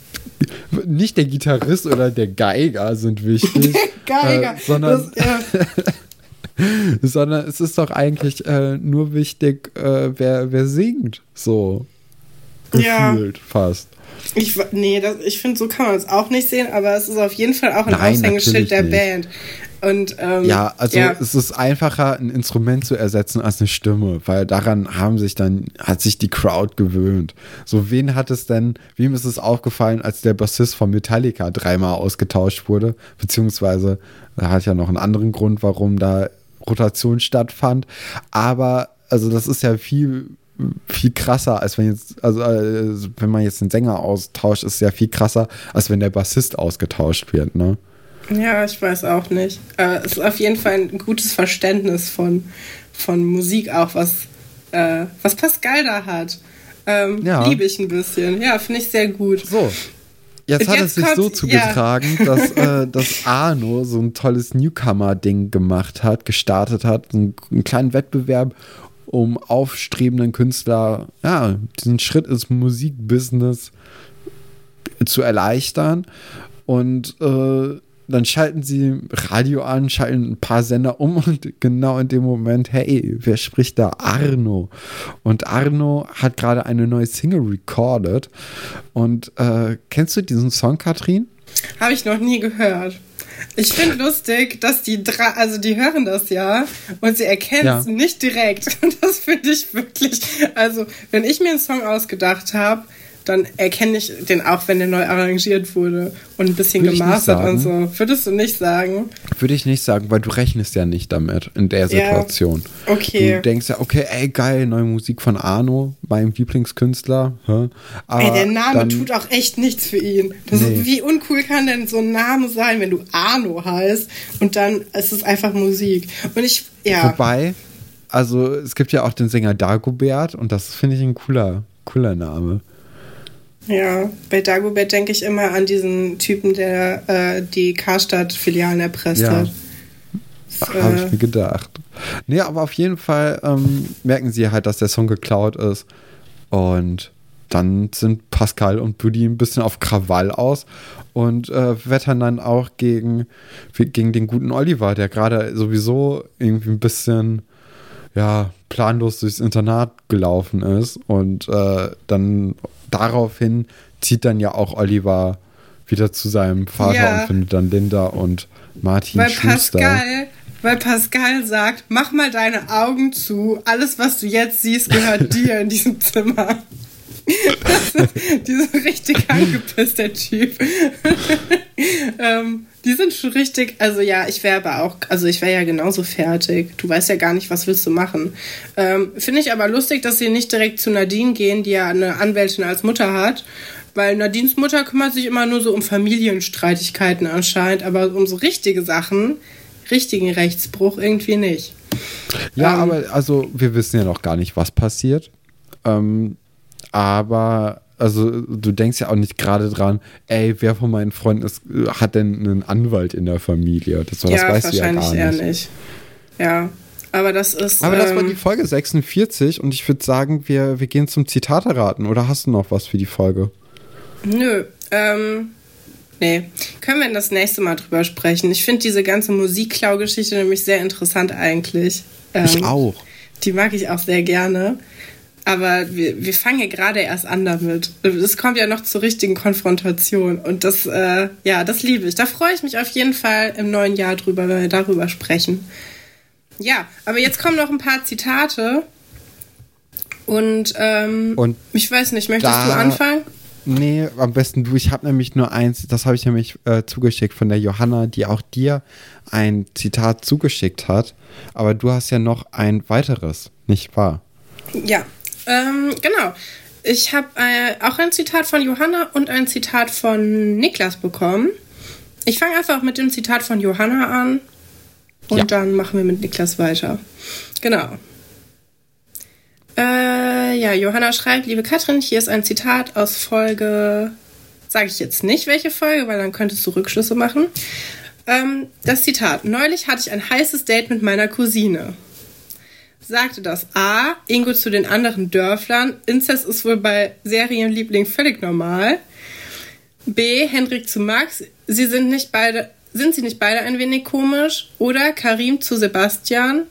nicht 0.86 1.16
der 1.16 1.24
Gitarrist 1.24 1.86
oder 1.86 2.10
der 2.10 2.26
Geiger 2.26 2.96
sind 2.96 3.24
wichtig. 3.24 3.76
Geiger. 4.06 4.54
Äh, 4.54 4.60
sondern, 4.64 5.12
das, 5.14 5.24
ja. 5.24 5.66
sondern 7.02 7.48
es 7.48 7.60
ist 7.60 7.78
doch 7.78 7.90
eigentlich 7.90 8.44
äh, 8.46 8.78
nur 8.78 9.12
wichtig, 9.12 9.70
äh, 9.76 10.18
wer, 10.18 10.52
wer 10.52 10.66
singt. 10.66 11.22
So. 11.34 11.86
Gefühlt 12.70 13.38
ja. 13.38 13.44
fast. 13.46 13.88
Ich, 14.34 14.58
nee, 14.72 15.00
das, 15.00 15.16
ich 15.24 15.40
finde, 15.40 15.58
so 15.58 15.68
kann 15.68 15.86
man 15.86 15.94
es 15.96 16.08
auch 16.08 16.30
nicht 16.30 16.48
sehen, 16.48 16.68
aber 16.72 16.96
es 16.96 17.08
ist 17.08 17.18
auf 17.18 17.32
jeden 17.32 17.54
Fall 17.54 17.72
auch 17.72 17.86
ein 17.86 17.92
Nein, 17.92 18.16
Aushängeschild 18.16 18.70
der. 18.70 18.82
Band. 18.82 19.28
Und, 19.82 20.14
ähm, 20.18 20.44
ja, 20.44 20.72
also 20.78 20.96
ja. 20.96 21.16
es 21.18 21.34
ist 21.34 21.52
einfacher, 21.52 22.18
ein 22.18 22.30
Instrument 22.30 22.84
zu 22.84 22.94
ersetzen 22.94 23.40
als 23.40 23.60
eine 23.60 23.66
Stimme, 23.66 24.20
weil 24.26 24.46
daran 24.46 24.96
haben 24.96 25.18
sich 25.18 25.34
dann, 25.34 25.64
hat 25.78 26.00
sich 26.00 26.18
die 26.18 26.28
Crowd 26.28 26.76
gewöhnt. 26.76 27.34
So, 27.64 27.90
wen 27.90 28.14
hat 28.14 28.30
es 28.30 28.46
denn, 28.46 28.74
wem 28.94 29.12
ist 29.12 29.24
es 29.24 29.40
aufgefallen, 29.40 30.00
als 30.00 30.20
der 30.20 30.34
Bassist 30.34 30.76
von 30.76 30.90
Metallica 30.90 31.50
dreimal 31.50 31.94
ausgetauscht 31.94 32.68
wurde? 32.68 32.94
Beziehungsweise, 33.18 33.98
er 34.36 34.50
hat 34.50 34.66
ja 34.66 34.74
noch 34.74 34.86
einen 34.86 34.98
anderen 34.98 35.32
Grund, 35.32 35.64
warum 35.64 35.98
da 35.98 36.28
Rotation 36.68 37.18
stattfand. 37.18 37.88
Aber, 38.30 38.90
also 39.10 39.30
das 39.30 39.48
ist 39.48 39.62
ja 39.62 39.76
viel 39.76 40.28
viel 40.86 41.10
krasser, 41.10 41.60
als 41.60 41.76
wenn 41.76 41.86
jetzt, 41.86 42.22
also 42.22 42.40
äh, 42.40 42.94
wenn 43.16 43.30
man 43.30 43.42
jetzt 43.42 43.60
den 43.60 43.70
Sänger 43.70 43.98
austauscht, 43.98 44.62
ist 44.62 44.74
es 44.74 44.80
ja 44.80 44.92
viel 44.92 45.08
krasser, 45.08 45.48
als 45.72 45.90
wenn 45.90 45.98
der 45.98 46.10
Bassist 46.10 46.56
ausgetauscht 46.56 47.32
wird, 47.32 47.56
ne? 47.56 47.78
Ja, 48.40 48.64
ich 48.64 48.80
weiß 48.80 49.04
auch 49.04 49.30
nicht. 49.30 49.60
Äh, 49.76 50.00
es 50.04 50.12
ist 50.12 50.20
auf 50.20 50.38
jeden 50.38 50.56
Fall 50.56 50.74
ein 50.74 50.98
gutes 50.98 51.32
Verständnis 51.32 52.08
von, 52.10 52.44
von 52.92 53.24
Musik 53.24 53.70
auch, 53.70 53.94
was, 53.94 54.26
äh, 54.72 55.06
was 55.22 55.34
Pascal 55.34 55.84
da 55.84 56.04
hat. 56.04 56.38
Ähm, 56.86 57.24
ja. 57.24 57.46
Liebe 57.46 57.64
ich 57.64 57.78
ein 57.78 57.88
bisschen. 57.88 58.40
Ja, 58.42 58.58
finde 58.58 58.80
ich 58.80 58.88
sehr 58.88 59.08
gut. 59.08 59.46
So. 59.46 59.70
Jetzt 60.46 60.68
hat 60.68 60.80
es 60.80 60.96
sich 60.96 61.06
so 61.14 61.30
zugetragen, 61.30 62.16
ja. 62.18 62.24
dass, 62.24 62.50
äh, 62.52 62.86
dass 62.90 63.26
Arno 63.26 63.84
so 63.84 64.00
ein 64.00 64.12
tolles 64.12 64.54
Newcomer-Ding 64.54 65.50
gemacht 65.50 66.02
hat, 66.02 66.24
gestartet 66.24 66.84
hat, 66.84 67.14
einen, 67.14 67.34
einen 67.50 67.64
kleinen 67.64 67.92
Wettbewerb, 67.92 68.54
um 69.06 69.38
aufstrebenden 69.38 70.32
Künstler 70.32 71.06
ja, 71.22 71.56
diesen 71.78 71.98
Schritt 71.98 72.26
ins 72.26 72.50
Musikbusiness 72.50 73.70
zu 75.04 75.22
erleichtern. 75.22 76.06
Und 76.66 77.16
äh, 77.20 77.80
dann 78.12 78.24
schalten 78.24 78.62
sie 78.62 79.00
Radio 79.10 79.62
an, 79.62 79.90
schalten 79.90 80.32
ein 80.32 80.36
paar 80.36 80.62
Sender 80.62 81.00
um 81.00 81.16
und 81.16 81.60
genau 81.60 81.98
in 81.98 82.08
dem 82.08 82.22
Moment, 82.22 82.72
hey, 82.72 83.16
wer 83.18 83.36
spricht 83.36 83.78
da? 83.78 83.92
Arno. 83.98 84.68
Und 85.22 85.46
Arno 85.46 86.06
hat 86.14 86.36
gerade 86.36 86.66
eine 86.66 86.86
neue 86.86 87.06
Single 87.06 87.40
recorded. 87.40 88.28
Und 88.92 89.32
äh, 89.36 89.78
kennst 89.90 90.16
du 90.16 90.22
diesen 90.22 90.50
Song, 90.50 90.78
Katrin? 90.78 91.26
Habe 91.80 91.92
ich 91.92 92.04
noch 92.04 92.18
nie 92.18 92.40
gehört. 92.40 92.98
Ich 93.56 93.72
finde 93.72 93.96
lustig, 93.96 94.60
dass 94.60 94.82
die 94.82 95.02
drei, 95.02 95.30
also 95.34 95.58
die 95.58 95.76
hören 95.76 96.04
das 96.04 96.30
ja 96.30 96.64
und 97.00 97.16
sie 97.16 97.24
erkennen 97.24 97.78
es 97.78 97.86
ja. 97.86 97.92
nicht 97.92 98.22
direkt. 98.22 98.78
Das 99.00 99.18
finde 99.18 99.50
ich 99.50 99.74
wirklich, 99.74 100.20
also 100.54 100.86
wenn 101.10 101.24
ich 101.24 101.40
mir 101.40 101.50
einen 101.50 101.58
Song 101.58 101.82
ausgedacht 101.82 102.54
habe, 102.54 102.84
dann 103.24 103.46
erkenne 103.56 103.98
ich 103.98 104.12
den 104.28 104.40
auch, 104.40 104.68
wenn 104.68 104.78
der 104.78 104.88
neu 104.88 105.04
arrangiert 105.04 105.74
wurde 105.74 106.12
und 106.36 106.48
ein 106.48 106.54
bisschen 106.54 106.84
Würde 106.84 106.96
gemastert 106.96 107.44
und 107.44 107.58
so. 107.58 107.90
Würdest 107.98 108.26
du 108.26 108.30
nicht 108.30 108.58
sagen? 108.58 109.10
Würde 109.38 109.54
ich 109.54 109.66
nicht 109.66 109.82
sagen, 109.82 110.10
weil 110.10 110.20
du 110.20 110.30
rechnest 110.30 110.74
ja 110.74 110.84
nicht 110.84 111.12
damit 111.12 111.50
in 111.54 111.68
der 111.68 111.88
Situation. 111.88 112.62
Ja, 112.86 112.92
okay. 112.92 113.34
Du 113.36 113.42
denkst 113.42 113.68
ja, 113.68 113.80
okay, 113.80 114.04
ey, 114.10 114.28
geil, 114.28 114.66
neue 114.66 114.84
Musik 114.84 115.22
von 115.22 115.36
Arno, 115.36 115.94
meinem 116.08 116.32
Lieblingskünstler. 116.36 117.32
Aber 118.06 118.22
ey, 118.22 118.32
der 118.32 118.46
Name 118.46 118.78
dann, 118.80 118.88
tut 118.88 119.12
auch 119.12 119.30
echt 119.30 119.58
nichts 119.58 119.86
für 119.86 119.98
ihn. 119.98 120.34
Nee. 120.50 120.56
Ist, 120.56 120.84
wie 120.84 121.02
uncool 121.02 121.42
kann 121.42 121.66
denn 121.66 121.86
so 121.86 121.98
ein 121.98 122.12
Name 122.12 122.48
sein, 122.48 122.80
wenn 122.80 122.90
du 122.90 123.04
Arno 123.12 123.64
heißt 123.64 124.08
und 124.40 124.56
dann 124.56 124.82
ist 124.92 125.12
es 125.12 125.22
einfach 125.22 125.52
Musik. 125.52 126.08
Und 126.34 126.44
ich, 126.44 126.64
ja. 126.84 127.12
Wobei, 127.12 127.54
also 128.08 128.52
es 128.54 128.74
gibt 128.74 128.92
ja 128.92 129.04
auch 129.04 129.12
den 129.12 129.28
Sänger 129.28 129.54
Dagobert 129.54 130.34
und 130.34 130.52
das 130.52 130.74
finde 130.74 130.96
ich 130.96 131.02
ein 131.02 131.14
cooler, 131.14 131.62
cooler 131.84 132.14
Name. 132.14 132.60
Ja, 133.66 134.10
bei 134.28 134.40
Dagobert 134.40 134.92
denke 134.92 135.12
ich 135.12 135.22
immer 135.22 135.52
an 135.52 135.66
diesen 135.66 136.18
Typen, 136.18 136.54
der 136.54 137.08
äh, 137.08 137.42
die 137.42 137.74
Karstadt-Filialen 137.74 138.80
erpresst 138.80 139.22
ja. 139.22 139.32
hat. 139.32 139.50
Habe 140.60 140.96
ich 140.96 141.12
mir 141.12 141.18
gedacht. 141.18 141.70
Nee, 142.26 142.40
aber 142.40 142.62
auf 142.62 142.72
jeden 142.72 142.96
Fall 142.96 143.40
ähm, 143.42 143.88
merken 144.04 144.32
sie 144.32 144.50
halt, 144.50 144.66
dass 144.66 144.78
der 144.78 144.88
Song 144.88 145.06
geklaut 145.06 145.56
ist. 145.56 145.86
Und 146.50 147.12
dann 147.48 147.90
sind 147.94 148.30
Pascal 148.30 148.78
und 148.78 148.98
Buddy 148.98 149.24
ein 149.24 149.36
bisschen 149.36 149.62
auf 149.62 149.80
Krawall 149.80 150.30
aus 150.30 150.66
und 151.12 151.48
äh, 151.50 151.74
wettern 151.88 152.20
dann 152.20 152.40
auch 152.40 152.70
gegen, 152.76 153.26
gegen 153.74 154.12
den 154.12 154.26
guten 154.26 154.50
Oliver, 154.50 154.94
der 154.94 155.08
gerade 155.08 155.54
sowieso 155.54 156.24
irgendwie 156.38 156.70
ein 156.70 156.78
bisschen 156.78 157.42
ja, 158.14 158.50
planlos 158.68 159.20
durchs 159.20 159.40
Internat 159.40 159.92
gelaufen 160.08 160.62
ist 160.62 160.98
und 161.06 161.48
äh, 161.48 161.90
dann 162.06 162.54
daraufhin 162.94 163.66
zieht 164.00 164.24
dann 164.24 164.40
ja 164.40 164.54
auch 164.54 164.74
Oliver 164.74 165.38
wieder 165.86 166.12
zu 166.12 166.28
seinem 166.28 166.66
Vater 166.66 166.94
ja. 166.94 167.20
und 167.20 167.26
findet 167.26 167.52
dann 167.52 167.70
Linda 167.70 168.06
und 168.06 168.48
Martin 168.80 169.20
weil 169.20 169.30
Schuster. 169.30 169.78
Pascal, 169.78 170.26
weil 170.62 170.76
Pascal 170.76 171.46
sagt, 171.46 171.84
mach 171.88 172.12
mal 172.12 172.30
deine 172.30 172.70
Augen 172.70 173.12
zu, 173.12 173.60
alles 173.64 173.98
was 173.98 174.18
du 174.20 174.26
jetzt 174.26 174.62
siehst 174.62 174.90
gehört 174.90 175.34
dir 175.34 175.60
in 175.60 175.68
diesem 175.68 176.00
Zimmer. 176.00 176.58
die 178.46 178.54
sind 178.54 178.74
richtig 178.84 179.30
angepisst, 179.30 179.98
der 179.98 180.12
Typ. 180.12 180.58
ähm, 182.18 182.66
die 182.84 182.94
sind 182.94 183.12
schon 183.12 183.32
richtig, 183.32 183.76
also 183.78 184.00
ja, 184.00 184.26
ich 184.28 184.42
wäre 184.42 184.56
aber 184.56 184.82
auch, 184.82 184.96
also 185.08 185.26
ich 185.26 185.40
wäre 185.40 185.52
ja 185.52 185.64
genauso 185.64 186.02
fertig. 186.02 186.76
Du 186.76 186.88
weißt 186.88 187.08
ja 187.08 187.16
gar 187.16 187.34
nicht, 187.34 187.50
was 187.50 187.66
willst 187.66 187.86
du 187.86 187.90
machen. 187.90 188.34
Ähm, 188.76 189.12
Finde 189.16 189.40
ich 189.40 189.52
aber 189.52 189.68
lustig, 189.68 190.02
dass 190.02 190.18
sie 190.18 190.28
nicht 190.28 190.50
direkt 190.50 190.80
zu 190.80 190.90
Nadine 190.90 191.32
gehen, 191.32 191.62
die 191.62 191.70
ja 191.70 191.88
eine 191.88 192.16
Anwältin 192.16 192.64
als 192.64 192.82
Mutter 192.82 193.12
hat. 193.12 193.44
Weil 193.94 194.16
Nadines 194.16 194.56
Mutter 194.56 194.84
kümmert 194.84 195.12
sich 195.12 195.26
immer 195.26 195.44
nur 195.44 195.60
so 195.60 195.74
um 195.74 195.82
Familienstreitigkeiten 195.82 197.26
anscheinend, 197.26 197.82
aber 197.82 198.14
um 198.14 198.26
so 198.26 198.36
richtige 198.36 198.82
Sachen, 198.82 199.36
richtigen 199.90 200.30
Rechtsbruch 200.30 200.96
irgendwie 200.96 201.36
nicht. 201.36 201.74
Ja, 202.54 202.74
ähm, 202.74 202.80
aber 202.80 203.12
also 203.12 203.50
wir 203.52 203.74
wissen 203.74 203.98
ja 203.98 204.04
noch 204.04 204.22
gar 204.22 204.36
nicht, 204.36 204.56
was 204.56 204.70
passiert. 204.70 205.30
Ähm, 205.84 206.36
aber 206.90 207.82
also 207.98 208.30
du 208.30 208.72
denkst 208.72 209.00
ja 209.00 209.10
auch 209.10 209.14
nicht 209.14 209.38
gerade 209.38 209.70
dran, 209.70 210.00
ey, 210.26 210.56
wer 210.60 210.74
von 210.74 210.90
meinen 210.90 211.12
Freunden 211.12 211.44
ist, 211.44 211.62
hat 211.88 212.16
denn 212.16 212.34
einen 212.34 212.62
Anwalt 212.64 213.14
in 213.14 213.26
der 213.26 213.38
Familie? 213.38 214.04
Das, 214.04 214.20
das 214.20 214.30
ja, 214.30 214.48
weißt 214.48 214.72
du 214.72 214.76
ja 214.76 214.90
gar 214.90 215.00
nicht. 215.00 215.14
Eher 215.14 215.32
nicht. 215.32 215.68
Ja, 216.38 216.68
aber 217.12 217.32
das 217.32 217.54
ist. 217.54 217.84
Aber 217.84 217.96
das 217.96 218.10
ähm, 218.10 218.16
war 218.16 218.22
die 218.24 218.34
Folge 218.34 218.66
46 218.66 219.60
und 219.60 219.72
ich 219.72 219.86
würde 219.86 220.04
sagen, 220.04 220.48
wir, 220.48 220.80
wir 220.80 220.86
gehen 220.86 221.06
zum 221.06 221.28
Zitate 221.28 221.76
raten. 221.76 222.06
Oder 222.06 222.26
hast 222.26 222.46
du 222.46 222.50
noch 222.50 222.70
was 222.70 222.86
für 222.86 222.98
die 222.98 223.06
Folge? 223.06 223.50
Nö, 224.24 224.64
ähm, 224.90 225.50
nee. 226.20 226.44
Können 226.80 227.00
wir 227.00 227.12
das 227.12 227.30
nächste 227.30 227.60
Mal 227.60 227.76
drüber 227.76 228.02
sprechen? 228.02 228.50
Ich 228.50 228.64
finde 228.64 228.82
diese 228.82 229.02
ganze 229.02 229.30
Musikklau-Geschichte 229.32 230.36
nämlich 230.36 230.64
sehr 230.64 230.80
interessant 230.80 231.32
eigentlich. 231.32 232.02
Ähm, 232.34 232.46
ich 232.46 232.64
auch. 232.64 232.94
Die 233.44 233.52
mag 233.52 233.74
ich 233.74 233.90
auch 233.90 233.98
sehr 233.98 234.22
gerne. 234.22 234.78
Aber 235.44 235.94
wir, 235.94 236.24
wir 236.24 236.34
fangen 236.34 236.60
ja 236.60 236.66
gerade 236.66 237.00
erst 237.00 237.26
an 237.26 237.44
damit. 237.44 237.90
Es 238.02 238.36
kommt 238.36 238.56
ja 238.56 238.66
noch 238.66 238.82
zur 238.82 239.02
richtigen 239.02 239.34
Konfrontation. 239.34 240.38
Und 240.38 240.62
das, 240.64 240.86
äh, 240.86 241.28
ja, 241.42 241.64
das 241.64 241.82
liebe 241.82 242.06
ich. 242.06 242.14
Da 242.14 242.26
freue 242.26 242.54
ich 242.54 242.62
mich 242.62 242.78
auf 242.78 242.88
jeden 242.88 243.12
Fall 243.12 243.54
im 243.56 243.70
neuen 243.70 243.96
Jahr 243.96 244.14
drüber, 244.14 244.48
wenn 244.48 244.60
wir 244.60 244.68
darüber 244.68 245.08
sprechen. 245.08 245.68
Ja, 246.58 246.86
aber 247.06 247.18
jetzt 247.18 247.40
kommen 247.40 247.56
noch 247.56 247.70
ein 247.70 247.78
paar 247.78 248.04
Zitate. 248.04 248.84
Und, 250.26 250.74
ähm, 250.76 251.32
Und 251.36 251.56
ich 251.72 251.90
weiß 251.90 252.12
nicht, 252.12 252.28
möchtest 252.28 252.66
du 252.66 252.72
anfangen? 252.72 253.22
Nee, 253.64 254.08
am 254.16 254.32
besten 254.32 254.64
du. 254.64 254.74
Ich 254.74 254.90
habe 254.90 255.06
nämlich 255.06 255.34
nur 255.34 255.52
eins, 255.52 255.86
das 255.86 256.04
habe 256.06 256.16
ich 256.16 256.24
nämlich 256.24 256.58
äh, 256.64 256.82
zugeschickt 256.84 257.34
von 257.34 257.48
der 257.48 257.58
Johanna, 257.58 258.06
die 258.06 258.26
auch 258.26 258.42
dir 258.42 258.82
ein 259.30 259.66
Zitat 259.74 260.24
zugeschickt 260.24 260.88
hat. 260.88 261.14
Aber 261.54 261.74
du 261.74 261.90
hast 261.90 262.10
ja 262.10 262.18
noch 262.18 262.46
ein 262.52 262.88
weiteres, 262.88 263.50
nicht 263.66 263.96
wahr? 263.96 264.20
Ja, 264.72 265.04
ähm, 265.46 265.94
genau. 266.00 266.34
Ich 266.84 267.14
habe 267.14 267.28
äh, 267.36 267.74
auch 267.84 267.98
ein 267.98 268.10
Zitat 268.10 268.46
von 268.46 268.60
Johanna 268.60 269.10
und 269.12 269.30
ein 269.30 269.46
Zitat 269.46 269.90
von 269.90 270.56
Niklas 270.56 270.96
bekommen. 270.96 271.50
Ich 272.24 272.38
fange 272.38 272.56
einfach 272.56 272.82
mit 272.82 272.98
dem 272.98 273.10
Zitat 273.10 273.42
von 273.42 273.60
Johanna 273.60 274.06
an 274.06 274.40
und 275.28 275.38
ja. 275.38 275.44
dann 275.44 275.74
machen 275.74 275.96
wir 275.96 276.04
mit 276.04 276.20
Niklas 276.20 276.58
weiter. 276.58 276.98
Genau. 277.60 277.98
Äh, 279.76 280.58
ja, 280.58 280.72
Johanna 280.72 281.12
schreibt, 281.12 281.46
liebe 281.46 281.62
Katrin, 281.62 282.00
hier 282.00 282.18
ist 282.18 282.28
ein 282.28 282.44
Zitat 282.44 282.96
aus 282.96 283.16
Folge, 283.16 284.12
sage 284.68 284.86
ich 284.86 284.98
jetzt 284.98 285.24
nicht 285.24 285.46
welche 285.46 285.70
Folge, 285.70 286.08
weil 286.08 286.18
dann 286.18 286.32
könntest 286.32 286.66
du 286.66 286.70
Rückschlüsse 286.70 287.14
machen. 287.14 287.46
Ähm, 288.26 288.66
das 288.84 289.02
Zitat, 289.02 289.44
neulich 289.44 289.88
hatte 289.88 290.00
ich 290.00 290.10
ein 290.10 290.28
heißes 290.28 290.64
Date 290.64 290.90
mit 290.90 291.02
meiner 291.02 291.28
Cousine 291.28 291.94
sagte 293.06 293.42
das 293.42 293.66
A. 293.74 294.16
Ingo 294.26 294.52
zu 294.52 294.70
den 294.70 294.86
anderen 294.86 295.30
Dörflern. 295.30 295.96
Inzest 296.06 296.46
ist 296.46 296.64
wohl 296.64 296.76
bei 296.76 297.14
Serienliebling 297.24 298.06
völlig 298.06 298.40
normal. 298.42 298.98
B. 300.06 300.46
Hendrik 300.46 300.88
zu 300.88 301.00
Max. 301.00 301.44
Sie 301.66 301.86
sind 301.86 302.08
nicht 302.08 302.32
beide, 302.32 302.70
sind 302.92 303.14
sie 303.14 303.22
nicht 303.22 303.38
beide 303.38 303.60
ein 303.60 303.78
wenig 303.78 304.04
komisch? 304.04 304.70
Oder 304.78 305.12
Karim 305.12 305.60
zu 305.60 305.76
Sebastian. 305.76 306.66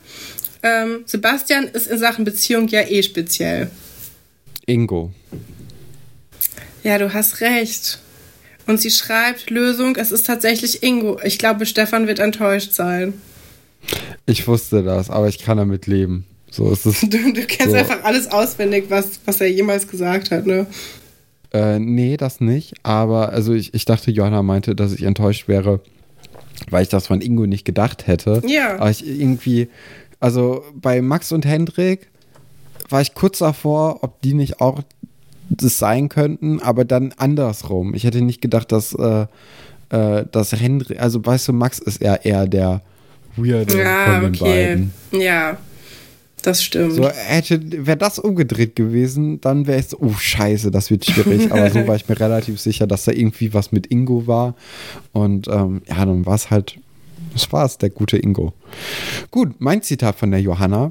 Ähm, 0.62 1.04
Sebastian 1.06 1.68
ist 1.68 1.88
in 1.88 1.98
Sachen 1.98 2.24
Beziehung 2.24 2.68
ja 2.68 2.82
eh 2.82 3.02
speziell. 3.02 3.70
Ingo. 4.66 5.12
Ja, 6.82 6.98
du 6.98 7.12
hast 7.12 7.40
recht. 7.40 7.98
Und 8.66 8.80
sie 8.80 8.90
schreibt, 8.90 9.50
Lösung, 9.50 9.96
es 9.96 10.12
ist 10.12 10.26
tatsächlich 10.26 10.82
Ingo. 10.82 11.18
Ich 11.24 11.38
glaube, 11.38 11.66
Stefan 11.66 12.06
wird 12.06 12.20
enttäuscht 12.20 12.72
sein. 12.72 13.14
Ich 14.26 14.46
wusste 14.46 14.82
das, 14.82 15.10
aber 15.10 15.28
ich 15.28 15.38
kann 15.38 15.56
damit 15.56 15.86
leben. 15.86 16.26
So 16.50 16.70
ist 16.70 16.86
es. 16.86 17.00
Du, 17.08 17.32
du 17.32 17.46
kennst 17.46 17.72
so. 17.72 17.76
einfach 17.76 18.04
alles 18.04 18.30
auswendig, 18.30 18.86
was, 18.88 19.20
was 19.24 19.40
er 19.40 19.50
jemals 19.50 19.88
gesagt 19.88 20.30
hat, 20.30 20.46
ne? 20.46 20.66
Äh, 21.52 21.78
nee, 21.78 22.16
das 22.16 22.40
nicht. 22.40 22.74
Aber 22.82 23.30
also 23.30 23.52
ich, 23.52 23.74
ich 23.74 23.84
dachte, 23.84 24.10
Johanna 24.10 24.42
meinte, 24.42 24.74
dass 24.74 24.92
ich 24.92 25.02
enttäuscht 25.02 25.48
wäre, 25.48 25.80
weil 26.70 26.82
ich 26.82 26.88
das 26.88 27.08
von 27.08 27.20
Ingo 27.20 27.46
nicht 27.46 27.64
gedacht 27.64 28.06
hätte. 28.06 28.42
Ja. 28.46 28.76
Aber 28.76 28.90
ich 28.90 29.06
irgendwie, 29.06 29.68
also 30.20 30.62
bei 30.74 31.02
Max 31.02 31.32
und 31.32 31.44
Hendrik 31.44 32.08
war 32.88 33.00
ich 33.00 33.14
kurz 33.14 33.38
davor, 33.38 34.02
ob 34.02 34.20
die 34.22 34.34
nicht 34.34 34.60
auch 34.60 34.82
das 35.48 35.78
sein 35.78 36.08
könnten, 36.08 36.60
aber 36.60 36.84
dann 36.84 37.12
andersrum. 37.16 37.94
Ich 37.94 38.04
hätte 38.04 38.22
nicht 38.22 38.40
gedacht, 38.40 38.72
dass, 38.72 38.94
äh, 38.94 39.26
äh, 39.90 40.24
dass 40.30 40.52
Hendrik, 40.52 41.00
also 41.00 41.24
weißt 41.24 41.48
du, 41.48 41.52
Max 41.52 41.78
ist 41.78 42.00
eher 42.00 42.24
eher 42.24 42.46
der 42.46 42.82
Weirde 43.36 43.78
Ja, 43.78 44.04
von 44.04 44.20
den 44.20 44.34
okay. 44.34 44.66
beiden. 44.66 44.92
Ja, 45.12 45.58
das 46.42 46.62
stimmt. 46.62 46.94
So, 46.94 47.08
hätte, 47.08 47.86
wäre 47.86 47.96
das 47.96 48.18
umgedreht 48.18 48.74
gewesen, 48.74 49.40
dann 49.40 49.66
wäre 49.66 49.78
es 49.78 49.98
oh 49.98 50.12
scheiße, 50.12 50.70
das 50.70 50.90
wird 50.90 51.04
schwierig. 51.04 51.52
Aber 51.52 51.70
so 51.70 51.86
war 51.86 51.94
ich 51.94 52.08
mir 52.08 52.18
relativ 52.18 52.60
sicher, 52.60 52.86
dass 52.86 53.04
da 53.04 53.12
irgendwie 53.12 53.54
was 53.54 53.70
mit 53.70 53.86
Ingo 53.86 54.26
war. 54.26 54.54
Und 55.12 55.48
ähm, 55.48 55.82
ja, 55.88 56.04
dann 56.04 56.26
war 56.26 56.34
es 56.34 56.50
halt, 56.50 56.78
das 57.32 57.52
war 57.52 57.64
es, 57.64 57.78
der 57.78 57.90
gute 57.90 58.18
Ingo. 58.18 58.52
Gut, 59.30 59.54
mein 59.60 59.82
Zitat 59.82 60.16
von 60.16 60.30
der 60.30 60.40
Johanna. 60.40 60.90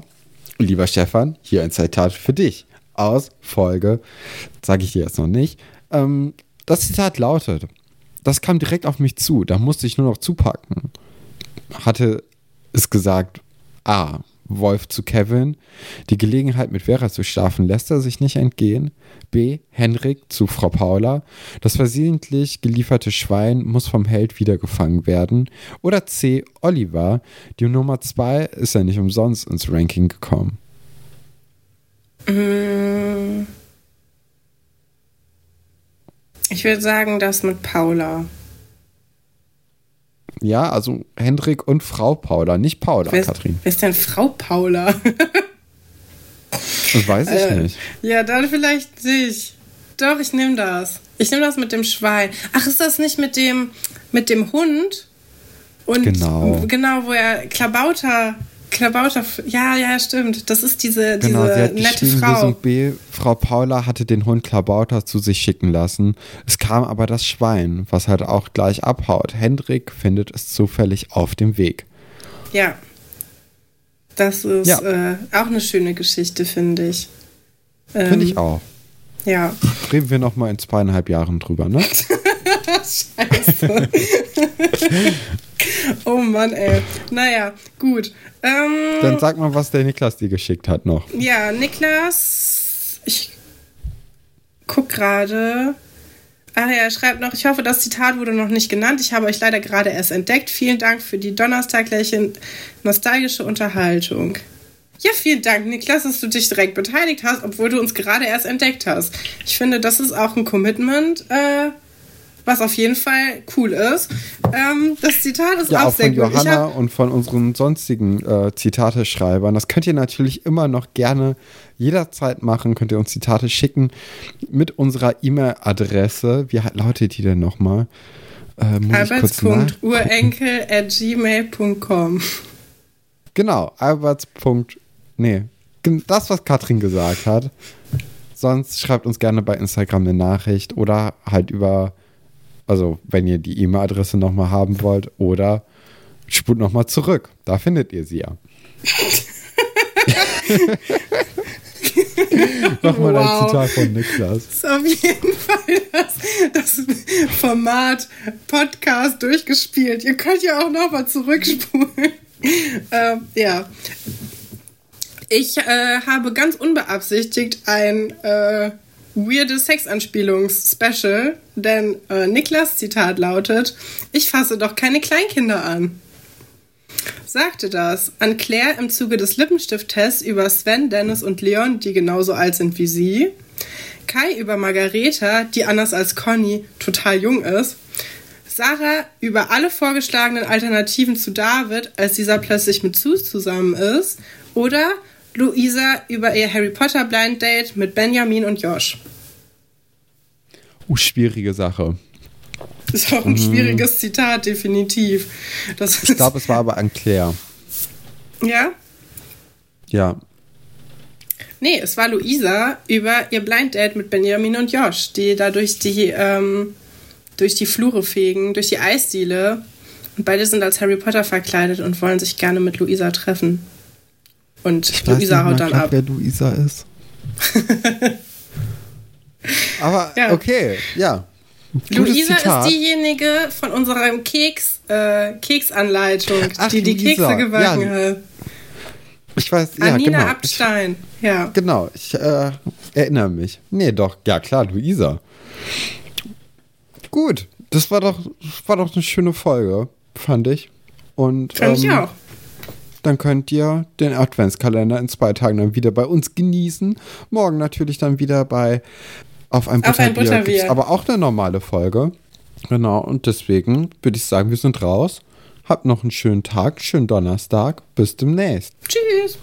Lieber 0.58 0.86
Stefan, 0.86 1.36
hier 1.42 1.62
ein 1.62 1.70
Zitat 1.70 2.12
für 2.12 2.32
dich 2.32 2.66
aus 2.94 3.30
Folge, 3.40 4.00
sage 4.64 4.84
ich 4.84 4.92
dir 4.92 5.02
jetzt 5.02 5.18
noch 5.18 5.26
nicht. 5.26 5.60
Ähm, 5.90 6.34
das 6.66 6.86
Zitat 6.86 7.18
lautet, 7.18 7.66
das 8.22 8.40
kam 8.40 8.58
direkt 8.58 8.86
auf 8.86 8.98
mich 8.98 9.16
zu, 9.16 9.44
da 9.44 9.58
musste 9.58 9.86
ich 9.86 9.98
nur 9.98 10.08
noch 10.08 10.18
zupacken. 10.18 10.92
Hatte 11.84 12.22
es 12.72 12.90
gesagt, 12.90 13.40
A. 13.84 14.20
Wolf 14.48 14.88
zu 14.88 15.02
Kevin. 15.02 15.56
Die 16.10 16.18
Gelegenheit 16.18 16.72
mit 16.72 16.82
Vera 16.82 17.10
zu 17.10 17.22
schlafen 17.22 17.66
lässt 17.66 17.90
er 17.90 18.00
sich 18.00 18.20
nicht 18.20 18.36
entgehen. 18.36 18.90
B. 19.30 19.60
Henrik 19.70 20.30
zu 20.30 20.46
Frau 20.46 20.68
Paula. 20.68 21.22
Das 21.60 21.76
versehentlich 21.76 22.60
gelieferte 22.60 23.10
Schwein 23.10 23.62
muss 23.64 23.88
vom 23.88 24.04
Held 24.04 24.38
wiedergefangen 24.40 25.06
werden. 25.06 25.48
Oder 25.80 26.06
C. 26.06 26.44
Oliver. 26.60 27.22
Die 27.60 27.68
Nummer 27.68 28.00
2 28.00 28.44
ist 28.44 28.74
ja 28.74 28.84
nicht 28.84 28.98
umsonst 28.98 29.48
ins 29.48 29.72
Ranking 29.72 30.08
gekommen. 30.08 30.58
Mm. 32.28 33.46
Ich 36.50 36.64
würde 36.64 36.82
sagen, 36.82 37.18
das 37.18 37.42
mit 37.42 37.62
Paula. 37.62 38.26
Ja, 40.42 40.70
also 40.70 41.04
Hendrik 41.16 41.66
und 41.68 41.82
Frau 41.82 42.14
Paula, 42.16 42.58
nicht 42.58 42.80
Paula, 42.80 43.10
Wer 43.12 43.20
ist, 43.20 43.26
Katrin. 43.26 43.58
wer 43.62 43.70
ist 43.70 43.80
denn 43.82 43.94
Frau 43.94 44.28
Paula? 44.28 44.94
Das 46.50 47.08
weiß 47.08 47.28
ich 47.28 47.40
Äh, 47.40 47.56
nicht. 47.56 47.78
Ja, 48.02 48.22
dann 48.22 48.48
vielleicht 48.48 49.02
nicht. 49.04 49.54
Doch, 49.96 50.18
ich 50.20 50.32
nehme 50.34 50.56
das. 50.56 51.00
Ich 51.16 51.30
nehme 51.30 51.42
das 51.42 51.56
mit 51.56 51.72
dem 51.72 51.84
Schwein. 51.84 52.30
Ach, 52.52 52.66
ist 52.66 52.80
das 52.80 52.98
nicht 52.98 53.18
mit 53.18 53.36
dem 53.36 53.70
mit 54.10 54.28
dem 54.28 54.52
Hund? 54.52 55.08
Und 55.86 56.02
Genau. 56.04 56.62
Genau, 56.68 57.04
wo 57.06 57.12
er 57.12 57.46
Klabauter 57.46 58.34
Klabauter 58.72 59.22
ja, 59.46 59.76
ja, 59.76 59.98
stimmt. 60.00 60.48
Das 60.48 60.62
ist 60.62 60.82
diese 60.82 61.18
Genau, 61.18 61.42
diese 61.42 61.54
sie 61.54 61.60
hat 61.62 61.74
nette 61.74 62.06
Frau. 62.06 62.32
Lösung 62.32 62.54
B, 62.60 62.92
Frau 63.10 63.34
Paula 63.34 63.84
hatte 63.86 64.04
den 64.06 64.24
Hund 64.24 64.42
Klabauter 64.42 65.04
zu 65.04 65.18
sich 65.18 65.38
schicken 65.38 65.70
lassen. 65.70 66.16
Es 66.46 66.58
kam 66.58 66.82
aber 66.82 67.06
das 67.06 67.24
Schwein, 67.24 67.86
was 67.90 68.08
halt 68.08 68.22
auch 68.22 68.48
gleich 68.54 68.82
abhaut. 68.82 69.34
Hendrik 69.34 69.92
findet 69.92 70.34
es 70.34 70.48
zufällig 70.48 71.12
auf 71.12 71.34
dem 71.34 71.58
Weg. 71.58 71.84
Ja. 72.52 72.74
Das 74.16 74.44
ist 74.44 74.66
Ja. 74.66 74.80
Äh, 74.80 75.16
auch 75.32 75.46
eine 75.46 75.60
schöne 75.60 75.92
Geschichte, 75.94 76.44
finde 76.46 76.88
ich. 76.88 77.08
Ähm, 77.94 78.08
Finde 78.08 78.24
ich 78.24 78.36
auch. 78.38 78.60
Ja. 79.26 79.54
Reden 79.92 80.08
wir 80.10 80.18
noch 80.18 80.34
mal 80.36 80.50
in 80.50 80.58
zweieinhalb 80.58 81.08
Jahren 81.10 81.38
drüber, 81.38 81.68
ne? 81.68 81.82
Scheiße. 82.66 83.88
oh 86.06 86.16
Mann, 86.16 86.52
ey. 86.52 86.82
Naja, 87.10 87.52
gut. 87.78 88.12
Ähm, 88.42 89.00
Dann 89.00 89.18
sag 89.18 89.36
mal, 89.36 89.54
was 89.54 89.70
der 89.70 89.84
Niklas 89.84 90.16
dir 90.16 90.28
geschickt 90.28 90.68
hat 90.68 90.84
noch. 90.86 91.06
ja, 91.14 91.52
Niklas, 91.52 93.00
ich 93.04 93.30
guck 94.66 94.88
gerade. 94.88 95.74
Ach 96.54 96.68
ja, 96.68 96.82
er 96.82 96.90
schreibt 96.90 97.20
noch, 97.20 97.32
ich 97.32 97.46
hoffe, 97.46 97.62
das 97.62 97.80
Zitat 97.80 98.18
wurde 98.18 98.34
noch 98.34 98.48
nicht 98.48 98.68
genannt. 98.68 99.00
Ich 99.00 99.12
habe 99.14 99.26
euch 99.26 99.40
leider 99.40 99.58
gerade 99.60 99.90
erst 99.90 100.10
entdeckt. 100.10 100.50
Vielen 100.50 100.78
Dank 100.78 101.00
für 101.00 101.16
die 101.16 101.34
donnerstagliche 101.34 102.32
nostalgische 102.82 103.44
Unterhaltung. 103.44 104.36
Ja, 105.00 105.10
vielen 105.14 105.42
Dank, 105.42 105.66
Niklas, 105.66 106.04
dass 106.04 106.20
du 106.20 106.28
dich 106.28 106.48
direkt 106.48 106.74
beteiligt 106.74 107.24
hast, 107.24 107.42
obwohl 107.42 107.70
du 107.70 107.80
uns 107.80 107.94
gerade 107.94 108.24
erst 108.26 108.46
entdeckt 108.46 108.86
hast. 108.86 109.14
Ich 109.46 109.56
finde, 109.58 109.80
das 109.80 109.98
ist 109.98 110.12
auch 110.12 110.36
ein 110.36 110.44
Commitment, 110.44 111.24
äh, 111.28 111.70
was 112.44 112.60
auf 112.60 112.74
jeden 112.74 112.96
Fall 112.96 113.42
cool 113.56 113.72
ist. 113.72 114.10
Ähm, 114.52 114.96
das 115.00 115.22
Zitat 115.22 115.60
ist 115.60 115.70
Ja, 115.70 115.82
auch, 115.82 115.86
auch 115.86 115.94
sehr 115.94 116.06
von 116.06 116.16
gut. 116.16 116.24
Ich 116.28 116.32
Johanna 116.32 116.56
hab, 116.62 116.76
und 116.76 116.90
von 116.90 117.10
unseren 117.10 117.54
sonstigen 117.54 118.24
äh, 118.24 118.54
Zitate-Schreibern. 118.54 119.54
Das 119.54 119.68
könnt 119.68 119.86
ihr 119.86 119.94
natürlich 119.94 120.46
immer 120.46 120.68
noch 120.68 120.94
gerne 120.94 121.36
jederzeit 121.78 122.42
machen. 122.42 122.74
Könnt 122.74 122.92
ihr 122.92 122.98
uns 122.98 123.10
Zitate 123.10 123.48
schicken 123.48 123.90
mit 124.50 124.72
unserer 124.72 125.16
E-Mail-Adresse. 125.22 126.46
Wie 126.48 126.60
lautet 126.74 127.16
die 127.16 127.22
denn 127.22 127.38
nochmal? 127.38 127.86
Äh, 128.56 128.78
at 130.68 130.88
gmail.com. 130.88 132.20
Genau, 133.34 133.72
Alberts. 133.78 134.26
Nee, 135.16 135.44
das, 136.06 136.30
was 136.30 136.44
Katrin 136.44 136.80
gesagt 136.80 137.26
hat. 137.26 137.50
Sonst 138.34 138.80
schreibt 138.80 139.06
uns 139.06 139.18
gerne 139.18 139.40
bei 139.42 139.54
Instagram 139.54 140.02
eine 140.02 140.14
Nachricht 140.14 140.76
oder 140.76 141.14
halt 141.24 141.50
über, 141.50 141.92
also 142.66 142.98
wenn 143.04 143.26
ihr 143.26 143.38
die 143.38 143.62
E-Mail-Adresse 143.62 144.16
nochmal 144.16 144.50
haben 144.50 144.82
wollt 144.82 145.10
oder 145.18 145.64
spult 146.26 146.58
nochmal 146.58 146.86
zurück. 146.86 147.30
Da 147.44 147.58
findet 147.58 147.92
ihr 147.92 148.04
sie 148.04 148.18
ja. 148.18 148.36
nochmal 152.82 153.16
ein 153.16 153.26
Wow. 153.26 153.50
Zitat 153.50 153.70
von 153.70 153.92
Niklas. 153.92 154.46
Das 154.46 154.54
ist 154.54 154.66
auf 154.66 154.86
jeden 154.86 155.32
Fall 155.34 155.82
das, 155.92 156.14
das 156.52 156.82
Format 157.38 158.08
Podcast 158.46 159.22
durchgespielt. 159.22 160.04
Ihr 160.04 160.16
könnt 160.16 160.42
ja 160.42 160.60
auch 160.60 160.70
nochmal 160.70 161.06
zurückspulen. 161.06 162.12
ähm, 162.90 163.28
ja. 163.34 163.68
Ich 165.28 165.56
äh, 165.56 166.00
habe 166.06 166.32
ganz 166.32 166.56
unbeabsichtigt 166.56 167.60
ein 167.66 168.10
äh, 168.22 168.72
weirde 169.14 169.58
Sexanspielungs-Special, 169.58 171.36
denn 171.56 171.96
äh, 172.08 172.26
Niklas 172.26 172.76
Zitat 172.76 173.18
lautet: 173.18 173.76
Ich 174.12 174.30
fasse 174.30 174.58
doch 174.58 174.74
keine 174.74 175.00
Kleinkinder 175.00 175.64
an. 175.64 176.00
Sagte 177.26 177.70
das 177.70 178.12
an 178.18 178.36
Claire 178.36 178.78
im 178.78 178.90
Zuge 178.90 179.16
des 179.16 179.36
Lippenstift-Tests 179.36 180.22
über 180.22 180.48
Sven, 180.50 180.90
Dennis 180.90 181.22
und 181.22 181.40
Leon, 181.40 181.80
die 181.80 181.92
genauso 181.92 182.34
alt 182.34 182.54
sind 182.54 182.78
wie 182.78 182.86
sie. 182.86 183.30
Kai 184.06 184.34
über 184.34 184.56
Margareta, 184.56 185.44
die 185.44 185.64
anders 185.64 185.94
als 185.94 186.14
Conny 186.14 186.66
total 186.78 187.16
jung 187.16 187.44
ist. 187.44 187.76
Sarah 188.46 189.06
über 189.20 189.50
alle 189.50 189.70
vorgeschlagenen 189.70 190.44
Alternativen 190.44 191.16
zu 191.16 191.30
David, 191.30 191.92
als 191.96 192.14
dieser 192.14 192.36
plötzlich 192.36 192.82
mit 192.82 192.96
Sue 192.96 193.22
zusammen 193.22 193.74
ist. 193.74 194.18
Oder 194.54 194.92
Luisa 195.34 196.02
über 196.08 196.34
ihr 196.34 196.52
Harry 196.52 196.70
Potter 196.70 197.04
Blind 197.04 197.40
Date 197.42 197.76
mit 197.76 197.94
Benjamin 197.94 198.44
und 198.44 198.60
Josh. 198.60 198.98
Uh, 200.88 200.96
schwierige 200.96 201.54
Sache. 201.54 201.96
Ist 202.92 203.12
auch 203.12 203.24
ein 203.24 203.38
schwieriges 203.38 203.98
Zitat, 203.98 204.46
definitiv. 204.46 205.26
Das 205.78 206.02
Ich 206.02 206.16
glaube, 206.16 206.38
es 206.38 206.48
war 206.48 206.58
aber 206.58 206.76
an 206.76 206.92
Claire. 206.92 207.34
ja? 208.42 208.72
Ja. 209.88 210.20
Nee, 211.60 211.78
es 211.80 211.96
war 211.96 212.08
Luisa 212.08 212.78
über 212.88 213.28
ihr 213.30 213.40
Blind 213.40 213.74
Date 213.74 213.94
mit 213.94 214.10
Benjamin 214.10 214.56
und 214.56 214.72
Josh, 214.72 215.12
die 215.12 215.36
da 215.36 215.50
durch 215.50 215.78
die, 215.78 216.08
ähm, 216.08 216.74
durch 217.36 217.54
die 217.54 217.66
Flure 217.66 218.02
fegen, 218.02 218.52
durch 218.52 218.68
die 218.68 218.78
Eisdiele. 218.78 219.64
Und 220.16 220.24
beide 220.24 220.44
sind 220.44 220.62
als 220.62 220.80
Harry 220.80 220.96
Potter 220.96 221.24
verkleidet 221.24 221.80
und 221.80 222.00
wollen 222.02 222.18
sich 222.18 222.36
gerne 222.36 222.60
mit 222.60 222.78
Luisa 222.78 223.10
treffen. 223.12 223.64
Und 224.64 224.88
Ich 224.90 225.06
weiß 225.06 225.16
Luisa 225.18 225.42
nicht 225.42 225.52
haut 225.52 225.60
dann 225.60 225.70
grad, 225.70 225.82
ab. 225.84 225.88
wer 225.92 226.02
Luisa 226.02 226.50
ist. 226.50 226.86
Aber 229.80 230.12
Ja. 230.16 230.32
okay, 230.32 230.78
ja. 230.94 231.24
Gutes 231.72 231.96
Luisa 231.98 232.36
Zitat. 232.36 232.66
ist 232.66 232.70
diejenige 232.72 233.48
von 233.58 233.70
unserem 233.72 234.22
Keks, 234.24 234.80
äh, 234.88 235.32
Keksanleitung, 235.40 236.36
Ach, 236.58 236.68
die 236.68 236.82
die 236.82 236.92
Luisa. 236.92 237.28
Kekse 237.28 237.36
gebacken 237.44 237.80
Ja. 237.82 238.08
hat. 238.10 238.16
Ich 239.36 239.50
weiß, 239.50 239.70
ja, 239.78 239.86
Anina 239.94 240.18
genau. 240.18 240.30
Abstein. 240.30 240.96
Ja. 241.22 241.46
Ich, 241.46 241.52
genau, 241.54 241.88
ich 241.94 242.12
äh, 242.14 242.50
erinnere 242.94 243.30
mich. 243.30 243.58
Nee, 243.70 243.90
doch, 243.92 244.18
ja 244.26 244.38
klar, 244.40 244.66
Luisa. 244.66 245.20
Gut, 247.10 247.48
das 247.70 247.90
war 247.90 248.00
doch, 248.02 248.18
war 248.66 248.76
doch 248.76 248.92
eine 248.94 249.02
schöne 249.02 249.32
Folge, 249.32 249.88
fand 250.14 250.46
ich. 250.48 250.70
Und, 251.14 251.56
Fand 251.56 251.78
ich 251.78 251.84
ähm, 251.84 251.92
auch. 251.92 252.08
Dann 253.02 253.18
könnt 253.18 253.50
ihr 253.52 253.86
den 254.00 254.12
Adventskalender 254.12 254.98
in 254.98 255.08
zwei 255.08 255.32
Tagen 255.32 255.58
dann 255.58 255.74
wieder 255.74 255.90
bei 255.90 256.06
uns 256.06 256.34
genießen. 256.34 256.96
Morgen 257.30 257.58
natürlich 257.58 257.98
dann 257.98 258.18
wieder 258.18 258.44
bei 258.44 258.82
Auf 259.50 259.68
ein 259.68 259.84
Auf 259.84 259.98
ein 259.98 260.14
Butterbier. 260.14 260.30
Butterbier. 260.30 260.54
Gibt's 260.54 260.70
aber 260.70 260.88
auch 260.88 261.08
eine 261.08 261.18
normale 261.18 261.60
Folge. 261.60 262.12
Genau, 262.68 262.98
und 262.98 263.26
deswegen 263.26 263.90
würde 264.02 264.16
ich 264.16 264.24
sagen, 264.24 264.50
wir 264.50 264.56
sind 264.56 264.82
raus. 264.82 265.20
Habt 265.64 265.84
noch 265.84 266.02
einen 266.02 266.10
schönen 266.10 266.42
Tag, 266.42 266.80
schönen 266.80 267.06
Donnerstag. 267.06 267.82
Bis 267.94 268.16
demnächst. 268.16 268.74
Tschüss. 268.88 269.38